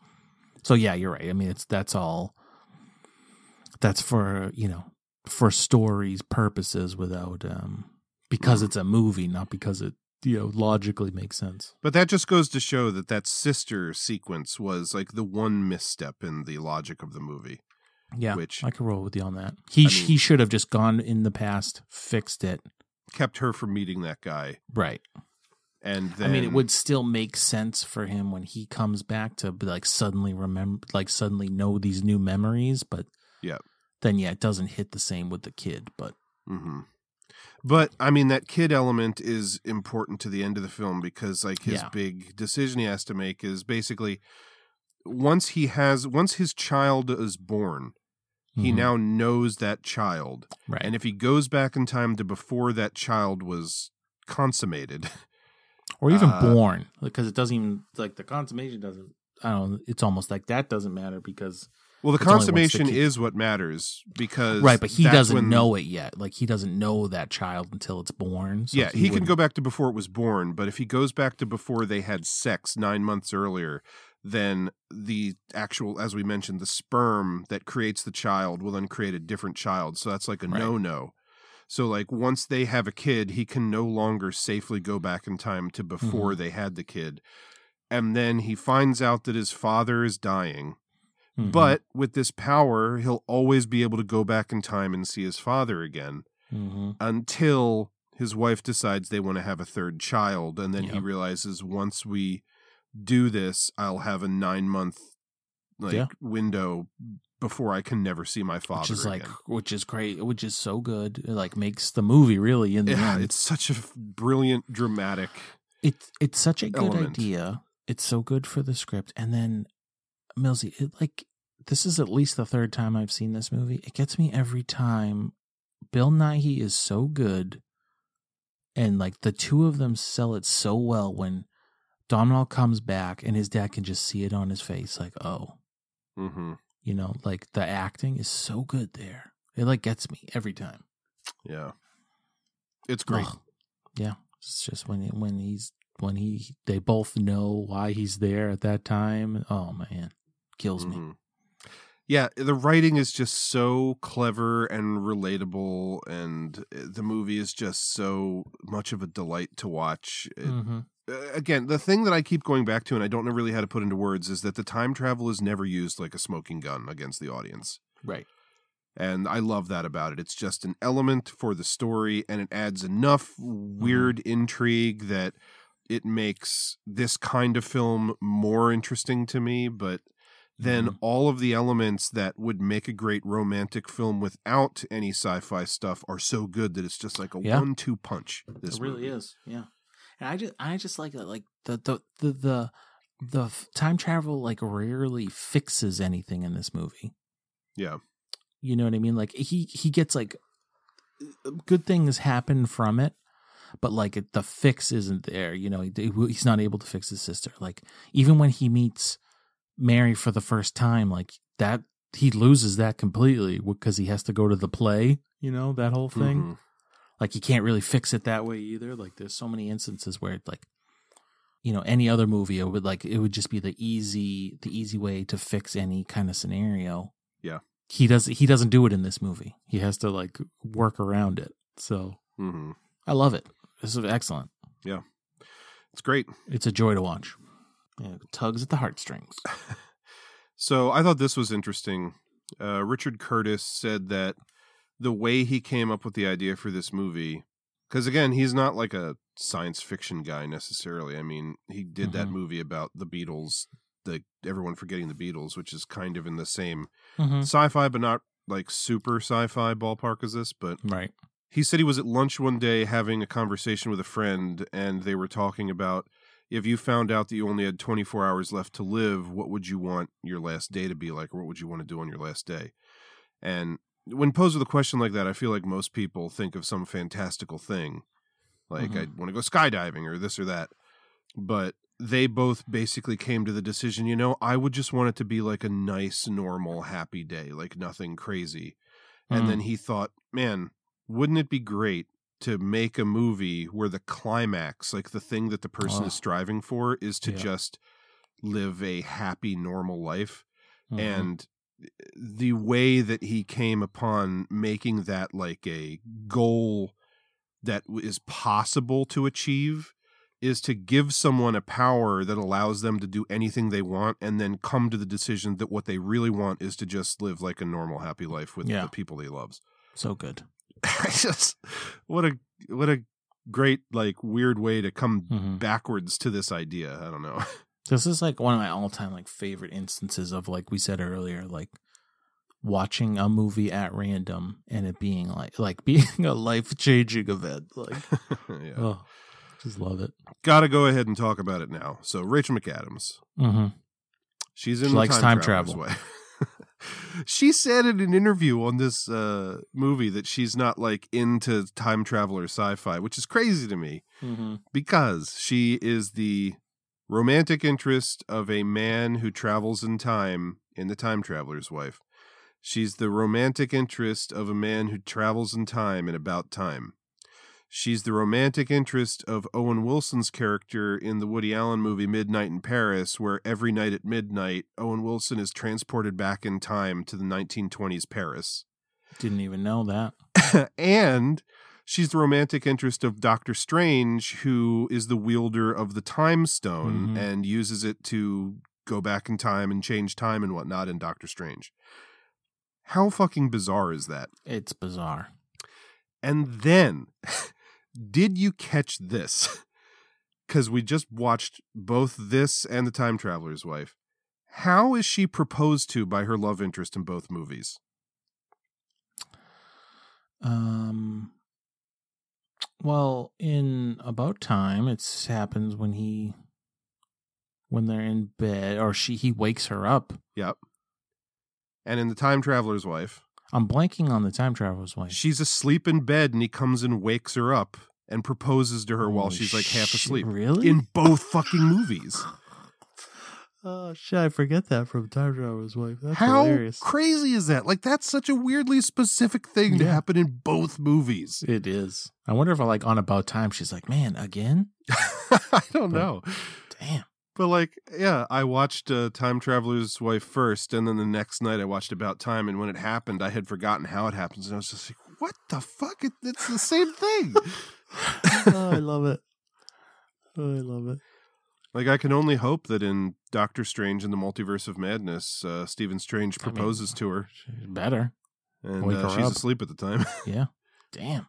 [0.63, 1.29] So yeah, you're right.
[1.29, 2.35] I mean, it's that's all.
[3.81, 4.83] That's for you know
[5.25, 7.85] for stories purposes without um
[8.29, 9.93] because it's a movie, not because it
[10.25, 11.73] you know logically makes sense.
[11.81, 16.23] but that just goes to show that that sister sequence was like the one misstep
[16.23, 17.59] in the logic of the movie
[18.17, 19.55] Yeah, Which- I can roll with you on that.
[19.71, 22.59] He I mean- he should have just gone in the past, fixed it.
[23.13, 25.01] kept her from meeting that guy Right.
[25.81, 29.35] and then I mean, it would still make sense for him when he comes back
[29.37, 32.83] to be like suddenly remember, like suddenly know these new memories.
[32.83, 33.05] But
[33.41, 33.59] Yeah.
[34.01, 35.89] then yeah, it doesn't hit the same with the kid.
[35.97, 36.13] But
[36.47, 36.81] hmm
[37.67, 41.43] But I mean, that kid element is important to the end of the film because,
[41.43, 41.89] like, his Yeah.
[41.89, 44.19] big decision he has to make is basically
[45.03, 47.93] once he has once his child is born,
[48.55, 48.75] he Mhm.
[48.75, 52.93] now knows that child, right, and if he goes back in time to before that
[52.93, 53.89] child was
[54.27, 55.09] consummated,
[56.01, 59.13] or even uh, born because it doesn't even like the consummation doesn't.
[59.43, 59.71] I don't.
[59.73, 61.67] know, It's almost like that doesn't matter because
[62.05, 66.17] Well, the consummation is what matters because right, but he doesn't when- know it yet.
[66.19, 68.67] Like he doesn't know that child until it's born.
[68.67, 71.11] So yeah, he, can go back to before it was born, but if he goes
[71.11, 73.81] back to before they had sex nine months earlier,
[74.23, 79.13] then the actual, as we mentioned, the sperm that creates the child will then create
[79.15, 79.97] a different child.
[79.97, 80.59] So that's like a Right.
[80.59, 81.13] no no.
[81.67, 85.37] So like once they have a kid, he can no longer safely go back in
[85.39, 86.39] time to before Mm-hmm.
[86.43, 87.21] they had the kid.
[87.89, 90.75] And then he finds out that his father is dying.
[91.37, 91.51] Mhm.
[91.51, 95.23] But with this power, he'll always be able to go back in time and see
[95.23, 96.95] his father again Mhm.
[96.99, 100.59] until his wife decides they want to have a third child.
[100.59, 102.43] And then he realizes once we
[103.03, 104.97] do this, I'll have a nine month
[105.77, 106.05] like Yeah.
[106.21, 106.87] window
[107.41, 109.35] before I can never see my father which is like again.
[109.47, 111.17] which is great, which is so good.
[111.19, 113.23] It like makes the movie really in the yeah, end.
[113.25, 115.29] it's such a brilliant, dramatic.
[115.83, 117.19] it's it's such a good element.
[117.19, 117.61] idea.
[117.87, 119.11] It's so good for the script.
[119.17, 119.67] And then
[120.37, 121.25] Millsy, it like
[121.67, 123.81] this is at least the third time I've seen this movie.
[123.83, 125.33] It gets me every time.
[125.91, 127.61] Bill Nighy is so good,
[128.75, 131.45] and like the two of them sell it so well when
[132.09, 135.53] Domhnall comes back and his dad can just see it on his face, like, oh,
[136.17, 136.53] Mm-hmm.
[136.83, 139.33] you know, like the acting is so good there.
[139.55, 140.83] It like gets me every time.
[141.43, 141.71] Yeah,
[142.89, 143.25] it's great.
[143.97, 148.61] Yeah, it's just when when he's when he they both know why he's there at
[148.61, 149.45] that time.
[149.49, 150.11] Oh man,
[150.57, 150.95] kills me.
[150.97, 151.15] Mhm.
[152.07, 157.91] Yeah, the writing is just so clever and relatable, and uh, the movie is just
[157.93, 160.27] so much of a delight to watch.
[160.37, 163.25] It- hmm uh, again, the thing that I keep going back to, and I don't
[163.25, 165.99] know really how to put into words, is that the time travel is never used
[165.99, 167.79] like a smoking gun against the audience.
[168.03, 168.25] Right.
[168.97, 170.19] And I love that about it.
[170.19, 175.35] It's just an element for the story, and it adds enough weird intrigue that
[175.89, 179.67] it makes this kind of film more interesting to me.
[179.67, 180.01] But
[180.57, 180.95] then mm-hmm.
[181.01, 185.65] all of the elements that would make a great romantic film without any sci fi
[185.65, 187.59] stuff are so good that it's just like a Yeah.
[187.59, 188.45] one two punch.
[188.61, 189.15] This it really movie.
[189.17, 189.35] is.
[189.45, 189.65] Yeah.
[190.19, 192.71] And I just I just like that like the the the the
[193.21, 197.13] the f- time travel like rarely fixes anything in this movie.
[197.75, 197.97] Yeah.
[198.61, 199.15] You know what I mean?
[199.15, 200.35] Like he he gets like
[201.65, 203.13] good things happen from it,
[203.81, 205.53] but like it, the fix isn't there.
[205.53, 207.51] You know, he, he's not able to fix his sister.
[207.59, 207.81] Like
[208.13, 209.17] even when he meets
[209.77, 211.81] Mary for the first time, like that
[212.13, 215.19] he loses that completely because he has to go to the play.
[215.41, 216.41] You know that whole thing.
[216.43, 216.57] Mhm.
[217.19, 218.95] Like you can't really fix it that way either.
[218.95, 220.65] Like there's so many instances where like
[221.63, 224.69] you know any other movie it would like it would just be the easy the
[224.77, 227.11] easy way to fix any kind of scenario
[227.41, 227.59] Yeah.
[227.89, 231.39] he does he doesn't do it in this movie he has to like work around
[231.39, 232.71] it so hmm
[233.07, 233.47] i love it
[233.81, 234.51] this is excellent
[234.83, 235.01] Yeah.
[235.91, 236.27] It's great.
[236.47, 237.33] it's a joy to watch
[238.31, 239.35] tugs at the heartstrings
[240.55, 242.15] So I thought this was interesting.
[242.61, 244.35] Uh, Richard Curtis said that
[244.99, 247.43] the way he came up with the idea for this movie,
[247.89, 251.17] because again, he's not like a science fiction guy necessarily.
[251.17, 252.31] I mean, he did that Mhm.
[252.31, 253.67] movie about the Beatles,
[254.05, 256.87] the everyone forgetting the Beatles, which is kind of in the same
[257.19, 257.41] Mhm.
[257.41, 260.53] sci-fi, but not like super sci-fi ballpark as this.
[260.53, 261.13] But right
[261.49, 265.03] he said he was at lunch one day having a conversation with a friend, and
[265.03, 266.07] they were talking about
[266.49, 269.67] if you found out that you only had 24 hours left to live, what would
[269.67, 271.99] you want your last day to be like, or what would you want to do
[271.99, 272.73] on your last day?
[273.41, 276.65] And when posed with a question like that, I feel like most people think of
[276.65, 278.03] some fantastical thing,
[278.69, 278.97] like Mhm.
[278.97, 280.71] I want to go skydiving or this or that.
[281.35, 285.15] But they both basically came to the decision, you know, I would just want it
[285.17, 288.77] to be like a nice, normal, happy day, like nothing crazy.
[289.31, 289.49] And Mm.
[289.49, 290.71] then he thought, man,
[291.07, 292.07] wouldn't it be great
[292.45, 296.07] to make a movie where the climax, like the thing that the person Oh.
[296.07, 297.37] is striving for, is to Yeah.
[297.37, 297.79] just
[298.41, 300.45] live a happy, normal life?
[300.91, 300.99] Mhm.
[300.99, 301.47] And
[302.15, 306.93] the way that he came upon making that like a goal
[307.61, 309.93] that is possible to achieve
[310.41, 314.39] is to give someone a power that allows them to do anything they want and
[314.39, 317.59] then come to the decision that what they really want is to just live like
[317.61, 318.83] a normal happy life with Yeah.
[318.83, 319.59] the people he loves
[319.95, 320.43] so good
[320.83, 321.55] I just
[322.07, 322.37] what a
[322.69, 323.03] what a
[323.51, 325.59] great like weird way to come Mhm.
[325.59, 327.43] backwards to this idea i don't know
[327.87, 330.99] This is like one of my all time like favorite instances of like we said
[330.99, 331.69] earlier, like
[332.63, 337.65] watching a movie at random and it being like like being a life changing event.
[337.75, 337.95] Like
[338.49, 338.73] yeah.
[338.77, 339.01] oh
[339.61, 340.11] just love it.
[340.43, 343.67] gotta go ahead and talk about it now so rachel mcadams Mm-hmm.
[344.55, 345.85] She's in She the likes time, time travel.
[347.25, 352.03] She said in an interview on this uh, movie that she's not like into time
[352.03, 354.55] traveler sci-fi, which is crazy to me Mm-hmm.
[354.73, 356.53] because she is the
[357.09, 361.99] romantic interest of a man who travels in time in The Time Traveler's Wife.
[362.61, 366.93] She's the romantic interest of a man who travels in time and about time.
[367.77, 372.61] She's the romantic interest of Owen Wilson's character in the Woody Allen movie Midnight in
[372.61, 377.25] Paris, where every night at midnight, Owen Wilson is transported back in time to the
[377.25, 378.63] 1920s Paris.
[379.19, 380.71] Didn't even know that.
[380.77, 381.43] and
[381.83, 387.09] she's the romantic interest of Doctor Strange, who is the wielder of the Time Stone
[387.09, 387.17] Mhm.
[387.17, 391.27] and uses it to go back in time and change time and whatnot in Doctor
[391.27, 391.73] Strange.
[392.83, 394.29] How fucking bizarre is that?
[394.45, 395.33] It's bizarre.
[396.23, 397.07] And then,
[397.95, 399.59] did you catch this?
[400.47, 403.95] Because we just watched both this and The Time Traveler's Wife.
[404.57, 407.79] How is she proposed to by her love interest in both movies?
[410.43, 411.31] Um.
[412.81, 416.35] Well, in about time, it happens when he,
[417.69, 420.13] when they're in bed, or she he wakes her up.
[420.35, 420.57] Yep.
[421.87, 425.11] And in The Time Traveler's Wife, I'm blanking on the time traveler's wife.
[425.11, 427.77] she's asleep in bed and he comes and wakes her up
[428.09, 430.25] and proposes to her while she's like half asleep.
[430.27, 430.67] really?
[430.67, 432.23] In both fucking movies.
[433.67, 434.19] Oh shit!
[434.19, 435.97] I forget that from Time Traveler's Wife.
[435.99, 437.65] That's How crazy is that?
[437.65, 441.43] Like that's such a weirdly specific thing to happen in both movies.
[441.47, 442.11] It is.
[442.27, 444.67] I wonder if, I like, on About Time, she's like, "Man, again?
[444.91, 446.21] I don't know.
[446.79, 447.05] Damn."
[447.35, 451.59] But like, yeah, I watched uh, Time Traveler's Wife first, and then the next night
[451.59, 454.53] I watched About Time, and when it happened, I had forgotten how it happens, and
[454.55, 456.03] I was just like, "What the fuck?
[456.03, 457.35] It, it's the same thing."
[458.47, 459.19] oh, I love it.
[460.37, 460.99] Oh, I love it.
[461.73, 465.65] like, I can only hope that in Doctor Strange and the Multiverse of Madness, uh,
[465.65, 467.27] Stephen Strange I mean, proposes to her,
[467.67, 468.13] Better.
[468.63, 469.31] and uh, her she's up.
[469.33, 470.05] asleep at the time.
[470.25, 470.45] Yeah.
[470.93, 471.27] Damn.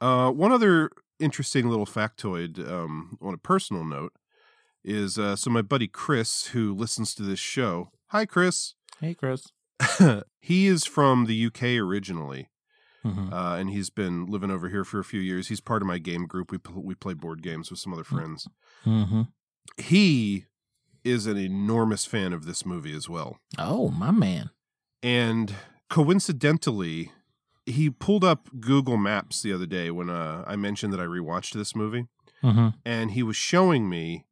[0.00, 0.90] Uh, one other
[1.20, 4.12] interesting little factoid um, on a personal note
[4.84, 7.90] is uh, so my buddy Chris, who listens to this show.
[8.08, 8.74] Hi, Chris.
[9.00, 9.46] Hey, Chris.
[10.40, 12.48] he is from the UK originally,
[13.04, 13.32] Mhm.
[13.32, 15.48] uh, and he's been living over here for a few years.
[15.48, 16.50] He's part of my game group.
[16.50, 18.48] We pl- we play board games with some other friends.
[18.84, 19.22] Mm-hmm.
[19.76, 20.46] He
[21.04, 23.38] is an enormous fan of this movie as well.
[23.56, 24.50] Oh, my man.
[25.02, 25.54] And
[25.88, 27.12] coincidentally,
[27.66, 31.52] he pulled up Google Maps the other day when uh, I mentioned that I rewatched
[31.54, 32.06] this movie.
[32.42, 32.68] Mm-hmm.
[32.84, 34.24] and he was showing me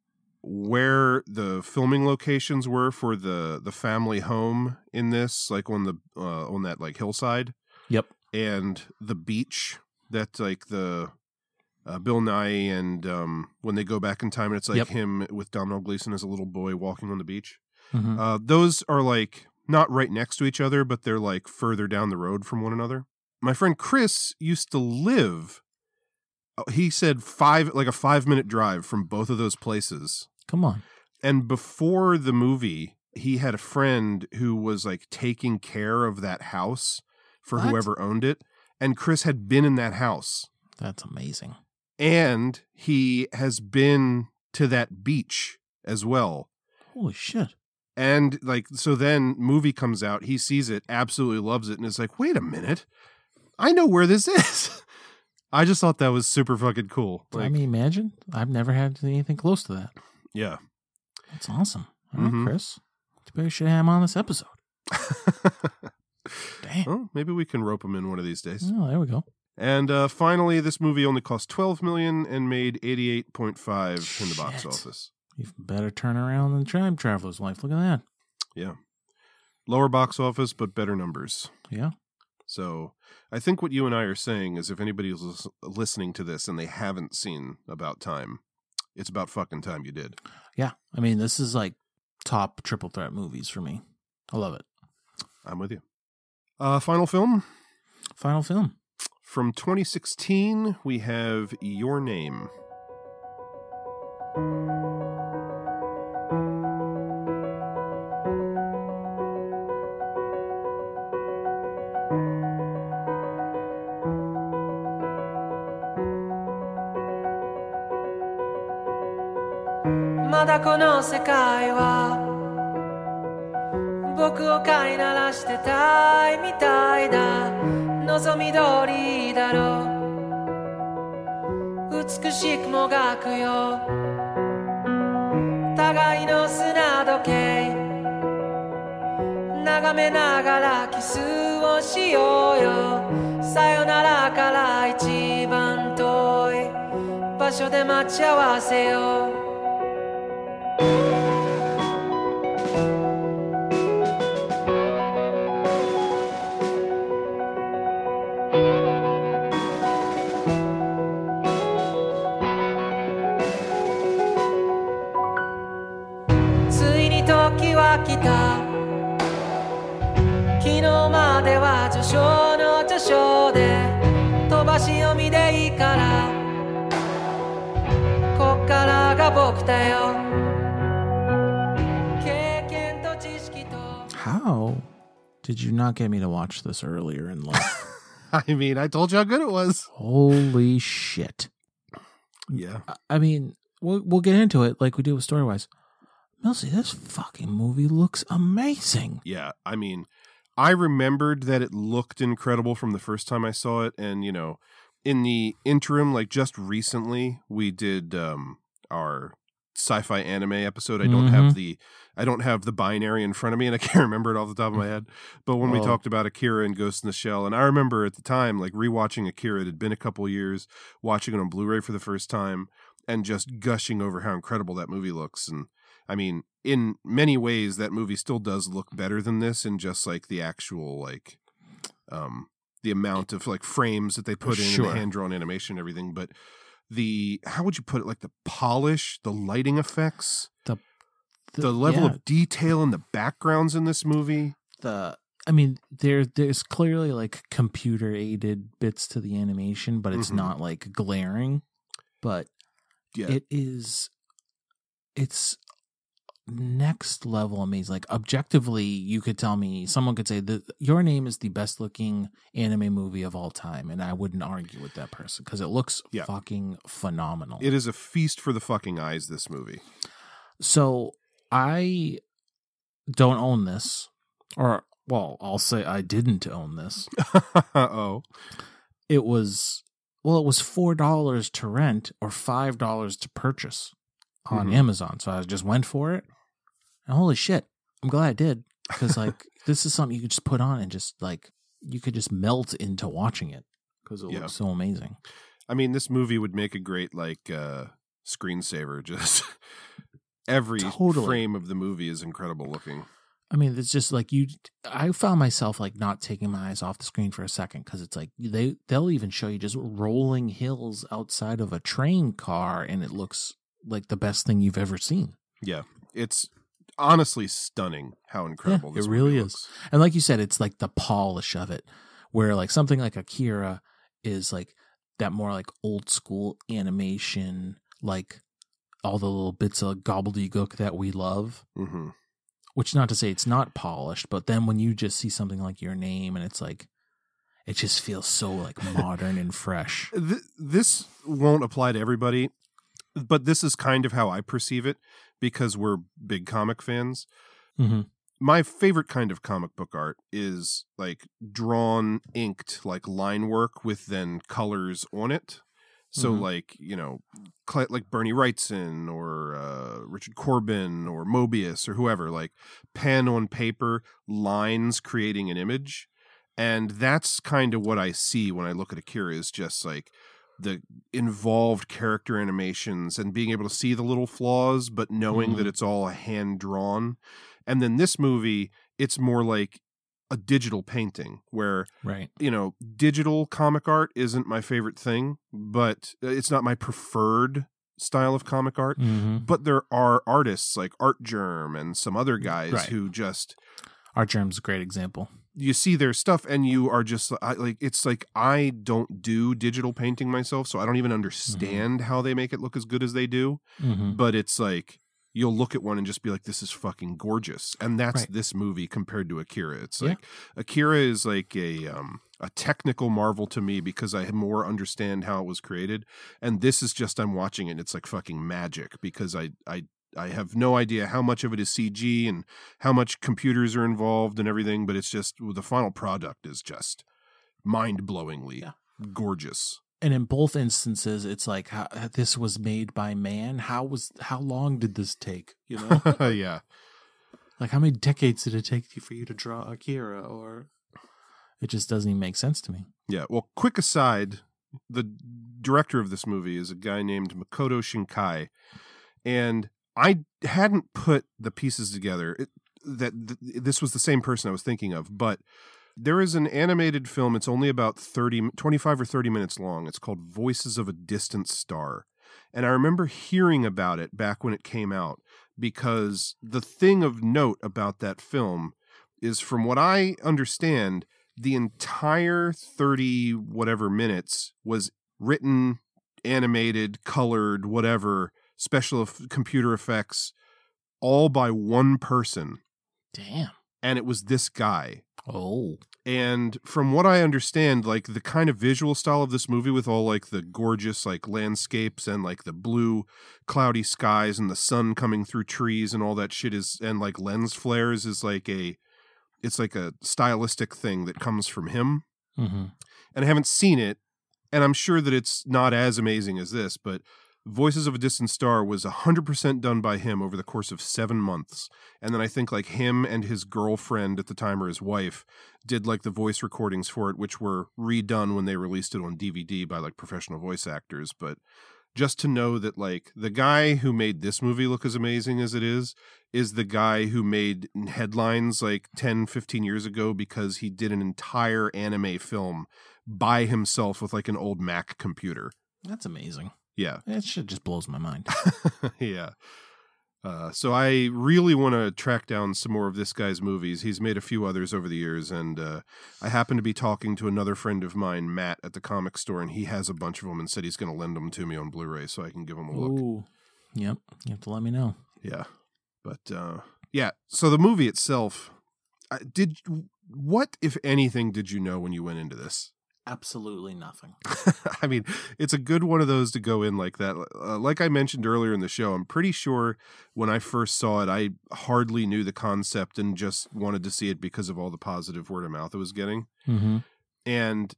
[0.49, 5.93] where the filming locations were for the the family home in this like on the
[6.15, 7.53] uh, on that like hillside
[7.89, 8.05] Yep.
[8.33, 9.77] and the beach
[10.09, 11.11] that like the
[11.85, 14.87] uh, Bill Nighy and um when they go back in time and it's like Yep.
[14.87, 17.59] him with Domhnall Gleeson as a little boy walking on the beach
[17.93, 18.17] Mhm.
[18.17, 22.09] uh those are like not right next to each other but they're like further down
[22.09, 23.05] the road from one another
[23.41, 25.61] my friend Chris used to live
[26.57, 30.63] uh, he said five like a five minute drive from both of those places Come
[30.65, 30.83] on.
[31.23, 36.41] and before the movie he had a friend who was like taking care of that
[36.53, 37.01] house
[37.41, 37.69] for What?
[37.69, 38.43] whoever owned it
[38.79, 40.45] and chris had been in that house
[40.77, 41.55] That's amazing.
[41.97, 46.49] and he has been to that beach as well
[46.93, 47.49] Holy shit.
[47.95, 51.97] and like so then movie comes out he sees it absolutely loves it and is
[51.99, 52.85] like wait a minute
[53.59, 54.83] i know where this is
[55.51, 58.13] i just thought that was super fucking cool I mean, imagine.
[58.33, 59.89] I've never had anything close to that.
[60.37, 60.57] Yeah
[61.31, 61.87] That's awesome.
[62.15, 62.45] All right, Mhm.
[62.45, 62.79] Chris.
[63.35, 64.47] Maybe we should have him on this episode.
[66.61, 66.85] Damn.
[66.85, 69.23] well, maybe we can rope him in one of these days Oh, there we go.
[69.57, 74.29] And uh, finally, this movie only cost twelve million and made eighty-eight point five in
[74.29, 75.11] the box office.
[75.39, 77.63] Even better turnaround than Time Traveler's Wife.
[77.63, 78.01] Look at that.
[78.55, 78.73] Yeah,
[79.67, 81.49] lower box office, but better numbers.
[81.71, 81.91] Yeah.
[82.45, 82.93] So
[83.31, 86.47] I think what you and I are saying is, if anybody's lis- listening to this
[86.47, 88.39] and they haven't seen About Time,
[88.97, 90.15] it's about fucking time you did.
[90.57, 90.71] Yeah.
[90.95, 91.75] I mean, this is like
[92.25, 93.81] top triple threat movies for me.
[94.33, 94.65] I love it.
[95.45, 95.81] I'm with you.
[96.59, 97.43] Uh, final film
[98.15, 98.75] Final film.
[99.21, 100.75] from 2016.
[100.83, 102.49] We have Your Name.「
[120.63, 122.17] この世界は
[124.17, 127.51] 僕を飼いならしてたいみたいだ。
[128.05, 129.85] 望み通りだろ
[131.91, 132.03] う。
[132.03, 133.79] 美しくもがくよ。
[135.75, 137.75] 互いの砂時計。
[139.63, 141.19] 眺めながらキス
[141.61, 143.03] をしようよ。
[143.43, 146.69] さよならから一番遠い
[147.39, 149.46] 場所で待ち合わせよう。
[184.13, 184.81] How
[185.43, 187.83] did you not get me to watch this earlier in life?
[188.33, 189.87] I mean, I told you how good it was.
[189.93, 191.49] Holy shit.
[192.49, 192.79] Yeah.
[192.87, 195.67] I- I mean, we'll, we'll get into it like we do with Storywise.
[196.43, 199.21] Millsy, this fucking movie looks amazing.
[199.23, 200.05] Yeah, I mean,
[200.55, 204.31] I remembered that it looked incredible from the first time I saw it, and you
[204.31, 204.59] know,
[205.03, 208.57] in the interim, like just recently, we did um
[208.91, 209.33] our
[209.77, 211.01] sci-fi anime episode.
[211.01, 211.31] I don't Mhm.
[211.31, 211.77] have the
[212.19, 214.49] I don't have the binary in front of me, and I can't remember it off
[214.49, 215.05] the top of my head.
[215.45, 215.83] But when we Oh.
[215.83, 218.73] talked about Akira and Ghost in the Shell, and I remember at the time, like
[218.73, 220.67] rewatching Akira, it had been a couple years,
[221.03, 222.69] watching it on Blu-ray for the first time,
[223.07, 225.67] and just gushing over how incredible that movie looks, and
[226.09, 230.07] I mean, in many ways, that movie still does look better than this in just
[230.07, 231.37] like the actual like,
[232.11, 232.47] um,
[232.83, 235.79] the amount of like frames that they put in, and the hand drawn animation, and
[235.79, 236.13] everything.
[236.13, 236.31] But
[236.89, 238.07] the how would you put it?
[238.07, 240.77] Like the polish, the lighting effects, The
[241.53, 244.53] the, level yeah, of detail in the backgrounds in this movie.
[244.81, 250.29] the I mean, there there's clearly like computer aided bits to the animation, but it's
[250.29, 250.35] Mhm.
[250.35, 251.61] not like glaring.
[252.21, 252.47] But
[253.15, 254.09] Yeah, it is
[255.15, 255.57] it's
[256.47, 257.93] next level amazing.
[257.93, 261.79] Like objectively, you could tell me someone could say that your name is the best
[261.79, 265.67] looking anime movie of all time, and I wouldn't argue with that person because it
[265.67, 266.25] looks Yeah.
[266.25, 267.59] fucking phenomenal.
[267.61, 269.27] it is a feast for the fucking eyes.
[269.27, 269.79] This movie.
[270.61, 271.11] So
[271.51, 272.19] I
[273.09, 274.09] don't own this,
[274.55, 277.07] or well, I'll say I didn't own this.
[277.75, 278.23] oh,
[279.09, 279.83] It was
[280.23, 283.93] well, it was four dollars to rent or five dollars to purchase
[284.49, 284.73] on Mhm.
[284.73, 285.19] Amazon.
[285.19, 286.25] So I just went for it,
[287.07, 287.65] and holy shit,
[288.03, 290.91] I'm glad I did because like this is something you could just put on and
[290.91, 291.51] just like
[291.81, 293.63] you could just melt into watching it
[294.03, 294.39] because it Yeah.
[294.41, 295.15] looks so amazing.
[295.69, 297.85] I mean, this movie would make a great like uh
[298.25, 299.03] screensaver.
[299.03, 299.43] Just
[300.47, 301.25] every Totally.
[301.25, 303.05] frame of the movie is incredible looking.
[303.49, 304.47] I mean, it's just like you.
[304.85, 308.01] I found myself like not taking my eyes off the screen for a second because
[308.01, 312.83] it's like they they'll even show you just rolling hills outside of a train car,
[312.83, 313.53] and it looks
[313.85, 315.35] like the best thing you've ever seen.
[315.61, 316.49] Yeah, it's
[316.97, 319.43] honestly stunning how incredible it this really movie is.
[319.43, 319.69] looks.
[319.91, 321.83] And like you said, it's like the polish of it,
[322.31, 323.81] where like something like Akira
[324.23, 324.73] is like
[325.19, 328.41] that more like old school animation, like
[329.03, 331.65] all the little bits of gobbledygook that we love.
[331.75, 332.09] hmm
[332.73, 335.81] Which not to say it's not polished, but then when you just see something like
[335.81, 336.87] your name and it's like
[337.65, 340.11] it just feels so like modern and fresh.
[340.57, 342.49] This won't apply to everybody,
[343.15, 344.97] but this is kind of how I perceive it
[345.39, 347.27] because we're big comic fans.
[347.79, 348.01] Mm-hmm.
[348.39, 354.05] My favorite kind of comic book art is like drawn, inked, like line work with
[354.05, 355.61] then colors on it.
[356.11, 356.41] So, Mhm.
[356.41, 357.19] like you know,
[357.89, 362.51] like Bernie Wrightson or uh, Richard Corbin or Moebius or whoever, like
[362.93, 366.07] pen on paper, lines creating an image,
[366.57, 369.33] and that's kind of what I see when I look at Akira.
[369.35, 370.11] Is just like
[370.59, 370.81] the
[371.13, 375.69] involved character animations and being able to see the little flaws, but knowing that Mhm.
[375.69, 377.17] it's all hand drawn.
[377.65, 379.79] And then this movie, it's more like
[380.29, 382.29] a digital painting where Right.
[382.39, 387.65] you know, digital comic art isn't my favorite thing, but uh, it's not my preferred
[387.97, 388.99] style of comic art.
[388.99, 389.39] Mm-hmm.
[389.45, 392.89] But there are artists like Artgerm and some other guys Right.
[392.89, 393.55] who just
[394.15, 395.29] Artgerm's a great example.
[395.59, 399.55] You see their stuff and you are just I, like it's like I don't do
[399.55, 403.01] digital painting myself, so I don't even understand how they make it look as good
[403.03, 403.59] as they do.
[403.81, 404.13] Mm-hmm.
[404.13, 404.99] But it's like
[405.33, 408.31] you'll look at one and just be like, "This is fucking gorgeous," and that's Right.
[408.31, 409.77] this movie compared to Akira.
[409.83, 410.09] It's Yeah.
[410.09, 410.25] like
[410.55, 415.41] Akira is like a um a technical marvel to me because I more understand how
[415.41, 416.05] it was created,
[416.41, 417.71] and this is just I'm watching it.
[417.71, 419.83] and It's like fucking magic because I I
[420.15, 422.43] I have no idea how much of it is CG and
[422.79, 427.03] how much computers are involved and everything, but it's just the final product is just
[427.63, 428.71] mind blowingly Yeah.
[429.13, 429.81] gorgeous.
[430.01, 434.11] and in both instances it's like how, uh, this was made by man how was
[434.21, 436.59] how long did this take you know yeah.
[437.59, 440.67] like how many decades did it take for you to draw akira or
[441.61, 443.25] it just doesn't even make sense to me Yeah.
[443.29, 444.39] Well, quick aside,
[444.89, 445.03] the
[445.61, 448.49] director of this movie is a guy named Makoto Shinkai,
[449.25, 452.49] and I hadn't put the pieces together it,
[452.85, 455.39] that th- this was the same person I was thinking of, but
[455.97, 457.35] there is an animated film.
[457.35, 459.87] It's only about 30, 25 or 30 minutes long.
[459.87, 462.05] It's called Voices of a Distant Star.
[462.53, 465.19] And I remember hearing about it back when it came out
[465.59, 468.73] because the thing of note about that film
[469.21, 471.05] is from what I understand,
[471.35, 475.79] the entire 30 whatever minutes was written,
[476.23, 480.33] animated, colored, whatever, special computer effects,
[480.99, 482.59] all by one person.
[483.13, 483.51] Damn.
[483.81, 485.03] And it was this guy.
[485.27, 485.77] Oh.
[486.05, 489.87] And from what I understand, like the kind of visual style of this movie with
[489.87, 493.05] all like the gorgeous like landscapes and like the blue
[493.45, 497.19] cloudy skies and the sun coming through trees and all that shit is and like
[497.19, 498.77] lens flares is like a
[499.43, 502.03] it's like a stylistic thing that comes from him.
[502.39, 502.65] Mm-hmm.
[503.13, 503.97] And I haven't seen it
[504.51, 507.01] and I'm sure that it's not as amazing as this, but
[507.47, 511.17] Voices of a Distant Star was 100% done by him over the course of seven
[511.17, 511.69] months.
[512.01, 515.25] And then I think like him and his girlfriend at the time or his wife
[515.65, 519.17] did like the voice recordings for it, which were redone when they released it on
[519.17, 521.13] DVD by like professional voice actors.
[521.17, 521.37] But
[521.95, 525.53] just to know that like the guy who made this movie look as amazing as
[525.53, 525.95] it is
[526.33, 531.01] is the guy who made headlines like 10 15 years ago because he did an
[531.01, 532.65] entire anime film
[533.07, 535.49] by himself with like an old mac computer
[535.83, 536.51] That's amazing.
[536.77, 538.27] Yeah That shit just blows my mind.
[538.99, 539.31] yeah.
[540.23, 543.83] Uh, so I really want to track down some more of this guy's movies.
[543.83, 545.81] He's made a few others over the years, and uh,
[546.21, 549.41] I happen to be talking to another friend of mine, Matt, at the comic store,
[549.41, 551.45] and he has a bunch of them, and said he's going to lend them to
[551.45, 552.99] me on Blu-ray so I can give them a look.
[552.99, 553.23] Ooh.
[553.75, 553.97] Yep.
[554.25, 554.95] You have to let me know.
[555.21, 555.43] Yeah,
[556.03, 556.57] but uh,
[556.91, 557.11] yeah.
[557.27, 558.51] So the movie itself,
[559.33, 559.59] did
[560.09, 562.71] what, if anything, did you know when you went into this?
[563.07, 564.15] Absolutely nothing.
[564.81, 565.05] I mean,
[565.39, 567.15] it's a good one of those to go in like that.
[567.33, 569.77] Uh, like I mentioned earlier in the show, I'm pretty sure
[570.13, 574.09] when I first saw it, I hardly knew the concept and just wanted to see
[574.09, 576.27] it because of all the positive word of mouth it was getting.
[576.45, 576.79] Mm-hmm.
[577.25, 577.73] And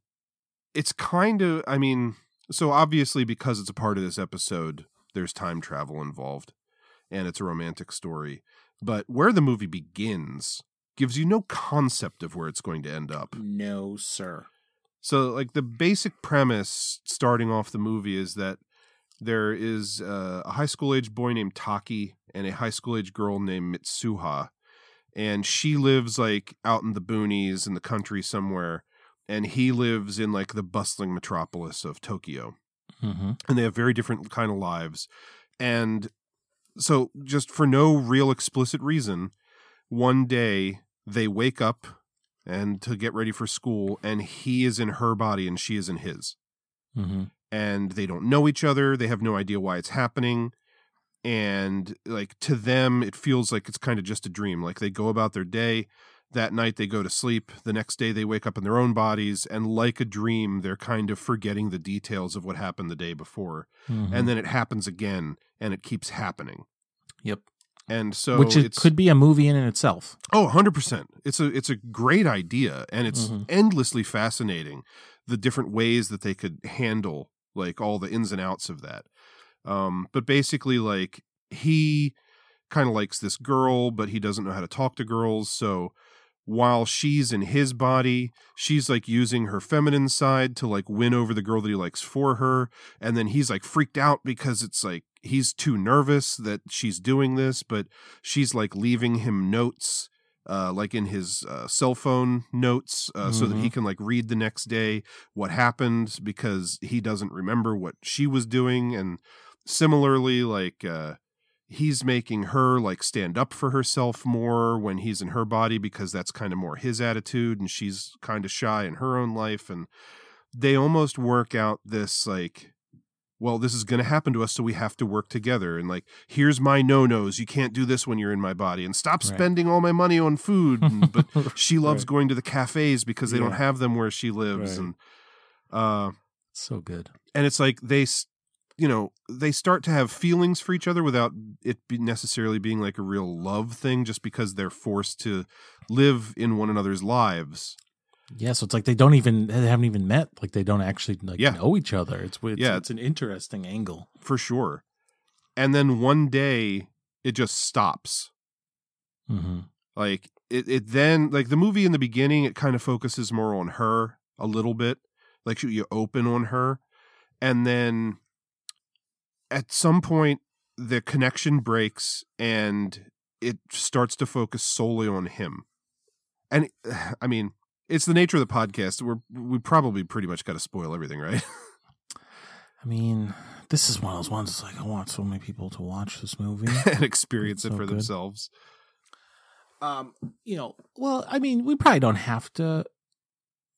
[0.73, 2.15] it's kind of, I mean,
[2.51, 6.53] so obviously because it's a part of this episode, there's time travel involved
[7.11, 8.41] and it's a romantic story.
[8.81, 10.63] But where the movie begins
[10.97, 13.35] gives you no concept of where it's going to end up.
[13.37, 14.47] No, sir.
[15.01, 18.59] So, like the basic premise starting off the movie is that
[19.21, 23.13] there is uh, a high school age boy named Taki and a high school age
[23.13, 24.49] girl named Mitsuha,
[25.15, 28.83] and she lives like out in the boonies in the country somewhere,
[29.27, 32.55] and he lives in like the bustling metropolis of Tokyo,
[33.03, 33.31] Mm-hmm.
[33.47, 35.07] and they have very different kind of lives,
[35.59, 36.09] and
[36.77, 39.31] so just for no real explicit reason,
[39.89, 41.87] one day they wake up
[42.49, 45.87] and to get ready for school and he is in her body and she is
[45.89, 46.35] in his.
[46.97, 47.23] Mm-hmm.
[47.51, 48.97] and they don't know each other.
[48.97, 50.51] They have no idea why it's happening.
[51.23, 54.63] And like to them it feels like it's kind of just a dream.
[54.63, 55.87] Like they go about their day.
[56.31, 57.51] That night they go to sleep.
[57.63, 60.77] The next day they wake up in their own bodies and like a dream they're
[60.77, 63.67] kind of forgetting the details of what happened the day before.
[63.87, 64.09] Mhm.
[64.13, 66.65] and then it happens again and it keeps happening.
[67.23, 67.39] Yep.
[67.89, 70.15] And so Which it could be a movie in and itself.
[70.31, 71.05] Oh, 100%.
[71.25, 73.45] It's a it's a great idea and it's Mhm.
[73.49, 74.83] endlessly fascinating
[75.27, 79.05] the different ways that they could handle like all the ins and outs of that.
[79.65, 82.13] Um but basically like he
[82.69, 85.89] kind of likes this girl but he doesn't know how to talk to girls so
[86.45, 91.33] while she's in his body she's like using her feminine side to like win over
[91.33, 92.69] the girl that he likes for her
[93.01, 97.35] and then he's like freaked out because it's like he's too nervous that she's doing
[97.35, 97.87] this but
[98.21, 100.09] she's like leaving him notes
[100.49, 104.29] uh, like in his uh, cell phone notes uh, so that he can like read
[104.29, 108.95] the next day what happened because he doesn't remember what she was doing.
[108.95, 109.19] And
[109.67, 111.15] similarly like uh,
[111.67, 116.11] he's making her like stand up for herself more when he's in her body because
[116.11, 119.69] that's kind of more his attitude and she's kind of shy in her own life.
[119.69, 119.85] And
[120.51, 122.73] they almost work out this like
[123.39, 125.87] well this is going to happen to us so we have to work together and
[125.87, 129.23] like here's my no-nos you can't do this when you're in my body and stop
[129.23, 129.33] Right.
[129.35, 131.25] spending all my money on food and, but
[131.55, 132.07] she loves Right.
[132.07, 134.79] going to the cafes because they don't have them where she lives Right.
[134.79, 134.95] and
[135.71, 136.11] uh
[136.53, 137.09] So good.
[137.35, 138.05] and it's like they
[138.77, 141.31] you know they start to have feelings for each other without
[141.63, 145.45] it be necessarily being like a real love thing just because they're forced to
[145.89, 147.75] live in one another's lives
[148.37, 150.29] Yeah, so it's like they don't even they haven't even met.
[150.41, 151.51] Like they don't actually like Yeah.
[151.51, 152.19] know each other.
[152.21, 152.77] It's it's, Yeah.
[152.77, 154.09] it's an interesting angle.
[154.19, 154.83] for sure
[155.57, 156.87] and then one day
[157.23, 158.31] it just stops
[159.29, 159.59] Mm-hmm.
[159.95, 163.53] like it, it then like the movie in the beginning it kind of focuses more
[163.55, 164.97] on her a little bit
[165.45, 166.79] like you open on her
[167.41, 168.17] and then
[169.51, 170.41] at some point
[170.77, 173.11] the connection breaks and
[173.41, 175.65] it starts to focus solely on him
[176.51, 176.69] and
[177.21, 177.51] i mean
[177.89, 181.19] it's the nature of the podcast we're we probably pretty much got to spoil everything
[181.19, 181.43] right
[182.81, 183.33] I mean,
[183.69, 184.49] this is one of those ones.
[184.51, 186.71] It's like I want so many people to watch this movie.
[186.89, 187.89] and experience it So for good.
[187.89, 188.49] themselves
[189.81, 190.13] Um,
[190.45, 192.85] you know, well, I mean, we probably don't have to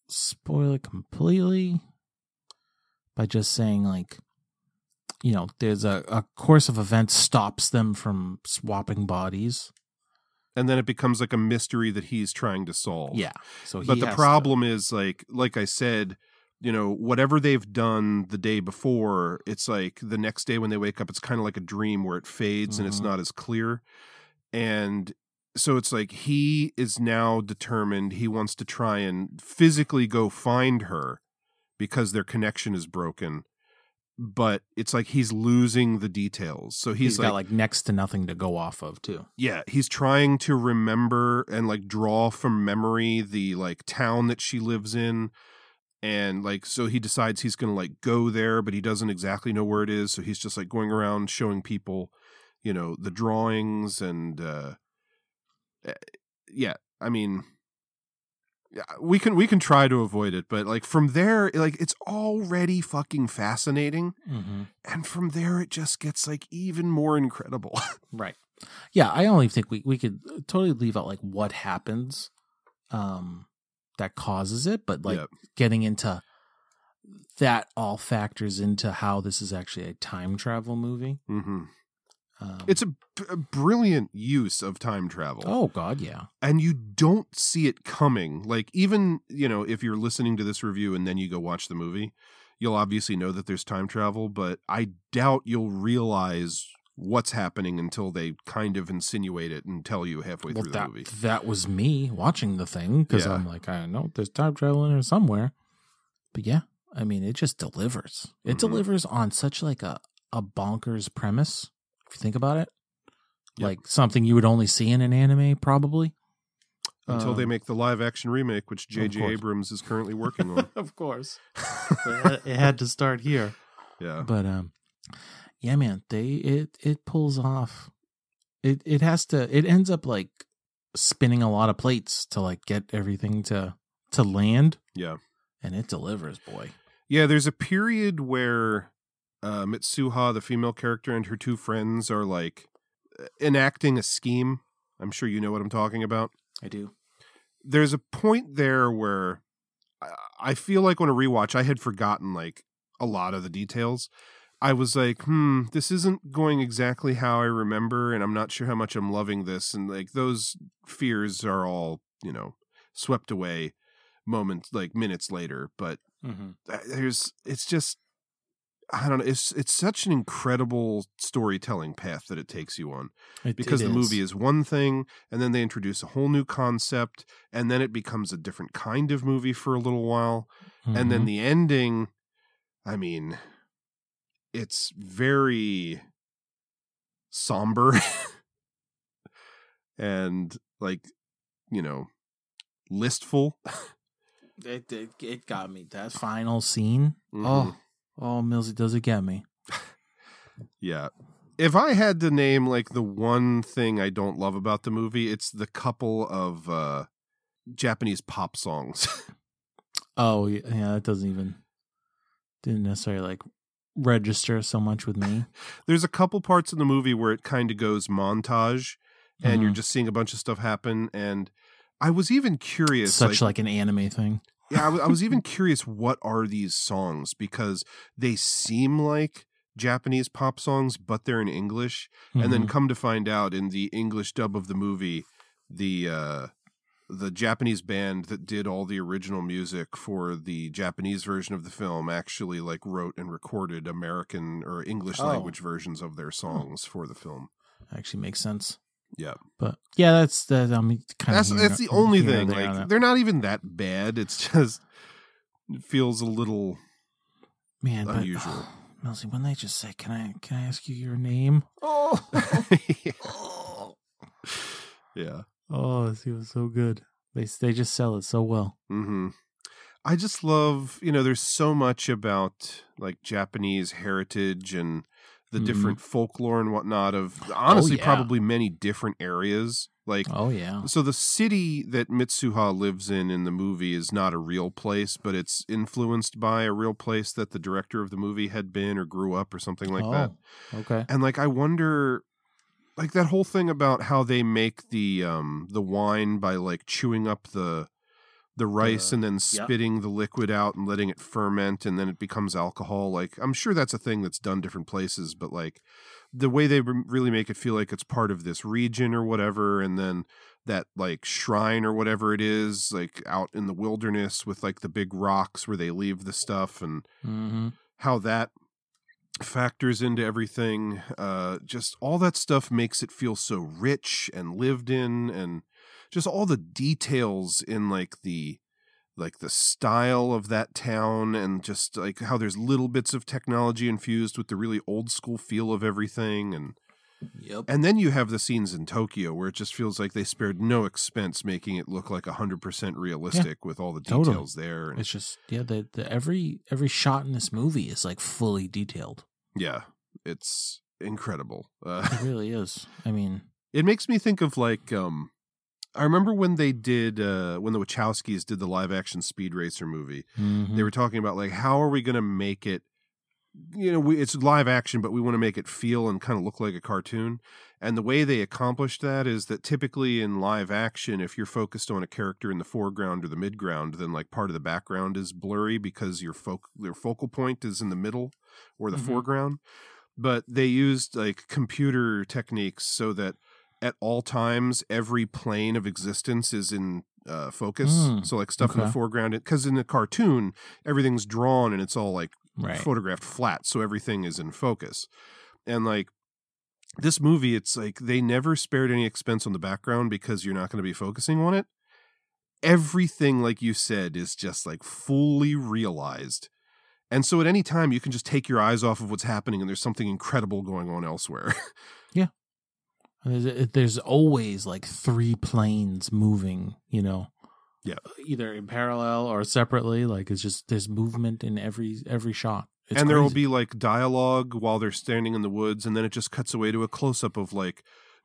[0.07, 1.79] spoil it completely
[3.15, 4.19] by just saying like
[5.23, 9.71] you know, there's a, a course of events stops them from swapping bodies.
[10.55, 13.15] And then it becomes like a mystery that he's trying to solve.
[13.15, 13.31] Yeah.
[13.65, 16.17] So but the has to- problem is like like I said,
[16.59, 20.77] you know, whatever they've done the day before, it's like the next day when they
[20.77, 23.05] wake up, it's kind of like a dream where it fades and it's Mhm.
[23.05, 23.81] not as clear.
[24.53, 25.13] And
[25.57, 30.83] so it's like he is now determined he wants to try and physically go find
[30.83, 31.19] her
[31.77, 33.43] because their connection is broken.
[34.19, 36.75] But it's like he's losing the details.
[36.75, 39.25] So he's, he's like, got like next to nothing to go off of too.
[39.35, 44.59] yeah, he's trying to remember and like draw from memory the like town that she
[44.59, 45.31] lives in.
[46.03, 49.53] And like, so he decides he's going to like go there, but he doesn't exactly
[49.53, 50.11] know where it is.
[50.11, 52.11] So he's just like going around showing people,
[52.63, 54.73] you know, the drawings and, uh,
[55.85, 55.93] eh,
[56.51, 57.43] yeah, I mean,
[59.01, 62.81] we can, we can try to avoid it, but like from there, like it's already
[62.81, 64.13] fucking fascinating.
[64.29, 64.63] Mm-hmm.
[64.85, 67.79] And from there, it just gets like even more incredible.
[68.13, 68.35] Right.
[68.91, 72.29] Yeah, I only think we, we could totally leave out like what happens
[72.91, 73.45] um
[73.97, 75.29] that causes it, but like Yep.
[75.55, 76.21] getting into
[77.39, 81.19] that all factors into how this is actually a time travel movie.
[81.29, 81.63] mm-hmm.
[82.41, 82.95] Um, It's a, b-
[83.29, 85.43] a brilliant use of time travel.
[85.45, 86.23] oh god, yeah.
[86.41, 88.41] And you don't see it coming.
[88.43, 91.67] Like, even, you know, if you're listening to this review and then you go watch
[91.67, 92.13] the movie,
[92.59, 98.11] you'll obviously know that there's time travel, but I doubt you'll realize what's happening until
[98.11, 101.05] they kind of insinuate it and tell you halfway Well, through that the movie.
[101.21, 103.33] that was me watching the thing because Yeah.
[103.33, 105.51] I'm like, I know there's time travel in there somewhere.
[106.33, 106.61] But yeah,
[106.93, 108.33] I mean, it just delivers.
[108.43, 108.59] It Mhm.
[108.59, 109.99] delivers on such like a
[110.33, 111.69] a bonkers premise.
[112.11, 112.69] If you think about it,
[113.57, 113.65] Yep.
[113.67, 116.13] like something you would only see in an anime, probably.
[117.07, 119.23] Until they Um, make the live action remake, which J.J.
[119.25, 120.67] Abrams is currently working on.
[120.75, 121.39] of course,
[122.05, 123.53] it had to start here.
[123.99, 124.23] yeah.
[124.25, 124.71] But um,
[125.59, 127.89] yeah, man, they it it pulls off.
[128.63, 129.53] It it has to.
[129.55, 130.29] It ends up like
[130.95, 133.75] spinning a lot of plates to like get everything to
[134.11, 135.17] to land, Yeah.
[135.63, 136.71] and it delivers, boy.
[137.09, 138.90] Yeah, there's a period where
[139.43, 142.67] uh, Mitsuha, the female character, and her two friends are like
[143.39, 144.59] enacting a scheme.
[144.99, 146.31] I'm sure you know what I'm talking about.
[146.63, 146.91] I do.
[147.63, 149.41] There's a point there where
[150.39, 152.63] I- feel like on a rewatch, I had forgotten like
[152.99, 154.09] a lot of the details.
[154.63, 158.67] I was like, hmm, this isn't going exactly how I remember, and I'm not sure
[158.67, 159.73] how much I'm loving this.
[159.73, 160.55] And like those
[160.87, 162.53] fears are all, you know,
[162.93, 163.73] swept away
[164.25, 165.69] moments, like minutes later.
[165.77, 166.51] But Mm-hmm.
[166.87, 167.97] there's it's just
[168.93, 169.25] I don't know.
[169.25, 173.09] It's it's such an incredible storytelling path that it takes you on
[173.43, 176.43] It, because it the movie is one thing, and then they introduce a whole new
[176.43, 180.47] concept, and then it becomes a different kind of movie for a little while,
[180.93, 181.25] and then Mhm.
[181.25, 182.09] the ending.
[182.85, 183.39] I mean,
[184.53, 186.01] it's very
[187.29, 187.93] somber
[189.97, 191.01] and like
[191.71, 192.07] you know
[192.91, 193.53] listful.
[194.65, 197.15] it, it it got me that final scene.
[197.33, 197.73] Mhm.
[197.73, 197.75] Oh,
[198.19, 199.43] oh, Millsy does it get me?
[200.79, 201.09] Yeah.
[201.57, 205.31] If I had to name like the one thing I don't love about the movie,
[205.31, 207.05] it's the couple of uh
[207.73, 209.07] Japanese pop songs.
[210.17, 210.59] Oh yeah,
[210.93, 211.55] that doesn't even
[212.63, 213.41] didn't necessarily like
[213.95, 215.45] register so much with me.
[215.87, 218.97] There's a couple parts in the movie where it kind of goes montage
[219.41, 219.75] and you're Mhm.
[219.75, 221.49] just seeing a bunch of stuff happen and
[222.01, 224.41] I was even curious Such like, an anime thing.
[224.71, 227.83] Yeah, I was, even curious what are these songs because
[228.17, 229.45] they seem like
[229.77, 232.09] Japanese pop songs, but they're in English.
[232.33, 232.69] And then Mhm.
[232.69, 235.23] come to find out in the English dub of the movie,
[235.69, 236.47] the uh,
[237.09, 241.69] the Japanese band that did all the original music for the Japanese version of the
[241.69, 245.27] film actually like wrote and recorded American or English Oh.
[245.27, 247.49] language versions of their songs for the film.
[247.93, 248.77] actually makes sense.
[249.17, 249.33] Yeah.
[249.59, 250.71] But yeah, that's that.
[250.71, 252.47] I mean, kind That's of that's the only thing.
[252.47, 254.17] Like they're not even that bad.
[254.17, 254.81] It's just
[255.69, 256.77] it feels a little
[257.81, 258.65] man, but unusual.
[259.05, 262.19] Millsy, when they just say, "Can I can I ask you your name?" Oh,
[265.15, 265.41] yeah.
[265.71, 267.01] oh, this was so good.
[267.33, 268.77] They they just sell it so well.
[268.89, 269.29] hmm
[270.03, 275.03] I just love, you know, there's so much about like Japanese heritage and
[275.51, 275.65] the Mhm.
[275.65, 278.03] different folklore and whatnot of honestly yeah.
[278.03, 279.89] probably many different areas.
[280.07, 284.33] Like, Oh yeah, so the city that Mitsuha lives in in the movie is not
[284.33, 288.17] a real place, but it's influenced by a real place that the director of the
[288.17, 290.31] movie had been or grew up or something like that.
[290.73, 291.05] Oh, Okay.
[291.07, 292.23] And like, I wonder,
[292.97, 297.27] like that whole thing about how they make the um the wine by like chewing
[297.27, 297.87] up the
[298.61, 302.07] the rice The- and then spitting the liquid out and letting it ferment and then
[302.09, 305.81] it becomes alcohol like i'm sure that's a thing that's done different places but like
[306.43, 309.81] the way they really make it feel like it's part of this region or whatever
[309.81, 310.23] and then
[310.65, 314.89] that like shrine or whatever it is like out in the wilderness with like the
[314.99, 317.69] big rocks where they leave the stuff and Mm-hmm.
[317.97, 318.49] how that
[319.41, 321.01] factors into everything.
[321.17, 325.63] Uh, just all that stuff makes it feel so rich and lived in, and
[326.11, 328.59] just all the details in like the
[329.17, 333.87] like the style of that town and just like how there's little bits of technology
[333.89, 336.73] infused with the really old school feel of everything and
[337.39, 337.65] Yep.
[337.67, 340.59] and then you have the scenes in Tokyo where it just feels like they spared
[340.59, 344.33] no expense making it look like 100% realistic with all the Totally.
[344.33, 348.03] details there and It's just yeah, the, the every every shot in this movie is
[348.03, 349.25] like fully detailed.
[349.55, 349.81] yeah
[350.25, 352.87] it's incredible uh, It really is.
[353.05, 355.29] I mean, It makes me think of like um
[355.93, 359.85] I remember when they did uh when the Wachowskis did the live action Speed Racer
[359.85, 360.25] movie.
[360.37, 360.75] mhm.
[360.75, 362.83] They were talking about like how are we going to make it
[363.75, 366.39] you know, we, it's live action but we want to make it feel and kind
[366.39, 367.41] of look like a cartoon.
[367.81, 371.91] And the way they accomplished that is that typically in live action if you're focused
[371.91, 375.17] on a character in the foreground or the midground then like part of the background
[375.17, 378.31] is blurry because your foc- your focal point is in the middle
[378.79, 379.05] or the Mhm.
[379.07, 379.59] foreground
[380.17, 383.35] but they used like computer techniques so that
[383.81, 387.91] at all times every plane of existence is in uh, focus.
[387.91, 390.53] Mm, so like stuff in the foreground because in the cartoon
[390.85, 392.77] everything's drawn and it's all like Right.
[392.77, 395.07] photographed flat so everything is in focus.
[395.65, 396.09] And like
[396.97, 400.69] this movie it's like they never spared any expense on the background because you're not
[400.69, 401.65] going to be focusing on it.
[402.63, 406.49] Everything like you said is just like fully realized.
[407.09, 409.61] And so at any time you can just take your eyes off of what's happening
[409.61, 411.53] and there's something incredible going on elsewhere.
[412.13, 412.29] It-
[413.25, 416.75] there's always like three planes moving.
[416.89, 417.27] You know,
[417.83, 417.95] Yeah.
[418.25, 420.05] either in parallel or separately.
[420.05, 422.67] Like it's just there's movement in every every shot.
[422.87, 426.03] It's and there will be like dialogue while they're standing in the woods and then
[426.03, 427.83] it just cuts away to a close up of like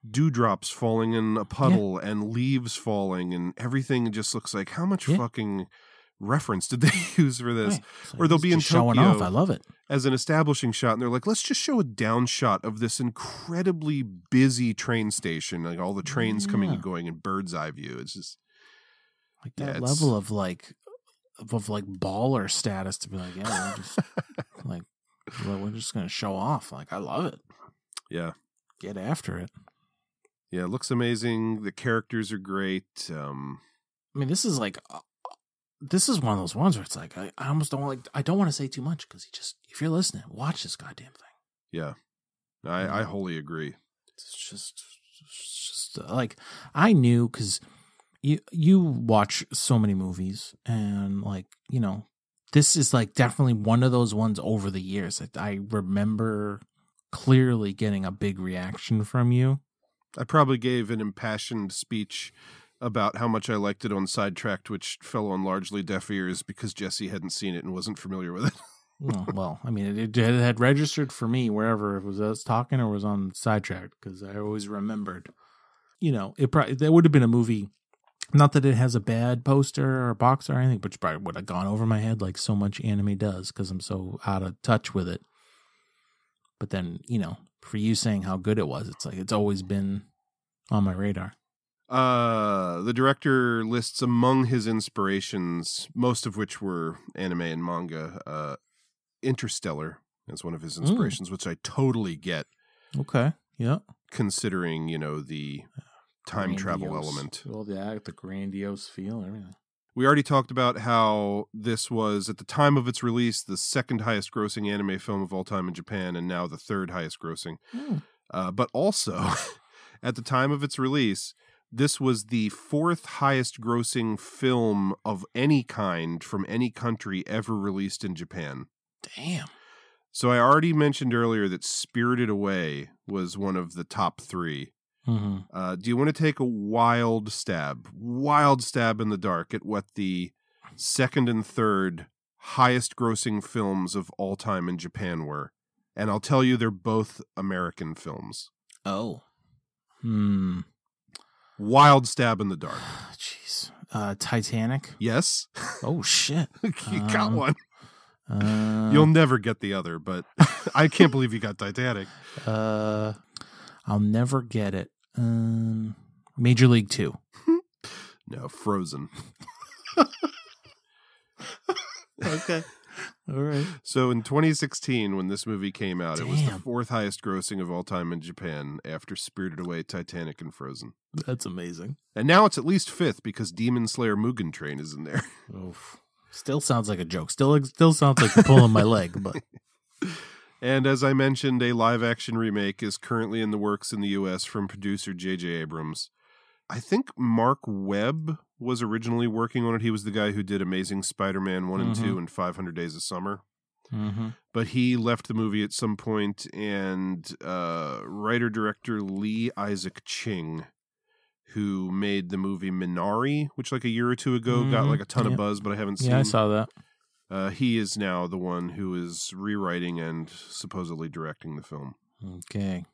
[0.08, 5.08] dewdrops falling in a puddle and leaves falling and everything just looks like how much
[5.08, 5.16] Yeah.
[5.18, 5.66] fucking
[6.18, 7.84] reference did they use for this Right.
[8.14, 9.20] Like or they'll be in Tokyo off.
[9.22, 9.62] I love it.
[9.90, 13.00] as an establishing shot and they're like let's just show a down shot of this
[13.00, 17.98] incredibly busy train station like all the trains coming and going in bird's eye view
[18.00, 18.38] it's just
[19.44, 20.72] Like Yeah, that it's- level of like
[21.38, 23.98] of, like baller status to be like, yeah, we're just
[24.64, 24.82] like
[25.44, 26.72] we're just gonna show off.
[26.72, 27.40] Like I love it.
[28.10, 28.32] yeah
[28.80, 29.50] Get after it.
[30.50, 33.60] yeah it looks amazing the characters are great um
[34.14, 34.78] I mean, this is like,
[35.80, 38.22] this is one of those ones where it's like, I, I almost don't like, I
[38.22, 41.06] don't want to say too much because you just, if you're listening, watch this goddamn
[41.12, 41.34] thing.
[41.72, 41.94] yeah
[42.64, 43.74] i i wholly agree
[44.14, 44.82] It's just,
[45.20, 46.36] it's just uh, like
[46.74, 47.60] I knew because
[48.22, 52.06] you you watch so many movies and like you know,
[52.52, 56.60] this is like definitely one of those ones over the years that I remember
[57.12, 59.60] clearly getting a big reaction from you.
[60.18, 62.32] I probably gave an impassioned speech
[62.80, 66.74] about how much I liked it on Sidetracked, which fell on largely deaf ears because
[66.74, 68.52] Jesse hadn't seen it and wasn't familiar with it.
[69.00, 72.42] well, well, I mean, it, it had registered for me wherever it was uh, us
[72.42, 75.30] talking or was on Sidetracked because I always remembered.
[76.00, 77.68] You know, it probably that would have been a movie.
[78.34, 81.46] Not that it has a bad poster or box or anything, but probably would have
[81.46, 84.94] gone over my head like so much anime does because I'm so out of touch
[84.94, 85.22] with it.
[86.58, 89.62] But then, you know, for you saying how good it was, it's like it's always
[89.62, 90.02] been
[90.70, 91.34] on my radar.
[91.88, 98.56] Uh, the director lists among his inspirations, most of which were anime and manga, uh,
[99.22, 99.98] Interstellar
[100.28, 102.46] is one of his inspirations, which I totally get
[102.98, 103.32] Okay.
[103.58, 103.78] Yeah.
[104.10, 105.62] considering, you know, the
[106.26, 107.42] time travel element.
[107.46, 109.54] Well, the the grandiose feel, everything.
[109.94, 114.02] We already talked about how this was, at the time of its release, the second
[114.02, 117.56] highest grossing anime film of all time in Japan, and now the third highest grossing.
[117.72, 117.96] Hmm.
[118.30, 119.30] Uh, but also,
[120.02, 121.32] at the time of its release,
[121.72, 128.04] this was the fourth highest grossing film of any kind from any country ever released
[128.04, 128.66] in Japan.
[129.16, 129.48] Damn.
[130.12, 134.72] So I already mentioned earlier that Spirited Away was one of the top three.
[135.06, 135.38] Mm-hmm.
[135.52, 139.64] Uh, do you want to take a wild stab, wild stab in the dark at
[139.64, 140.32] what the
[140.74, 142.06] second and third
[142.38, 145.52] highest grossing films of all time in Japan were?
[145.94, 148.50] And I'll tell you, they're both American films.
[148.84, 149.22] Oh.
[150.00, 150.60] Hmm.
[151.58, 152.78] Wild stab in the dark.
[153.18, 153.70] Jeez.
[153.92, 154.90] Uh, Titanic.
[154.98, 155.46] Yes,
[155.82, 156.48] Oh shit.
[156.62, 157.54] you got Um, one.
[158.28, 160.24] Uh, You'll never get the other, but
[160.74, 162.08] I can't believe you got Titanic.
[162.44, 163.12] Uh,
[163.86, 164.90] I'll never get it.
[165.16, 165.94] Um,
[166.36, 167.16] Major League Two.
[168.28, 169.08] No, Frozen.
[172.24, 172.64] Okay.
[173.28, 173.66] All right.
[173.82, 177.70] So in 2016, when this movie came out, it was the fourth highest grossing of
[177.70, 180.92] all time in Japan after Spirited Away, Titanic, and Frozen.
[181.26, 181.96] That's amazing.
[182.14, 185.22] And now it's at least fifth because Demon Slayer Mugen Train is in there.
[185.56, 185.96] Oof.
[186.30, 187.30] Still sounds like a joke.
[187.30, 189.22] Still, still sounds like pulling my leg.
[189.22, 189.36] But
[190.62, 194.08] And as I mentioned, a live action remake is currently in the works in the
[194.08, 195.48] US from producer J.J.
[195.48, 196.10] Abrams.
[196.68, 199.82] I think Marc Webb was originally working on it.
[199.82, 202.18] He was the guy who did Amazing Spider Man 1 and 2 Mhm.
[202.18, 203.40] and 500 Days of Summer.
[203.92, 204.34] Mhm.
[204.52, 210.66] But he left the movie at some point, and uh, writer director Lee Isaac Chung,
[211.50, 214.88] who made the movie Minari, which like a year or two ago got Mhm.
[214.90, 215.32] like a ton Yep.
[215.32, 216.10] of buzz, but I haven't seen.
[216.10, 216.68] yeah, I saw that.
[217.30, 221.94] Uh, he is now the one who is rewriting and supposedly directing the film.
[222.24, 222.84] Okay.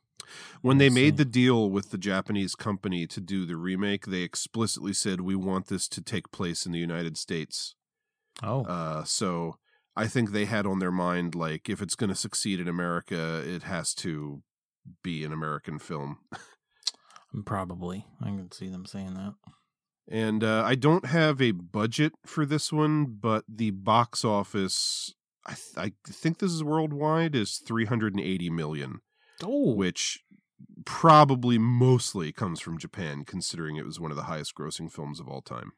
[0.61, 4.93] When they made the deal with the Japanese company to do the remake, they explicitly
[4.93, 7.75] said, "We want this to take place in the United States."
[8.41, 9.57] Oh, Uh, so
[9.95, 13.43] I think they had on their mind like, if it's going to succeed in America,
[13.45, 14.41] it has to
[15.03, 16.19] be an American film.
[17.45, 18.05] probably.
[18.21, 19.35] I can see them saying that.
[20.09, 25.13] And uh, I don't have a budget for this one, but the box office,
[25.45, 28.99] I, th- I think this is worldwide, is 380 million,
[29.41, 30.23] Oh, which
[30.85, 35.27] probably mostly comes from Japan, considering it was one of the highest grossing films of
[35.27, 35.71] all time.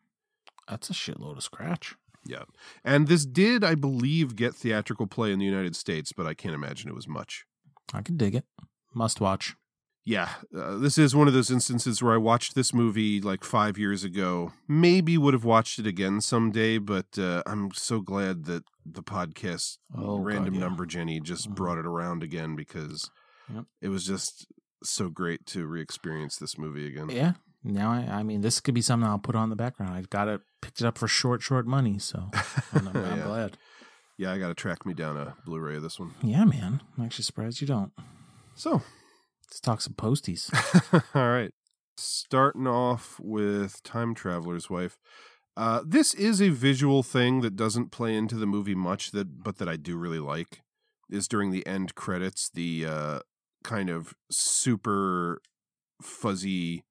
[0.67, 1.95] that's a shitload of scratch.
[2.25, 2.43] Yeah.
[2.83, 6.55] And this did, I believe, get theatrical play in the United States, but I can't
[6.55, 7.45] imagine it was much.
[7.93, 8.45] I can dig it.
[8.93, 9.55] Must watch.
[10.07, 13.77] Yeah, uh, this is one of those instances where I watched this movie like five
[13.77, 14.53] years ago.
[14.67, 19.77] Maybe would have watched it again someday, but uh, I'm so glad that the podcast
[19.95, 20.59] Oh, God, Random yeah.
[20.61, 21.55] Number Jenny just Mhm.
[21.55, 23.09] brought it around again because
[23.53, 23.65] Yep.
[23.81, 24.47] it was just
[24.83, 27.09] so great to re-experience this movie again.
[27.09, 27.33] Yeah.
[27.63, 29.93] Now I, I mean, this could be something I'll put on the background.
[29.93, 32.29] I got it picked it up for short, short money, so
[32.73, 33.23] I'm, I'm Yeah.
[33.25, 33.57] glad.
[34.17, 36.13] Yeah, I got to track me down a Blu-ray of this one.
[36.23, 36.81] Yeah, man.
[36.97, 37.91] I'm actually surprised you don't.
[38.55, 38.81] So,
[39.47, 40.49] Let's talk some posties.
[41.15, 41.51] All right.
[41.97, 44.97] Starting off with Time Traveler's Wife.
[45.57, 49.57] Uh, this is a visual thing that doesn't play into the movie much, that but
[49.57, 50.61] that I do really like.
[51.09, 53.19] Is during the end credits, the uh,
[53.65, 55.41] kind of super
[56.01, 56.83] fuzzy,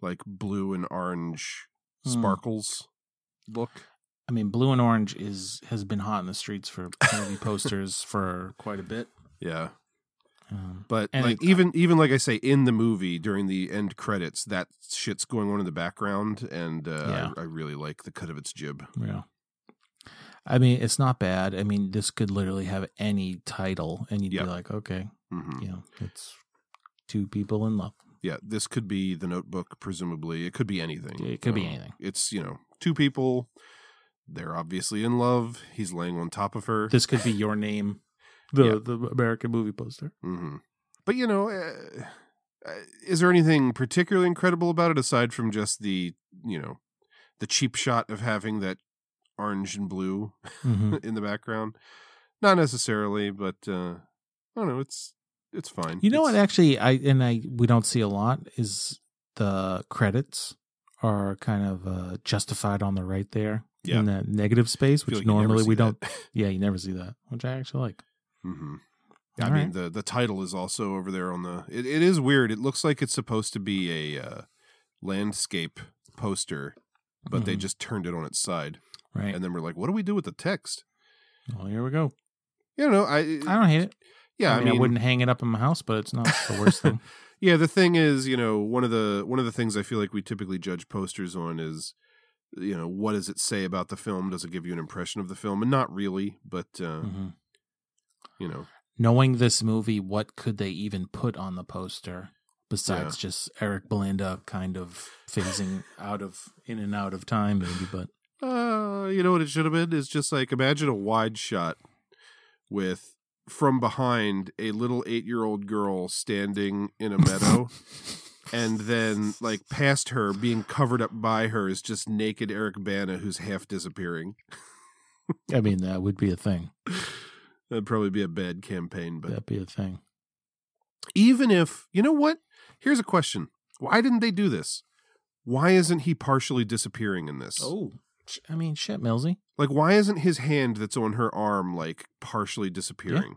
[0.00, 1.66] like blue and orange
[2.04, 2.10] Hmm.
[2.12, 2.88] sparkles
[3.48, 3.70] look.
[4.28, 8.02] I mean, blue and orange is has been hot in the streets for movie posters
[8.12, 9.08] for quite a bit.
[9.40, 9.68] Yeah.
[10.50, 13.70] Um, But And like it- even even like I say in the movie during the
[13.70, 17.32] end credits, that shit's going on in the background, and uh, Yeah.
[17.36, 18.86] I, I really like the cut of its jib.
[19.00, 19.22] yeah.
[20.46, 21.54] I mean, it's not bad.
[21.54, 24.42] I mean, this could literally have any title, and you'd Yeah.
[24.44, 26.34] be like, okay, hmm you know, it's
[27.08, 27.92] two people in love.
[28.22, 29.78] Yeah, this could be the Notebook.
[29.80, 31.24] Presumably, it could be anything.
[31.24, 31.92] It could be Um, anything.
[31.98, 33.50] It's you know two people.
[34.28, 35.60] They're obviously in love.
[35.72, 36.88] He's laying on top of her.
[36.88, 38.00] This could be your name,
[38.52, 38.78] the Yeah.
[38.82, 40.12] the American movie poster.
[40.22, 40.56] hmm
[41.04, 42.04] But you know, uh,
[42.64, 42.72] uh,
[43.06, 46.14] is there anything particularly incredible about it aside from just the
[46.44, 46.78] you know
[47.40, 48.78] the cheap shot of having that
[49.42, 50.32] orange and blue
[50.64, 51.04] Mhm.
[51.08, 51.76] in the background?
[52.40, 53.94] Not necessarily, but uh,
[54.54, 54.80] I don't know.
[54.80, 55.14] It's
[55.52, 55.98] it's fine.
[56.02, 56.34] You know what?
[56.34, 59.00] Actually, I and I we don't see a lot is
[59.36, 60.56] the credits
[61.02, 63.98] are kind of uh, justified on the right there Yeah.
[63.98, 65.98] in that negative space, which like normally we don't.
[66.32, 68.02] Yeah, you never see that, which I actually like.
[68.42, 68.76] hmm
[69.40, 69.72] I All mean, right.
[69.72, 71.64] the the title is also over there on the.
[71.68, 72.50] It, it is weird.
[72.52, 73.78] It looks like it's supposed to be
[74.16, 74.40] a uh,
[75.00, 75.80] landscape
[76.16, 76.74] poster,
[77.30, 77.60] but they Mhm.
[77.60, 78.78] just turned it on its side,
[79.14, 79.34] Right.
[79.34, 80.84] and then we're like, "What do we do with the text?"
[81.56, 82.12] well, here we go.
[82.76, 83.94] You know, I I don't hate it.
[84.38, 86.58] yeah, I mean, I, wouldn't hang it up in my house, but it's not the
[86.60, 87.00] worst thing.
[87.44, 89.98] Yeah, the thing is, you know, one of the one of the things I feel
[89.98, 91.92] like we typically judge posters on is,
[92.56, 94.30] you know, what does it say about the film?
[94.30, 95.60] Does it give you an impression of the film?
[95.60, 97.32] And not really, but uh, Mhm.
[98.38, 98.66] you know,
[98.96, 102.28] Knowing this movie, what could they even put on the poster
[102.70, 107.88] besides just Eric Belinda kind of phasing out of in and out of time, maybe?
[107.90, 108.08] But
[108.42, 111.76] Uh, you know what it should have been is just like imagine a wide shot
[112.68, 113.14] with
[113.48, 117.68] from behind a little eight year old girl standing in a meadow,
[118.52, 123.18] and then like past her, being covered up by her, is just naked Eric Bana
[123.18, 124.34] who's half disappearing.
[125.54, 126.70] I mean, that would be a thing.
[127.70, 130.00] That'd probably be a bad campaign, but That'd be a thing.
[131.14, 132.38] even if you know what,
[132.80, 133.48] here's a question:
[133.78, 134.82] Why didn't they do this?
[135.44, 137.58] Why isn't he partially disappearing in this?
[137.62, 137.92] Oh,
[138.48, 139.36] I mean, shit, Millsy.
[139.58, 143.36] Like, why isn't his hand that's on her arm like partially disappearing?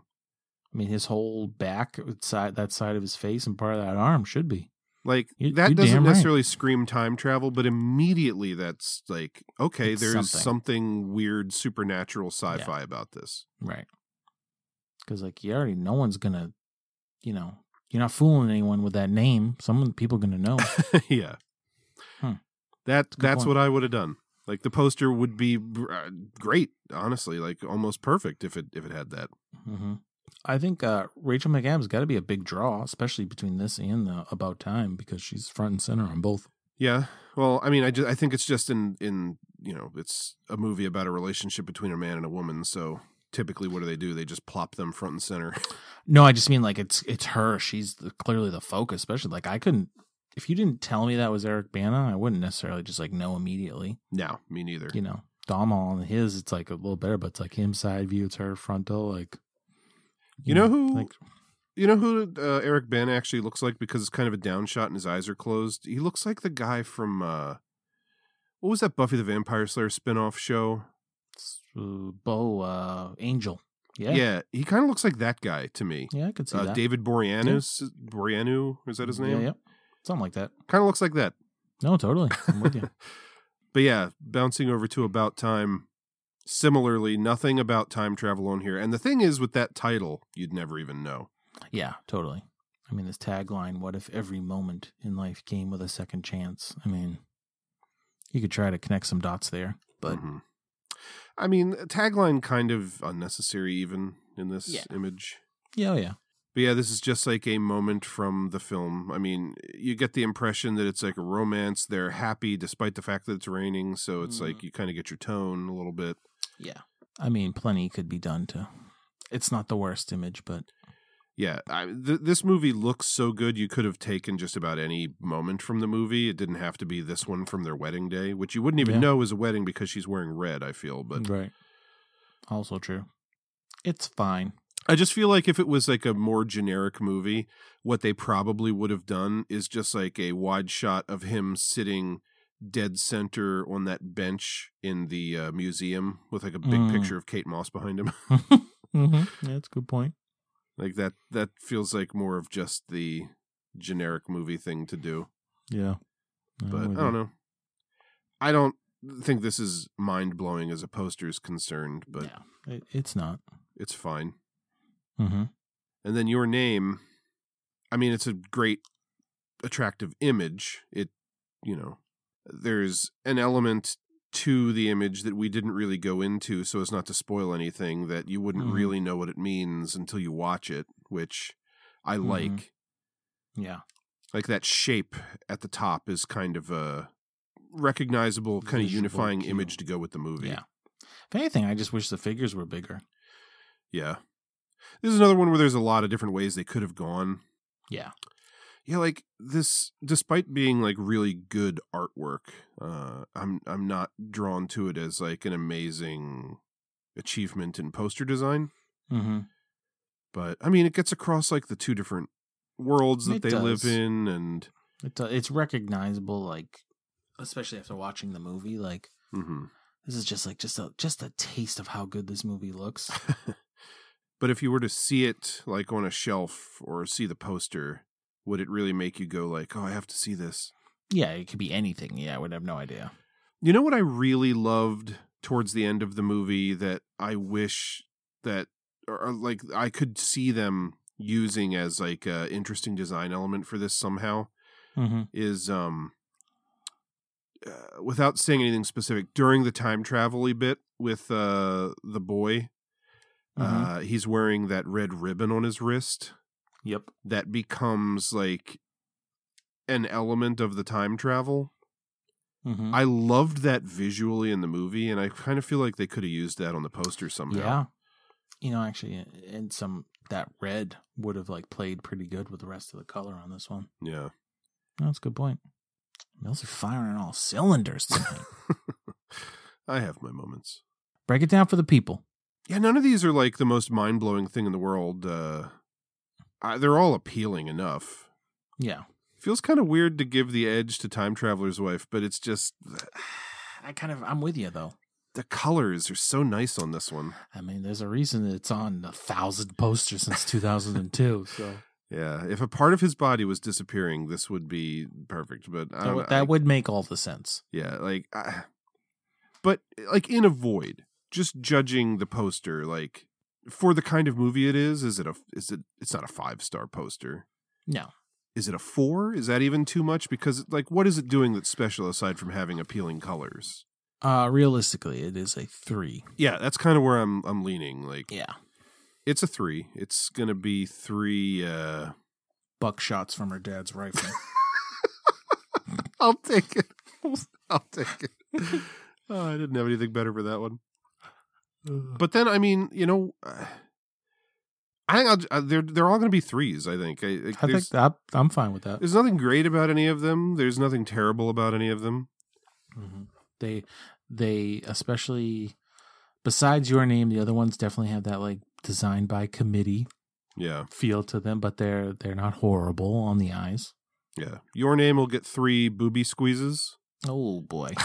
[0.74, 3.96] I mean, his whole back side, that side of his face, and part of that
[3.96, 4.70] arm should be.
[5.04, 6.10] Like You- that doesn't damn right.
[6.10, 10.40] necessarily scream time travel, but immediately that's like, okay, It's there's something.
[10.40, 11.12] something.
[11.14, 13.46] weird supernatural sci-fi about this.
[13.60, 13.86] Right.
[15.00, 16.50] Because like you already, no one's gonna,
[17.22, 17.54] you know,
[17.90, 19.56] you're not fooling anyone with that name.
[19.60, 20.56] Some people gonna know.
[21.08, 21.36] yeah.
[22.20, 22.32] Hmm.
[22.86, 24.16] That good that's what I would have done.
[24.46, 28.92] Like the poster would be uh, great, honestly, like almost perfect if it if it
[28.92, 29.30] had that.
[29.64, 29.94] hmm
[30.44, 34.06] I think uh, Rachel McAdams got to be a big draw, especially between this and
[34.06, 36.48] the About Time, because she's front and center on both.
[36.78, 37.04] Yeah.
[37.36, 40.56] Well, I mean, I just I think it's just in in you know it's a
[40.56, 42.64] movie about a relationship between a man and a woman.
[42.64, 43.00] So
[43.32, 44.14] typically, what do they do?
[44.14, 45.54] They just plop them front and center.
[46.06, 47.58] No, I just mean like it's it's her.
[47.58, 49.00] She's the, clearly the focus.
[49.00, 49.88] Especially like I couldn't.
[50.36, 53.36] If you didn't tell me that was Eric Bana, I wouldn't necessarily just like know
[53.36, 53.98] immediately.
[54.12, 54.90] no, me neither.
[54.92, 58.10] You know, Dom and his, it's like a little better, but it's like him side
[58.10, 59.10] view, it's her frontal.
[59.12, 59.38] Like,
[60.44, 60.94] You know who?
[60.94, 61.08] Like,
[61.74, 64.66] You know who uh, Eric Bana actually looks like because it's kind of a down
[64.66, 65.86] shot and his eyes are closed.
[65.86, 67.54] He looks like the guy from uh,
[68.60, 70.82] what was that Buffy the Vampire Slayer spin-off show?
[71.78, 73.60] uh, Bo uh, Angel.
[73.98, 76.08] Yeah, Yeah, he kind of looks like that guy to me.
[76.12, 76.74] yeah, I could see Uh, that.
[76.74, 79.40] David Boreanaz, Boreanu, is that his name?
[79.40, 79.52] Yeah, yeah,
[80.06, 80.50] something like that.
[80.68, 81.34] Kind of looks like that.
[81.82, 82.30] No, totally.
[82.48, 82.88] I'm with you.
[83.72, 85.86] But yeah, bouncing over to About Time.
[86.46, 88.78] Similarly, nothing about time travel on here.
[88.78, 91.28] And the thing is, with that title, you'd never even know.
[91.72, 92.42] Yeah, totally.
[92.90, 96.74] I mean, this tagline, what if every moment in life came with a second chance?
[96.86, 97.18] I mean,
[98.32, 100.40] you could try to connect some dots there, but Mhm.
[101.36, 104.84] I mean, tagline kind of unnecessary even in this Yeah.
[104.90, 105.36] image.
[105.74, 106.12] yeah, oh, yeah.
[106.56, 109.12] But yeah, this is just like a moment from the film.
[109.12, 111.84] I mean, you get the impression that it's like a romance.
[111.84, 114.64] They're happy despite the fact that it's raining, so it's like mm-hmm.
[114.64, 116.16] you kind of get your tone a little bit.
[116.58, 116.80] Yeah.
[117.20, 118.68] I mean, plenty could be done to.
[119.30, 120.64] It's not the worst image, but
[121.36, 123.58] Yeah, I, th- this movie looks so good.
[123.58, 126.30] You could have taken just about any moment from the movie.
[126.30, 128.94] It didn't have to be this one from their wedding day, which you wouldn't even
[128.94, 129.00] Yeah.
[129.00, 130.62] know is a wedding because she's wearing red.
[130.62, 131.52] I feel, but right.
[132.48, 133.04] Also true.
[133.84, 134.54] It's fine.
[134.88, 137.46] I just feel like if it was like a more generic movie,
[137.82, 142.20] what they probably would have done is just like a wide shot of him sitting
[142.70, 146.92] dead center on that bench in the uh, museum with like a big Mm.
[146.92, 148.12] picture of Kate Moss behind him.
[148.94, 149.46] Mm-hmm.
[149.46, 150.14] Yeah, that's a good point.
[150.78, 153.24] like that that feels like more of just the
[153.76, 155.26] generic movie thing to do.
[155.70, 155.96] Yeah.
[156.62, 157.28] But I don't know.
[158.40, 158.74] I don't
[159.22, 163.40] think this is mind blowing as a poster is concerned, but Yeah, it, it's not.
[163.76, 164.32] it's fine.
[165.20, 165.44] Mm-hmm.
[166.04, 167.00] And then your name,
[167.90, 168.80] I mean, it's a great,
[169.64, 170.82] attractive image.
[170.92, 171.08] It,
[171.64, 171.98] you know,
[172.44, 173.96] there's an element
[174.32, 178.06] to the image that we didn't really go into so as not to spoil anything
[178.08, 178.72] that you wouldn't Mhm.
[178.74, 181.54] really know what it means until you watch it, which
[182.04, 182.26] I Mhm.
[182.26, 182.72] like.
[183.56, 183.80] Yeah.
[184.34, 185.16] Like that shape
[185.48, 187.10] at the top is kind of a
[187.72, 189.50] recognizable, kind of unifying cue.
[189.50, 190.48] image to go with the movie.
[190.48, 190.64] Yeah.
[191.02, 193.00] If anything, I just wish the figures were bigger.
[193.90, 194.16] Yeah.
[195.02, 197.40] This is another one where there's a lot of different ways they could have gone.
[197.90, 198.10] Yeah.
[198.84, 202.50] Yeah, like this despite being like really good artwork,
[202.80, 206.58] uh I'm I'm not drawn to it as like an amazing
[207.16, 208.70] achievement in poster design.
[209.10, 209.40] Mm-hmm.
[210.32, 212.30] But I mean it gets across like the two different
[212.78, 214.68] worlds that It they live in and
[215.02, 216.80] It, it's recognizable, like,
[217.38, 218.78] especially after watching the movie.
[218.78, 219.70] Like, mhm.
[220.04, 223.10] this is just like just a just a taste of how good this movie looks.
[224.40, 228.04] but if you were to see it like on a shelf or see the poster,
[228.44, 230.72] would it really make you go like, "Oh, I have to see this?"
[231.10, 232.18] yeah, it could be anything.
[232.18, 233.12] Yeah, I would have no idea.
[233.62, 238.04] You know what I really loved towards the end of the movie that I wish
[238.42, 238.66] that
[239.08, 243.78] or, or, like I could see them using as like a interesting design element for
[243.78, 244.48] this somehow
[244.96, 245.22] Mm-hmm.
[245.34, 246.12] is um
[247.66, 252.68] uh, without saying anything specific during the time travel bit with uh the boy
[253.56, 256.32] uh he's wearing that red ribbon on his wrist
[256.84, 257.04] Yep.
[257.24, 258.78] that becomes like
[259.88, 261.72] an element of the time travel
[262.66, 262.92] Mm-hmm.
[262.92, 266.24] I loved that visually in the movie, and I kind of feel like they could
[266.24, 267.58] have used that on the poster somehow.
[267.60, 267.84] Yeah.
[268.60, 272.66] You know, actually, and some that red would have like played pretty good with the
[272.66, 273.86] rest of the color on this one.
[274.02, 274.30] Yeah.
[274.98, 275.60] That's a good point.
[276.42, 278.40] Mills are firing all cylinders tonight.
[279.86, 280.82] I have my moments.
[281.28, 282.24] Break it down for the people.
[282.68, 285.24] Yeah, none of these are like the most mind blowing thing in the world.
[285.24, 285.68] Uh,
[286.62, 288.28] I, they're all appealing enough.
[288.78, 289.02] Yeah.
[289.40, 292.74] Feels kind of weird to give the edge to Time Traveler's Wife, but it's just
[293.84, 294.94] I kind of I'm with you though.
[295.34, 297.34] the colors are so nice on this one.
[297.54, 301.44] I mean, there's a reason it's on a thousand posters since 2002.
[301.46, 301.74] So
[302.10, 305.70] Yeah, if a part of his body was disappearing, this would be perfect.
[305.70, 307.62] But I that, don't would- that I- would make all the sense.
[307.70, 308.64] yeah, like, I,
[309.62, 309.80] but
[310.12, 313.26] like in a void, just judging the poster, like
[313.68, 315.34] for the kind of movie it is, is it a?
[315.52, 315.80] Is it?
[316.00, 317.46] It's not a five star poster.
[317.86, 318.08] No.
[318.54, 319.34] Is it a four?
[319.34, 320.30] Is that even too much?
[320.30, 323.84] Because like, what is it doing that's special aside from having appealing colors?
[324.22, 326.24] Uh, realistically, it is a three.
[326.38, 327.44] Yeah, that's kind of where I'm.
[327.44, 328.02] I'm leaning.
[328.02, 328.54] Like, Yeah.
[329.26, 329.88] it's a three.
[329.94, 331.66] It's gonna be three.
[331.66, 332.12] uh
[332.82, 334.30] Buckshots from her dad's rifle.
[336.20, 336.86] I'll take it.
[337.70, 338.06] I'll take
[338.52, 338.80] it.
[339.28, 340.78] Oh, I didn't have anything better for that one.
[342.18, 343.34] But then, I mean, you know,
[345.08, 346.88] I think I'll, uh, they're they're all going to be threes.
[346.88, 347.22] I think.
[347.22, 348.98] I, I think that I'm fine with that.
[348.98, 350.56] there's nothing great about any of them.
[350.56, 352.28] There's nothing terrible about any of them.
[353.60, 353.84] They,
[354.28, 355.76] they especially
[356.44, 360.06] besides your name, the other ones definitely have that like designed by committee
[360.56, 363.92] Yeah, feel to them, but they're they're not horrible on the eyes.
[364.36, 364.58] yeah.
[364.74, 366.96] Your name will get three booby squeezes.
[367.28, 367.90] Oh boy.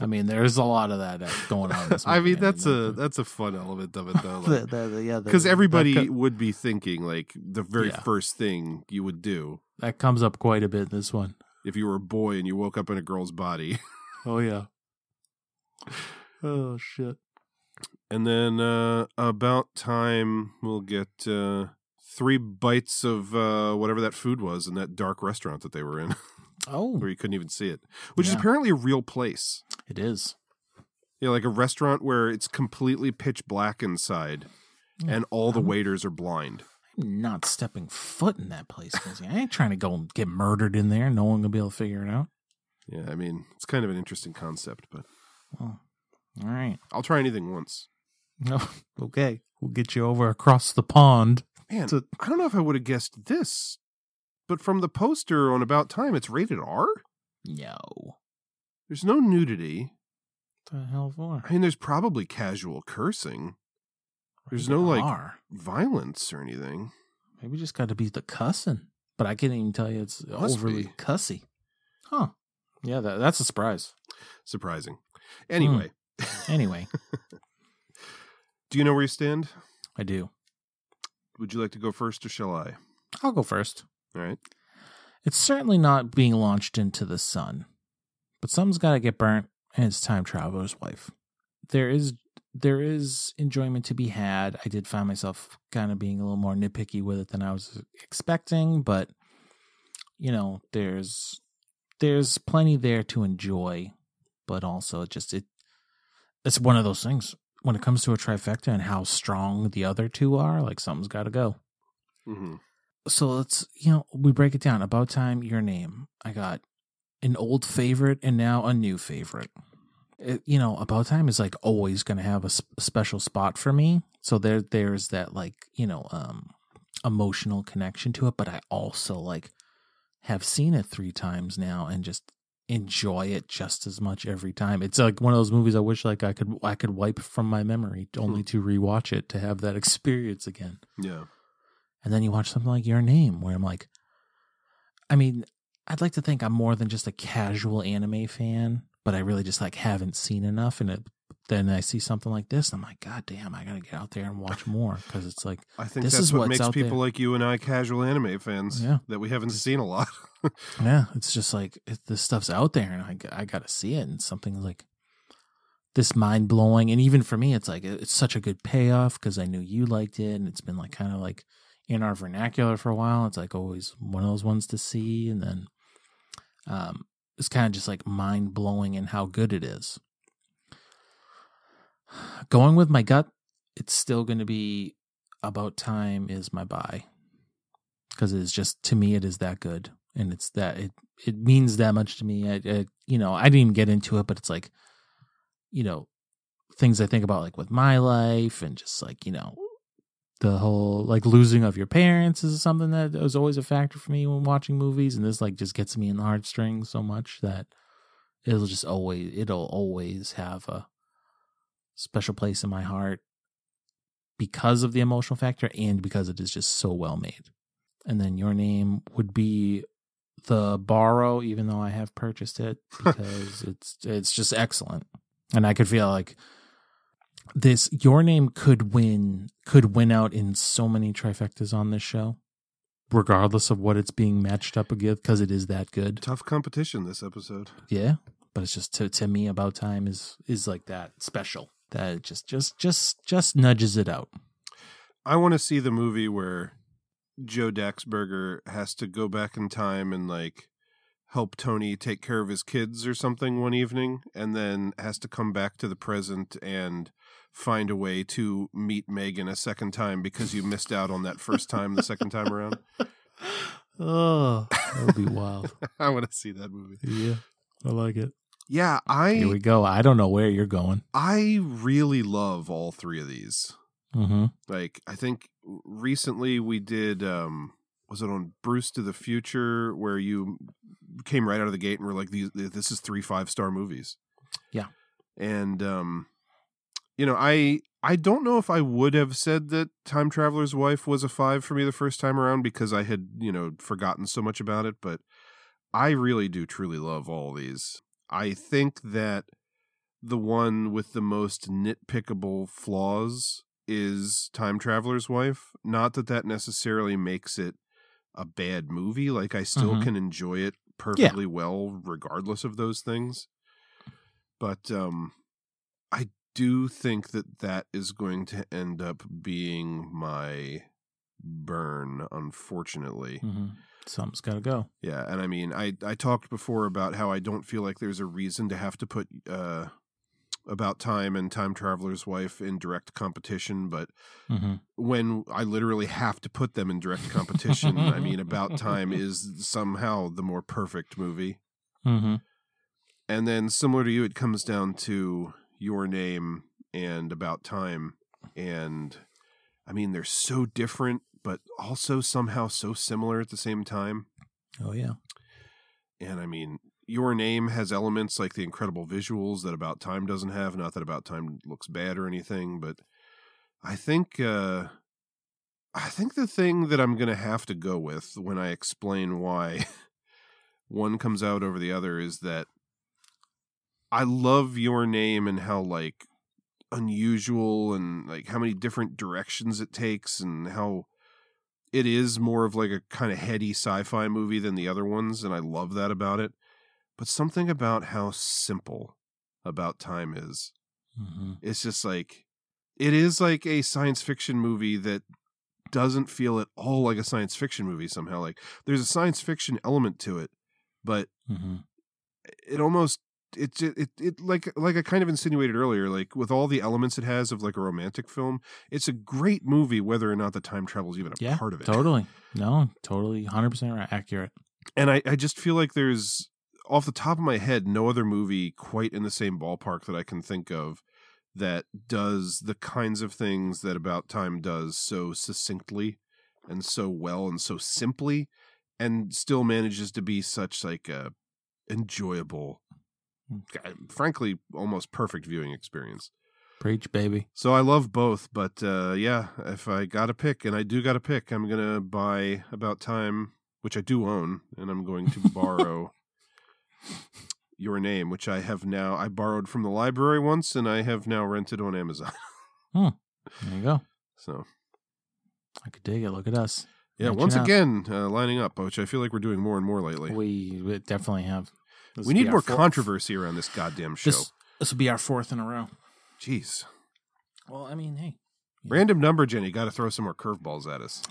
[0.00, 1.84] I mean, there's a lot of that uh, going on.
[1.84, 4.40] In this I mean, that's a that's a fun element of it though.
[4.46, 8.00] Like, the, the- yeah, because everybody co- would be thinking like the very Yeah.
[8.00, 11.34] first thing you would do that comes up quite a bit in this one.
[11.64, 13.78] if you were a boy and you woke up in a girl's body.
[14.24, 14.66] Oh yeah.
[16.42, 17.16] Oh shit.
[18.10, 21.66] And then uh about time we'll get uh
[22.16, 25.98] three bites of uh whatever that food was in that dark restaurant that they were
[25.98, 26.14] in
[26.68, 27.80] Oh, where you couldn't even see it.
[28.14, 29.64] Which is apparently a real place.
[29.88, 30.36] it is.
[31.20, 34.46] Yeah, like a restaurant where it's completely pitch black inside
[35.06, 36.64] and all the I'm- waiters are blind.
[37.00, 38.92] I'm not stepping foot in that place.
[39.22, 41.08] I ain't trying to go and get murdered in there.
[41.10, 42.26] No one gonna be able to figure it out.
[42.86, 45.06] Yeah, I mean, it's kind of an interesting concept, but
[45.58, 45.80] Well,
[46.42, 46.78] all right.
[46.92, 47.88] I'll try anything once.
[48.40, 48.60] No,
[49.00, 49.40] okay.
[49.60, 51.44] We'll get you over across the pond.
[51.70, 53.78] Man, To- I don't know if I would have guessed this,
[54.48, 56.86] but from the poster on About Time, it's rated R.
[57.46, 58.16] No.
[58.88, 59.92] There's no nudity.
[60.70, 61.42] What the hell for?
[61.48, 63.56] I mean, there's probably casual cursing.
[64.50, 65.38] There's no like R.
[65.50, 66.92] violence or anything.
[67.40, 68.82] Maybe just got to be the cussing.
[69.18, 70.92] But I can't even tell you it's Must overly be.
[70.96, 71.44] cussy.
[72.06, 72.28] Huh.
[72.82, 73.94] Yeah, that, that's a surprise.
[74.44, 74.98] Surprising.
[75.48, 75.90] Anyway,
[76.20, 76.52] hmm.
[76.52, 76.88] Anyway,
[78.70, 79.48] do you know where you stand?
[79.96, 80.30] I do.
[81.38, 82.72] Would you like to go first or shall I?
[83.22, 83.84] I'll go first.
[84.14, 84.38] All right.
[85.24, 87.66] It's certainly not being launched into the sun,
[88.40, 91.10] but something's got to get burnt, and it's time traveler's wife.
[91.70, 92.14] There is
[92.54, 94.58] there is enjoyment to be had.
[94.64, 97.52] I did find myself kind of being a little more nitpicky with it than I
[97.52, 99.10] was expecting, but
[100.18, 101.40] you know, there's
[102.00, 103.92] there's plenty there to enjoy,
[104.46, 105.44] but also it just it
[106.44, 109.84] it's one of those things when it comes to a trifecta and how strong the
[109.84, 111.56] other two are, like something's got to go
[112.28, 112.54] Mm-hmm.
[113.08, 114.82] So let's you know we break it down.
[114.82, 116.08] About time your name.
[116.24, 116.60] I got
[117.22, 119.50] an old favorite and now a new favorite.
[120.18, 123.18] It, you know about time is like always going to have a, s- a special
[123.20, 124.02] spot for me.
[124.20, 126.50] So there there's that like you know um
[127.04, 129.50] emotional connection to it but i also like
[130.20, 132.30] have seen it three times now and just
[132.68, 134.80] enjoy it just as much every time.
[134.82, 137.46] It's like one of those movies i wish like i could i could wipe from
[137.46, 140.78] my memory only to rewatch it to have that experience again.
[141.02, 141.24] Yeah.
[142.04, 143.88] And then you watch something like Your Name, where I'm like,
[145.10, 145.44] I mean,
[145.86, 149.42] I'd like to think I'm more than just a casual anime fan, but I really
[149.42, 150.80] just like haven't seen enough.
[150.80, 151.00] And it,
[151.48, 154.12] then I see something like this, and I'm like, God damn, I gotta get out
[154.12, 156.90] there and watch more because it's like, I think This that's is what makes people
[156.90, 156.98] there.
[156.98, 158.82] like you and I casual anime fans.
[158.82, 158.98] Yeah.
[159.08, 160.08] That we haven't seen a lot.
[160.82, 164.02] yeah, it's just like it, this stuff's out there, and I I gotta see it,
[164.08, 164.84] and something like
[165.94, 169.20] this mind blowing, and even for me, it's like it- it's such a good payoff
[169.20, 171.44] because I knew you liked it, and it's been like kind of like
[171.92, 173.26] in our vernacular for a while.
[173.26, 175.66] It's like always one of those ones to see, and then
[176.66, 177.04] um,
[177.38, 179.98] it's kind of just like mind blowing in how good it is.
[182.50, 183.28] Going with my gut,
[183.76, 184.94] it's still going to be
[185.42, 187.04] about time is my buy
[188.10, 190.92] because it is just to me it is that good and it's that it
[191.26, 192.48] it means that much to me.
[192.48, 194.70] I, I you know I didn't even get into it, but it's like
[195.70, 196.08] you know
[196.76, 199.56] things I think about like with my life and just like you know
[200.42, 204.10] the whole like losing of your parents is something that was always a factor for
[204.10, 207.38] me when watching movies, and this like just gets me in the heartstrings so much
[207.42, 207.66] that
[208.44, 210.88] it'll just always it'll always have a
[211.94, 213.20] special place in my heart
[214.36, 217.44] because of the emotional factor and because it is just so well made.
[218.04, 219.84] And then your name would be
[220.46, 225.06] the borrow, even though I have purchased it because it's it's just excellent.
[225.54, 226.34] And I could feel like
[227.54, 232.36] this your name could win could win out in so many trifectas on this show,
[233.10, 236.20] regardless of what it's being matched up against, because it is that good.
[236.22, 237.70] Tough competition this episode.
[237.88, 238.16] Yeah.
[238.54, 241.70] But it's just to to me about time is is like that special.
[241.90, 244.28] That it just just just just nudges it out.
[245.24, 246.72] I want to see the movie where
[247.44, 250.68] Joe Daxberger has to go back in time and like
[251.28, 255.28] help Tony take care of his kids or something one evening and then has to
[255.28, 257.10] come back to the present and
[257.52, 261.40] find a way to meet Megan a second time because you missed out on that
[261.40, 262.78] first time the second time around.
[264.00, 265.70] Oh, that would be wild.
[265.98, 266.98] I want to see that movie.
[267.02, 267.34] Yeah.
[267.84, 268.32] I like it.
[268.68, 269.84] Yeah, I Here we go.
[269.84, 271.02] I don't know where you're going.
[271.12, 273.72] I really love all three of these.
[274.14, 274.46] Mm-hmm.
[274.68, 275.48] Like I think
[275.84, 277.72] recently we did um
[278.08, 280.58] was it on Bruce to the Future where you
[281.24, 283.70] came right out of the gate and were like these this is three five star
[283.70, 284.16] movies.
[284.72, 284.86] Yeah.
[285.36, 286.26] And um
[287.22, 291.06] you know, I I don't know if I would have said that Time Traveler's Wife
[291.06, 294.26] was a 5 for me the first time around because I had, you know, forgotten
[294.26, 295.20] so much about it, but
[295.94, 298.02] I really do truly love all these.
[298.30, 299.46] I think that
[300.22, 305.72] the one with the most nitpickable flaws is Time Traveler's Wife.
[305.84, 307.76] Not that that necessarily makes it
[308.34, 309.30] a bad movie.
[309.30, 309.98] Like I still Mhm.
[309.98, 313.48] can enjoy it perfectly well, regardless of those things.
[314.58, 315.32] But um,
[316.12, 320.82] I do think that that is going to end up being my
[321.42, 322.26] burn.
[322.30, 323.66] Unfortunately, Mm-hmm.
[324.04, 324.88] Something's got to go.
[325.00, 328.18] yeah, and I mean, I I talked before about how I don't feel like there's
[328.18, 329.86] a reason to have to put uh
[330.66, 334.10] about time and time traveler's wife in direct competition, but
[334.50, 334.74] Mm-hmm.
[334.96, 339.54] when I literally have to put them in direct competition, I mean, about time is
[339.68, 341.58] somehow the more perfect movie.
[342.06, 342.36] Mm-hmm.
[343.28, 346.64] And then similar to you, it comes down to your name
[346.94, 348.14] and about time,
[348.56, 349.16] and
[349.86, 354.26] I mean, they're so different, but also somehow so similar at the same time.
[354.82, 355.14] Oh yeah.
[356.20, 360.50] And I mean, your name has elements like the incredible visuals that About Time doesn't
[360.50, 360.76] have.
[360.76, 363.00] Not that About Time looks bad or anything, but
[363.82, 364.84] I think uh
[365.94, 369.86] I think the thing that I'm gonna have to go with when I explain why
[370.88, 372.68] one comes out over the other is that
[374.12, 376.26] I love your name and how like
[376.92, 381.06] unusual and like how many different directions it takes and how
[381.92, 385.42] it is more of like a kind of heady sci-fi movie than the other ones
[385.42, 386.52] and I love that about it.
[387.16, 389.16] But something about how simple
[389.64, 390.72] about time is.
[391.20, 391.52] Mm-hmm.
[391.62, 392.44] It's just like
[392.98, 395.22] it is like a science fiction movie that
[395.90, 398.40] doesn't feel at all like a science fiction movie somehow.
[398.40, 400.50] Like there's a science fiction element to it,
[401.02, 401.76] but Mm-hmm.
[402.66, 403.20] it almost
[403.56, 407.18] it it it like like I kind of insinuated earlier, like with all the elements
[407.18, 408.60] it has of like a romantic film,
[408.90, 411.56] it's a great movie whether or not the time travel is even a Yeah.
[411.56, 411.84] part of it.
[411.84, 412.26] Totally.
[412.54, 412.90] No.
[413.02, 413.44] Totally.
[413.44, 414.50] Hundred percent accurate.
[414.96, 416.48] And I I just feel like there's
[416.88, 420.16] off the top of my head no other movie quite in the same ballpark that
[420.16, 420.98] I can think of
[421.54, 426.18] that does the kinds of things that About Time does so succinctly
[426.68, 428.48] and so well and so simply
[428.98, 431.30] and still manages to be such like a
[431.90, 432.80] enjoyable
[434.08, 436.30] frankly almost perfect viewing experience.
[436.80, 437.46] Preach, baby.
[437.54, 441.00] So I love both, but uh, yeah, if I got to pick, and I do
[441.00, 443.52] got to pick, I'm gonna buy About Time,
[443.82, 446.12] which I do own, and I'm going to borrow
[447.76, 449.14] Your Name, which I have now.
[449.14, 452.32] I borrowed from the library once, and I have now rented on Amazon.
[452.94, 453.12] There
[453.70, 454.00] you go.
[454.36, 454.64] So
[455.86, 456.30] I could dig it.
[456.32, 456.84] Look at us.
[457.16, 457.62] yeah, Reaching once out.
[457.64, 460.32] again uh, lining up, which I feel like we're doing more and more lately.
[460.32, 461.70] we definitely have.
[462.16, 464.30] This we need more fourth- controversy around this goddamn show.
[464.30, 465.88] This this will be our fourth in a row.
[466.40, 466.84] Jeez,
[467.68, 468.36] Well, I mean, hey,
[468.84, 469.70] random number, Jenny.
[469.70, 471.22] Got to throw some more curveballs at us.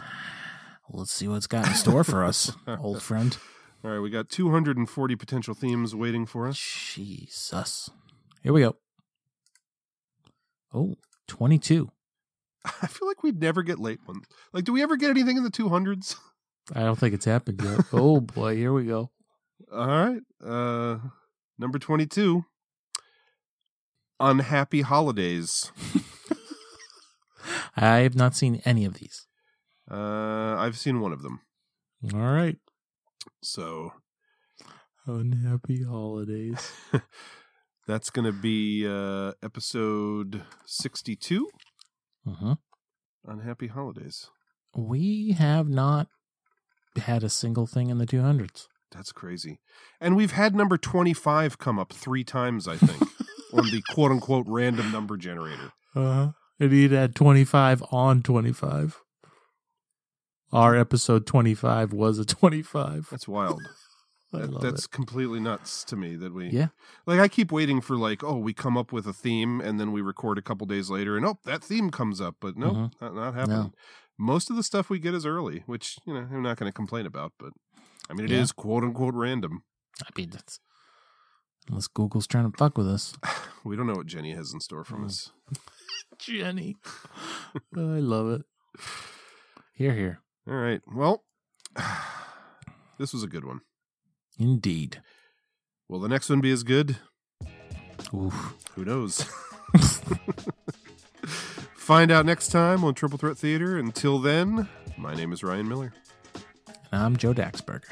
[0.90, 3.38] let's see what's got in store for us, old friend.
[3.84, 6.58] All right, we got 240 potential themes waiting for us.
[6.58, 7.90] Jesus.
[8.44, 8.76] Here we go.
[10.74, 10.96] Oh,
[11.28, 11.90] 22.
[12.82, 14.26] I feel like we'd never get late ones.
[14.54, 16.16] Like, do we ever get anything in the 200s?
[16.76, 17.82] I don't think it's happened yet.
[17.94, 19.10] oh boy, here we go.
[19.72, 20.22] All right.
[20.44, 20.98] Uh
[21.58, 22.46] number 22.
[24.20, 25.72] Unhappy holidays.
[27.76, 29.28] I have not seen any of these.
[29.90, 31.42] Uh I've seen one of them.
[32.14, 32.58] All right.
[33.42, 33.94] So
[35.06, 36.72] Unhappy holidays.
[37.88, 41.50] that's going to be uh episode 62,
[42.28, 42.56] uh-huh.
[43.26, 44.30] Unhappy Holidays.
[44.76, 46.08] We have not
[46.98, 48.68] had a single thing in the 200s.
[48.92, 49.60] That's crazy.
[50.00, 53.02] And we've had number 25 come up 3 times, I think.
[53.54, 55.72] on the quote unquote random number generator.
[55.96, 56.32] Uh-huh.
[56.60, 59.00] And he'd had 25 on 25.
[60.54, 63.08] Our episode 25 was a 25.
[63.12, 63.62] That's wild.
[64.34, 64.92] That- that's it.
[64.92, 66.68] completely nuts to me that we Yeah.
[67.06, 69.92] like I keep waiting for like oh we come up with a theme and then
[69.92, 72.92] we record a couple days later and oh that theme comes up but no Mhm.
[73.02, 73.58] not, not happening.
[73.58, 73.72] No.
[74.18, 76.74] Most of the stuff we get is early, which you know I'm not going to
[76.74, 77.52] complain about, but
[78.12, 78.62] I mean it is Yeah.
[78.62, 79.64] quote unquote random.
[80.04, 80.60] I mean, that's.
[81.70, 83.14] Unless Google's trying to fuck with us.
[83.64, 84.88] We don't know what Jenny has in store Mm.
[84.88, 85.32] from us.
[86.18, 86.78] Jenny.
[87.78, 88.42] I love it.
[89.76, 90.20] Here, here.
[90.48, 91.24] All right, well,
[92.98, 93.62] this was a good one.
[94.40, 95.02] Indeed.
[95.88, 96.98] Will the next one be as good?
[98.14, 98.56] Oof.
[98.76, 99.24] Who knows?
[101.76, 103.78] Find out next time on Triple Threat Theater.
[103.78, 104.68] Until then,
[104.98, 105.94] my name is Ryan Miller.
[106.92, 107.92] And I'm Joe Daxberger.